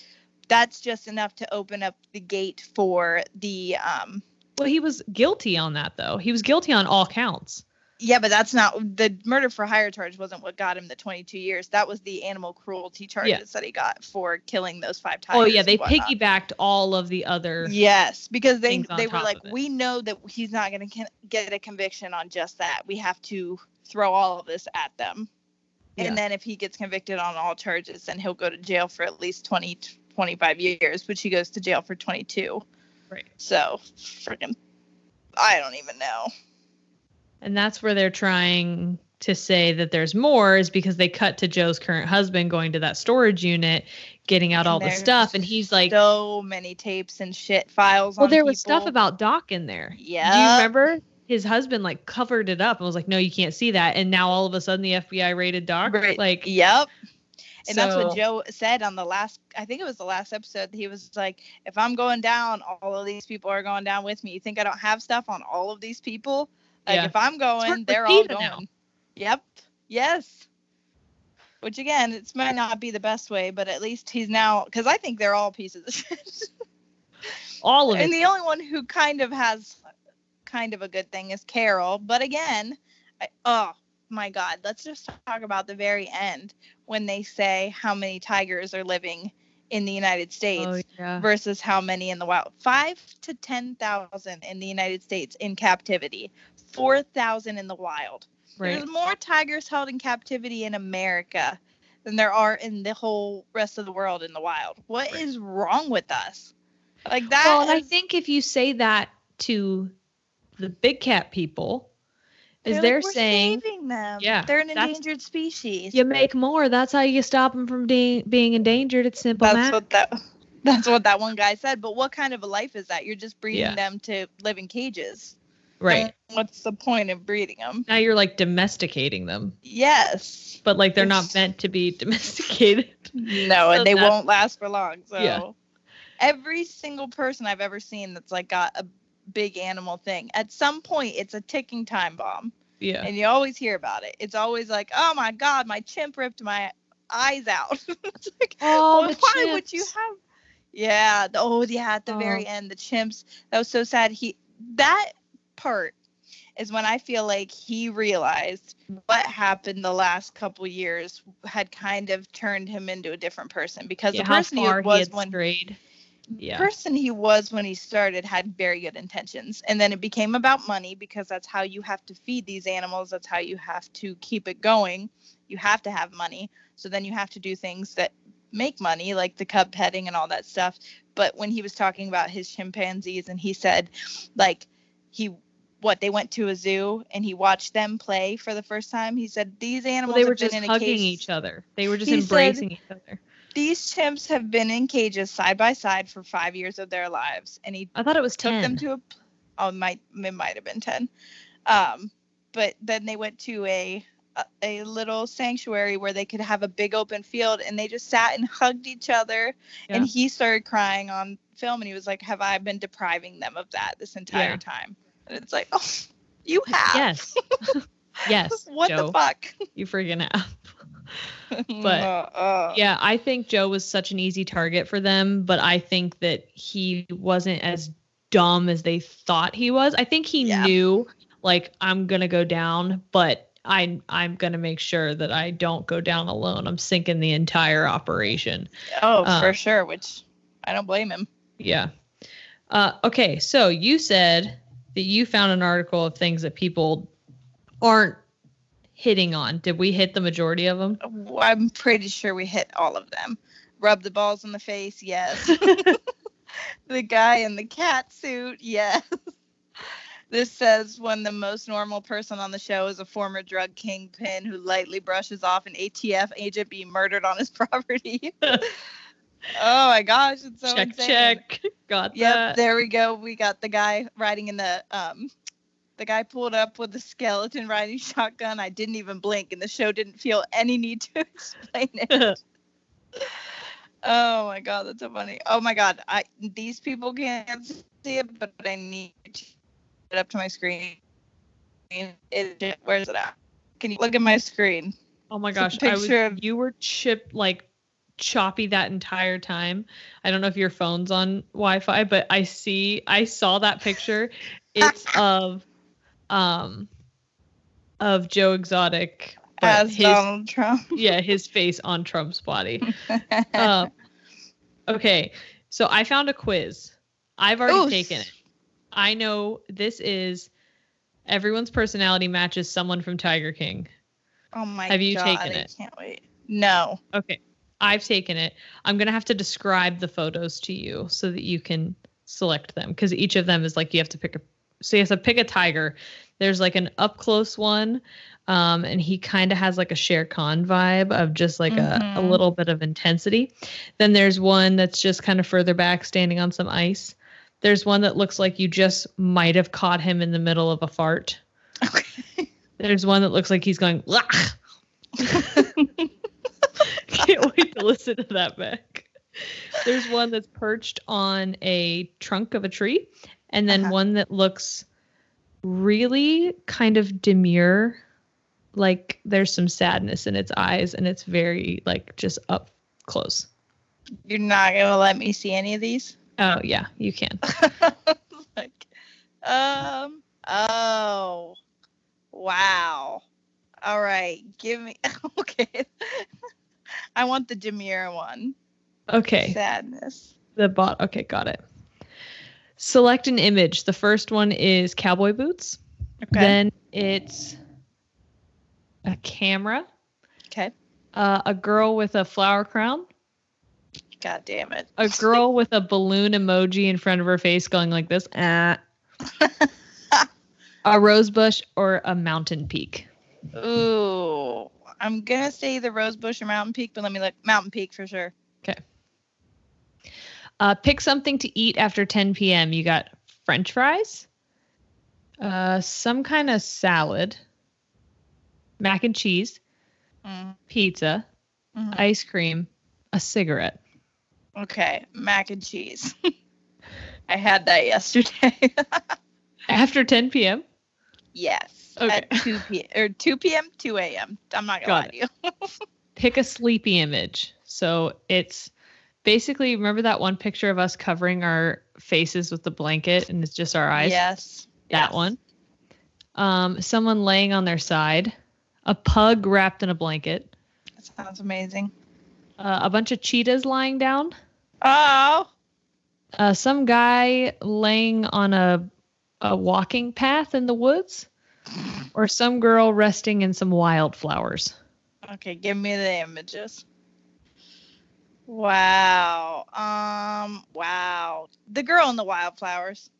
[0.48, 4.22] That's just enough to open up the gate for the um,
[4.58, 6.18] Well, he was guilty on that though.
[6.18, 7.64] He was guilty on all counts.
[7.98, 11.38] Yeah, but that's not the murder for hire charge wasn't what got him the 22
[11.38, 11.68] years.
[11.68, 13.44] That was the animal cruelty charges Yeah.
[13.54, 15.42] that he got for killing those five tigers.
[15.42, 17.66] Oh yeah, they piggybacked all of the other.
[17.70, 21.58] Yes, because they they were like, we know that he's not going to get a
[21.58, 22.82] conviction on just that.
[22.86, 25.28] We have to throw all of this at them.
[25.96, 26.04] Yeah.
[26.04, 29.04] And then if he gets convicted on all charges, then he'll go to jail for
[29.04, 29.78] at least 20
[30.14, 32.62] 25 years, which he goes to jail for 22.
[33.10, 33.26] Right.
[33.36, 34.54] So, freaking
[35.36, 36.28] I don't even know.
[37.42, 41.48] And that's where they're trying to say that there's more is because they cut to
[41.48, 43.84] Joe's current husband going to that storage unit,
[44.26, 48.16] getting out And all the stuff, and he's like, so many tapes and shit files
[48.16, 49.94] "Well, there was stuff about Doc in there.
[49.98, 53.30] Yeah, do you remember?" His husband like covered it up and was like, "No, you
[53.30, 55.92] can't see that." And now all of a sudden, the FBI raided Doc.
[55.94, 56.18] Right.
[56.18, 56.88] Like, Yep.
[57.68, 60.68] And that's what Joe said on the last I think it was the last episode.
[60.72, 64.22] He was like, if I'm going down, all of these people are going down with
[64.22, 64.30] me.
[64.30, 66.48] You think I don't have stuff on all of these people?
[66.86, 67.04] Like Yeah.
[67.06, 68.40] if I'm going, they're all going.
[68.40, 68.58] now.
[69.16, 69.42] Yep.
[69.88, 70.46] Yes.
[71.60, 74.86] Which again, it might not be the best way, but at least he's now because
[74.86, 76.42] I think they're all pieces of shit.
[77.62, 78.04] all of it.
[78.04, 79.74] and the only one who kind of has
[80.56, 81.98] kind of a good thing is Carole.
[81.98, 82.78] But again,
[83.20, 83.72] I, oh
[84.08, 86.54] my God, let's just talk about the very end
[86.86, 89.30] when they say how many tigers are living
[89.68, 91.20] in the United States oh yeah.
[91.20, 92.52] versus how many in the wild.
[92.60, 96.30] Five to 10,000 in the United States in captivity,
[96.72, 98.26] 4,000 in the wild.
[98.58, 98.78] Right.
[98.78, 101.58] There's more tigers held in captivity in America
[102.04, 104.78] than there are in the whole rest of the world in the wild.
[104.86, 106.54] What is wrong with us?
[107.06, 107.44] Like that.
[107.44, 109.90] Well, and I think if you say that to
[110.58, 111.90] the big cat people,
[112.64, 114.18] is They're they're like, "We're saying saving them.
[114.22, 115.94] Yeah, they're an endangered species.
[115.94, 116.68] you make more.
[116.68, 119.06] That's how you stop them from being being endangered.
[119.06, 119.72] It's simple That's math.
[119.72, 120.20] what that.
[120.64, 121.80] That's what that one guy said.
[121.80, 123.04] But what kind of a life is that?
[123.06, 123.74] You're just breeding Yeah.
[123.76, 125.36] them to live in cages.
[125.78, 126.12] right.
[126.28, 127.84] Then What's the point of breeding them?
[127.86, 130.60] Now you're like domesticating them, Yes.
[130.64, 132.88] but like they're not meant to be domesticated.
[133.14, 134.96] No, So and they that's- won't last for long.
[135.06, 135.50] So Yeah.
[136.18, 138.84] every single person I've ever seen that's like got a
[139.32, 142.52] big animal thing, at some point it's a ticking time bomb.
[142.80, 143.08] Yeah.
[143.08, 144.16] And you always hear about it.
[144.18, 146.72] It's always like, oh my god, my chimp ripped my
[147.10, 147.84] eyes out.
[147.88, 149.94] it's like, Oh, well, the why would you chimps.
[149.94, 150.16] have?
[150.72, 151.28] Yeah.
[151.28, 151.94] The, oh, yeah.
[151.94, 152.18] At the Oh.
[152.18, 153.24] very end, the chimps.
[153.50, 154.12] That was so sad.
[154.12, 154.36] He
[154.76, 155.12] that
[155.56, 155.94] part
[156.58, 158.74] is when I feel like he realized
[159.06, 163.86] what happened the last couple years had kind of turned him into a different person
[163.88, 165.76] because Yeah, the person he far he was had when strayed.
[166.28, 166.58] Yeah.
[166.58, 170.66] person he was when he started had very good intentions and then it became about
[170.66, 174.16] money because that's how you have to feed these animals that's how you have to
[174.16, 175.08] keep it going
[175.46, 178.10] you have to have money so then you have to do things that
[178.50, 180.78] make money like the cub petting and all that stuff
[181.14, 183.88] but when he was talking about his chimpanzees and he said
[184.34, 184.66] like
[185.12, 185.30] he
[185.80, 189.16] what they went to a zoo and he watched them play for the first time
[189.16, 191.28] he said these Well, animals they were have been just in a hugging cage each
[191.28, 191.64] other.
[191.76, 193.20] They were just He said- embracing each other.
[193.56, 197.58] These chimps have been in cages side by side for five years of their lives
[197.64, 198.62] and he I thought it was took ten.
[198.62, 199.00] them to a
[199.58, 201.08] oh it might it might have been 10
[201.66, 202.10] um
[202.52, 204.04] but then they went to a
[204.36, 208.10] a- a little sanctuary where they could have a big open field and they just
[208.10, 209.54] sat and hugged each other
[209.88, 209.96] Yeah.
[209.96, 213.56] and he started crying on film and he was like have i been depriving them
[213.56, 214.56] of that this entire Yeah.
[214.58, 214.96] time
[215.26, 215.80] and it's like oh
[216.44, 217.34] you have Yes.
[218.28, 218.66] yes.
[218.68, 220.54] what Joe, the fuck You freaking have.
[221.68, 222.74] But, Uh, uh.
[222.76, 226.46] Yeah, I think Joe was such an easy target for them, but I think that
[226.52, 227.90] he wasn't as
[228.30, 229.94] dumb as they thought he was.
[229.94, 230.64] I think he Yeah.
[230.64, 231.06] knew
[231.42, 235.50] like I'm going to go down, but I I'm going to make sure that I
[235.52, 236.66] don't go down alone.
[236.66, 238.68] I'm sinking the entire operation.
[239.02, 240.22] oh uh, for sure which
[240.64, 241.26] i don't blame him
[241.58, 241.88] Yeah.
[242.70, 244.58] Uh, okay, so you said
[244.96, 247.08] that you found an article of things that people
[247.80, 248.16] aren't
[248.96, 249.58] hitting on.
[249.58, 250.98] Did we hit the majority of them?
[251.38, 253.38] I'm pretty sure we hit all of them.
[253.78, 255.46] Rub the balls in the face, yes.
[256.88, 259.02] the guy in the cat suit, yes.
[260.30, 264.44] This says when the most normal person on the show is a former drug kingpin
[264.44, 268.32] who lightly brushes off an ATF agent being murdered on his property.
[268.42, 268.58] oh
[269.60, 271.06] my gosh, it's so check, insane.
[271.08, 271.60] check.
[271.86, 272.56] Got Yep, that.
[272.56, 273.14] there we go.
[273.14, 275.28] We got the guy riding in the um
[275.96, 278.60] The guy pulled up with a skeleton riding shotgun.
[278.60, 282.38] I didn't even blink, and the show didn't feel any need to explain it.
[284.02, 285.38] oh my god, that's so funny.
[285.46, 289.44] Oh my god, I these people can't see it, but I need to
[290.10, 290.96] get up to my screen.
[291.90, 293.34] It, where's it at?
[293.78, 294.92] Can you look at my screen?
[295.30, 297.64] Oh my gosh, I was, of- you were chip like
[298.18, 299.86] choppy that entire time.
[300.24, 304.30] I don't know if your phone's on Wi-Fi, but I see I saw that picture.
[304.74, 305.64] It's of
[306.30, 306.88] um
[308.00, 310.82] of Joe Exotic As his, Donald Trump.
[310.90, 312.82] yeah, his face on Trump's body.
[313.54, 313.90] um,
[314.88, 315.32] okay,
[315.70, 316.92] so I found a quiz.
[317.38, 317.90] I've already Ooh.
[317.90, 318.32] taken it.
[318.92, 320.50] I know this is
[321.26, 323.88] everyone's personality matches someone from Tiger King.
[324.54, 325.74] Oh my Have you god, taken I it?
[325.76, 326.22] can't wait.
[326.48, 326.98] No.
[327.12, 327.40] Okay.
[327.80, 328.54] I've taken it.
[328.84, 331.94] I'm going to have to describe the photos to you so that you can
[332.24, 334.40] select them because each of them is like you have to pick a
[334.82, 335.94] so you have to pick a tiger.
[336.38, 338.00] There's like an up close one
[338.48, 341.96] um and he kind of has like a Shere Khan vibe of just like a,
[342.16, 342.30] a Mhm.
[342.30, 343.52] little bit of intensity.
[343.98, 347.14] Then there's one that's just kind of further back standing on some ice.
[347.62, 350.82] There's one that looks like you just might have caught him in the middle of
[350.82, 351.40] a fart.
[352.78, 354.02] There's one that looks like he's going.
[357.08, 359.04] Can't wait to listen to that back.
[359.84, 363.08] There's one that's perched on a trunk of a tree,
[363.50, 363.92] and then Uh-huh.
[363.92, 364.84] one that looks
[365.62, 367.96] really kind of demure,
[368.74, 372.70] like there's some sadness in its eyes, and it's very like just up
[373.06, 373.46] close.
[374.24, 376.16] You're not gonna let me see any of these?
[376.38, 377.38] Oh yeah, you can.
[378.56, 378.86] like,
[379.42, 381.54] um, oh,
[382.32, 383.22] wow.
[383.82, 384.96] All right, give me.
[385.38, 385.68] Okay,
[387.16, 388.54] I want the demure one.
[389.12, 389.52] Okay.
[389.52, 390.34] Sadness.
[390.56, 391.00] The bot.
[391.00, 391.60] Okay, got it.
[392.76, 393.84] Select an image.
[393.84, 395.78] The first one is cowboy boots.
[396.22, 396.40] Okay.
[396.40, 397.56] Then it's
[399.04, 399.86] a camera,
[400.48, 400.70] Okay.
[401.14, 403.06] uh, a girl with a flower crown,
[404.20, 404.88] God damn it.
[404.98, 408.78] a girl with a balloon emoji in front of her face going like this, ah.
[410.84, 413.06] a rose bush, or a mountain peak.
[413.56, 414.70] Ooh,
[415.00, 417.34] I'm gonna say the rose bush or mountain peak, but let me look.
[417.44, 418.32] Mountain peak for sure.
[418.64, 418.80] Okay.
[420.60, 422.72] Uh, pick something to eat after 10 p.m.
[422.72, 423.08] You got
[423.44, 424.26] French fries,
[425.40, 427.36] uh, some kind of salad,
[428.80, 429.60] mac and cheese,
[430.24, 431.26] Mm, pizza,
[431.76, 431.94] mhm.
[431.98, 432.66] ice cream,
[433.12, 433.80] a cigarette.
[434.56, 436.14] Okay, mac and cheese.
[437.28, 438.74] I had that yesterday.
[439.68, 440.64] After 10 p.m.
[441.32, 441.96] yes.
[442.00, 442.16] Okay.
[442.16, 442.88] At 2 p.
[442.94, 443.70] or 2 p.m.
[443.78, 444.38] 2 a.m.
[444.54, 445.26] I'm not gonna Got lie to you.
[446.14, 447.54] Pick a sleepy image.
[447.64, 448.70] So it's
[449.26, 453.52] basically remember that one picture of us covering our faces with the blanket and it's
[453.52, 454.10] just our eyes.
[454.10, 454.66] Yes.
[454.90, 455.12] That yes.
[455.12, 455.36] one.
[456.36, 458.32] Um, someone laying on their side,
[458.84, 460.54] a pug wrapped in a blanket,
[460.94, 461.90] That sounds amazing.
[462.58, 464.32] uh, a bunch of cheetahs lying down,
[464.80, 465.48] Oh.
[466.38, 468.88] uh, some guy laying on a
[469.42, 471.26] a walking path in the woods,
[472.14, 474.74] or some girl resting in some wildflowers.
[475.34, 476.84] Okay, give me the images.
[478.46, 479.64] Wow.
[479.72, 480.64] Um.
[480.72, 481.48] Wow.
[481.70, 483.10] The girl in the wildflowers.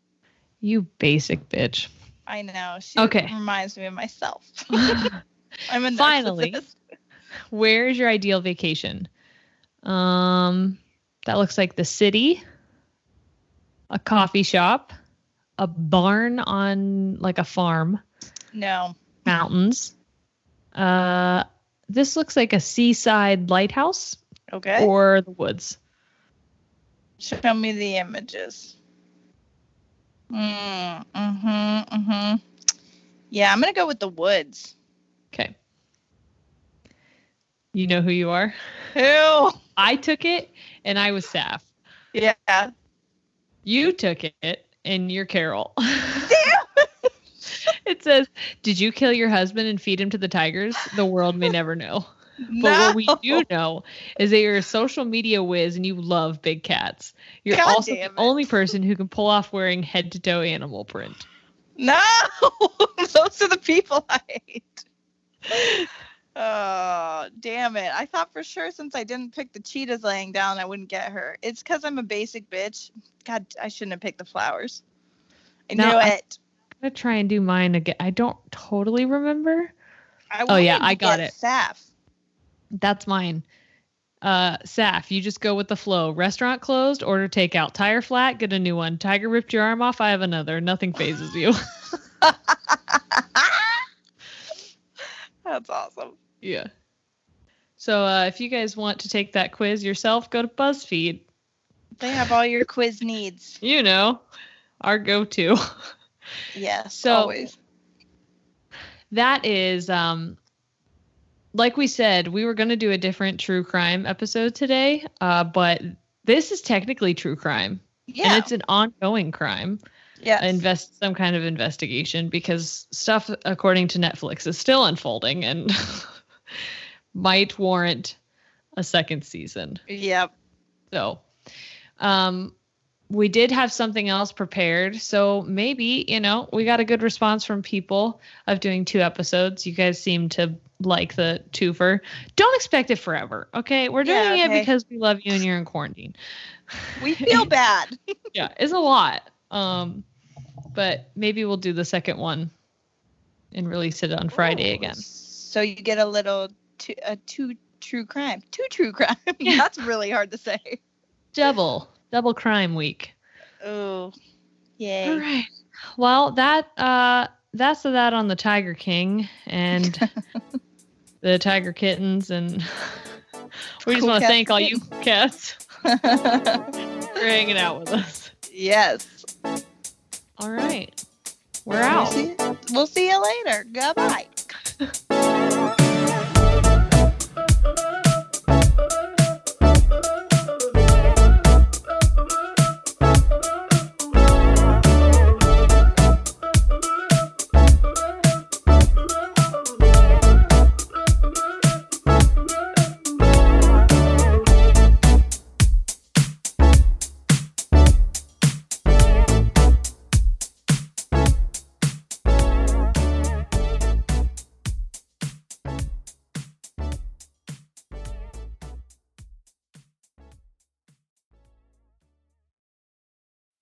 [0.60, 1.88] You basic bitch.
[2.26, 2.78] I know.
[2.80, 3.24] She Okay.
[3.32, 4.44] reminds me of myself.
[4.70, 6.54] I'm a Finally.
[7.50, 9.08] Where is your ideal vacation?
[9.82, 10.78] Um,
[11.26, 12.42] that looks like the city,
[13.90, 14.92] a coffee shop,
[15.58, 18.00] a barn on like a farm,
[18.52, 18.94] No.
[19.24, 19.94] mountains.
[20.74, 21.44] Uh,
[21.88, 24.16] this looks like a seaside lighthouse
[24.52, 24.84] Okay.
[24.84, 25.78] or the woods.
[27.18, 28.76] Show me the images.
[30.32, 31.46] Mm, mm-hmm.
[31.48, 32.36] Mm-hmm.
[33.30, 34.76] Yeah, I'm gonna go with the woods.
[35.32, 35.54] Okay.
[37.72, 38.54] You know who you are?
[38.94, 39.50] Who?
[39.76, 40.50] I took it
[40.84, 41.62] and I was Saff.
[42.14, 42.70] Yeah.
[43.64, 45.74] You took it and you're Carole.
[47.84, 48.28] it says,
[48.62, 50.76] Did you kill your husband and feed him to the tigers?
[50.94, 52.06] The world may never know.
[52.38, 53.84] But what we do know
[54.18, 57.14] is that you're a social media whiz and you love big cats.
[57.44, 60.84] You're God also the only person who can pull off wearing head to toe animal
[60.84, 61.26] print.
[61.76, 62.00] No,
[62.98, 64.84] those are the people I hate.
[66.38, 67.90] Oh, damn it.
[67.94, 71.12] I thought for sure since I didn't pick the cheetahs laying down, I wouldn't get
[71.12, 71.38] her.
[71.40, 72.90] It's because I'm a basic bitch.
[73.24, 74.82] God, I shouldn't have picked the flowers.
[75.70, 76.38] I No, knew it.
[76.72, 77.96] I'm gonna try and do mine again.
[77.98, 79.72] I don't totally remember.
[80.30, 81.32] I Oh, yeah, I got it.
[81.32, 81.90] Saff.
[82.70, 83.44] That's mine.
[84.22, 86.10] Uh, Saff, you just go with the flow.
[86.10, 87.72] Restaurant closed, order takeout.
[87.74, 88.98] Tire flat, get a new one.
[88.98, 90.60] Tiger ripped your arm off, I have another.
[90.60, 91.52] Nothing fazes you.
[95.44, 96.16] That's awesome.
[96.40, 96.66] Yeah.
[97.76, 101.20] So uh, if you guys want to take that quiz yourself, go to BuzzFeed.
[101.98, 103.58] They have all your quiz needs.
[103.62, 104.20] You know,
[104.80, 105.56] our go-to.
[106.54, 107.56] Yes, So- always.
[109.12, 110.36] that is um
[111.56, 115.44] like we said we were going to do a different true crime episode today uh
[115.44, 115.82] but
[116.24, 118.34] this is technically true crime Yeah.
[118.34, 119.78] and it's an ongoing crime
[120.20, 120.42] yes.
[120.42, 125.70] invest some kind of investigation because stuff according to netflix is still unfolding and
[127.14, 128.16] might warrant
[128.76, 130.32] a second season Yep.
[130.92, 131.20] so,
[131.98, 132.55] um,
[133.08, 134.96] we did have something else prepared.
[134.96, 139.66] So maybe, you know, we got a good response from people of doing two episodes.
[139.66, 142.00] You guys seem to like the twofer.
[142.34, 143.48] Don't expect it forever.
[143.54, 143.88] Okay.
[143.88, 146.14] We're doing Yeah, it because we love you and you're in quarantine.
[147.02, 147.96] We feel bad.
[148.34, 148.48] yeah.
[148.58, 149.22] It's a lot.
[149.52, 150.02] Um,
[150.74, 152.50] but maybe we'll do the second one
[153.52, 154.96] and release it on Friday again.
[154.96, 158.42] So you get a little two, a two true crime.
[158.50, 159.14] Two true crime.
[159.40, 160.58] That's really hard to say.
[161.34, 163.12] Double, double crime week.
[163.64, 164.12] Oh.
[164.78, 165.08] Yay.
[165.10, 165.44] All right.
[165.96, 169.98] Well, that uh that's that on the Tiger King and
[171.20, 172.52] the Tiger Kittens and
[173.86, 175.52] we just Cool want to thank all you cats
[175.82, 175.96] for
[177.16, 178.30] hanging out with us.
[178.52, 179.24] yes.
[180.38, 180.92] All right.
[181.64, 182.12] We're We'll out.
[182.12, 182.34] see,
[182.72, 183.64] we'll see you later.
[183.72, 184.26] Goodbye.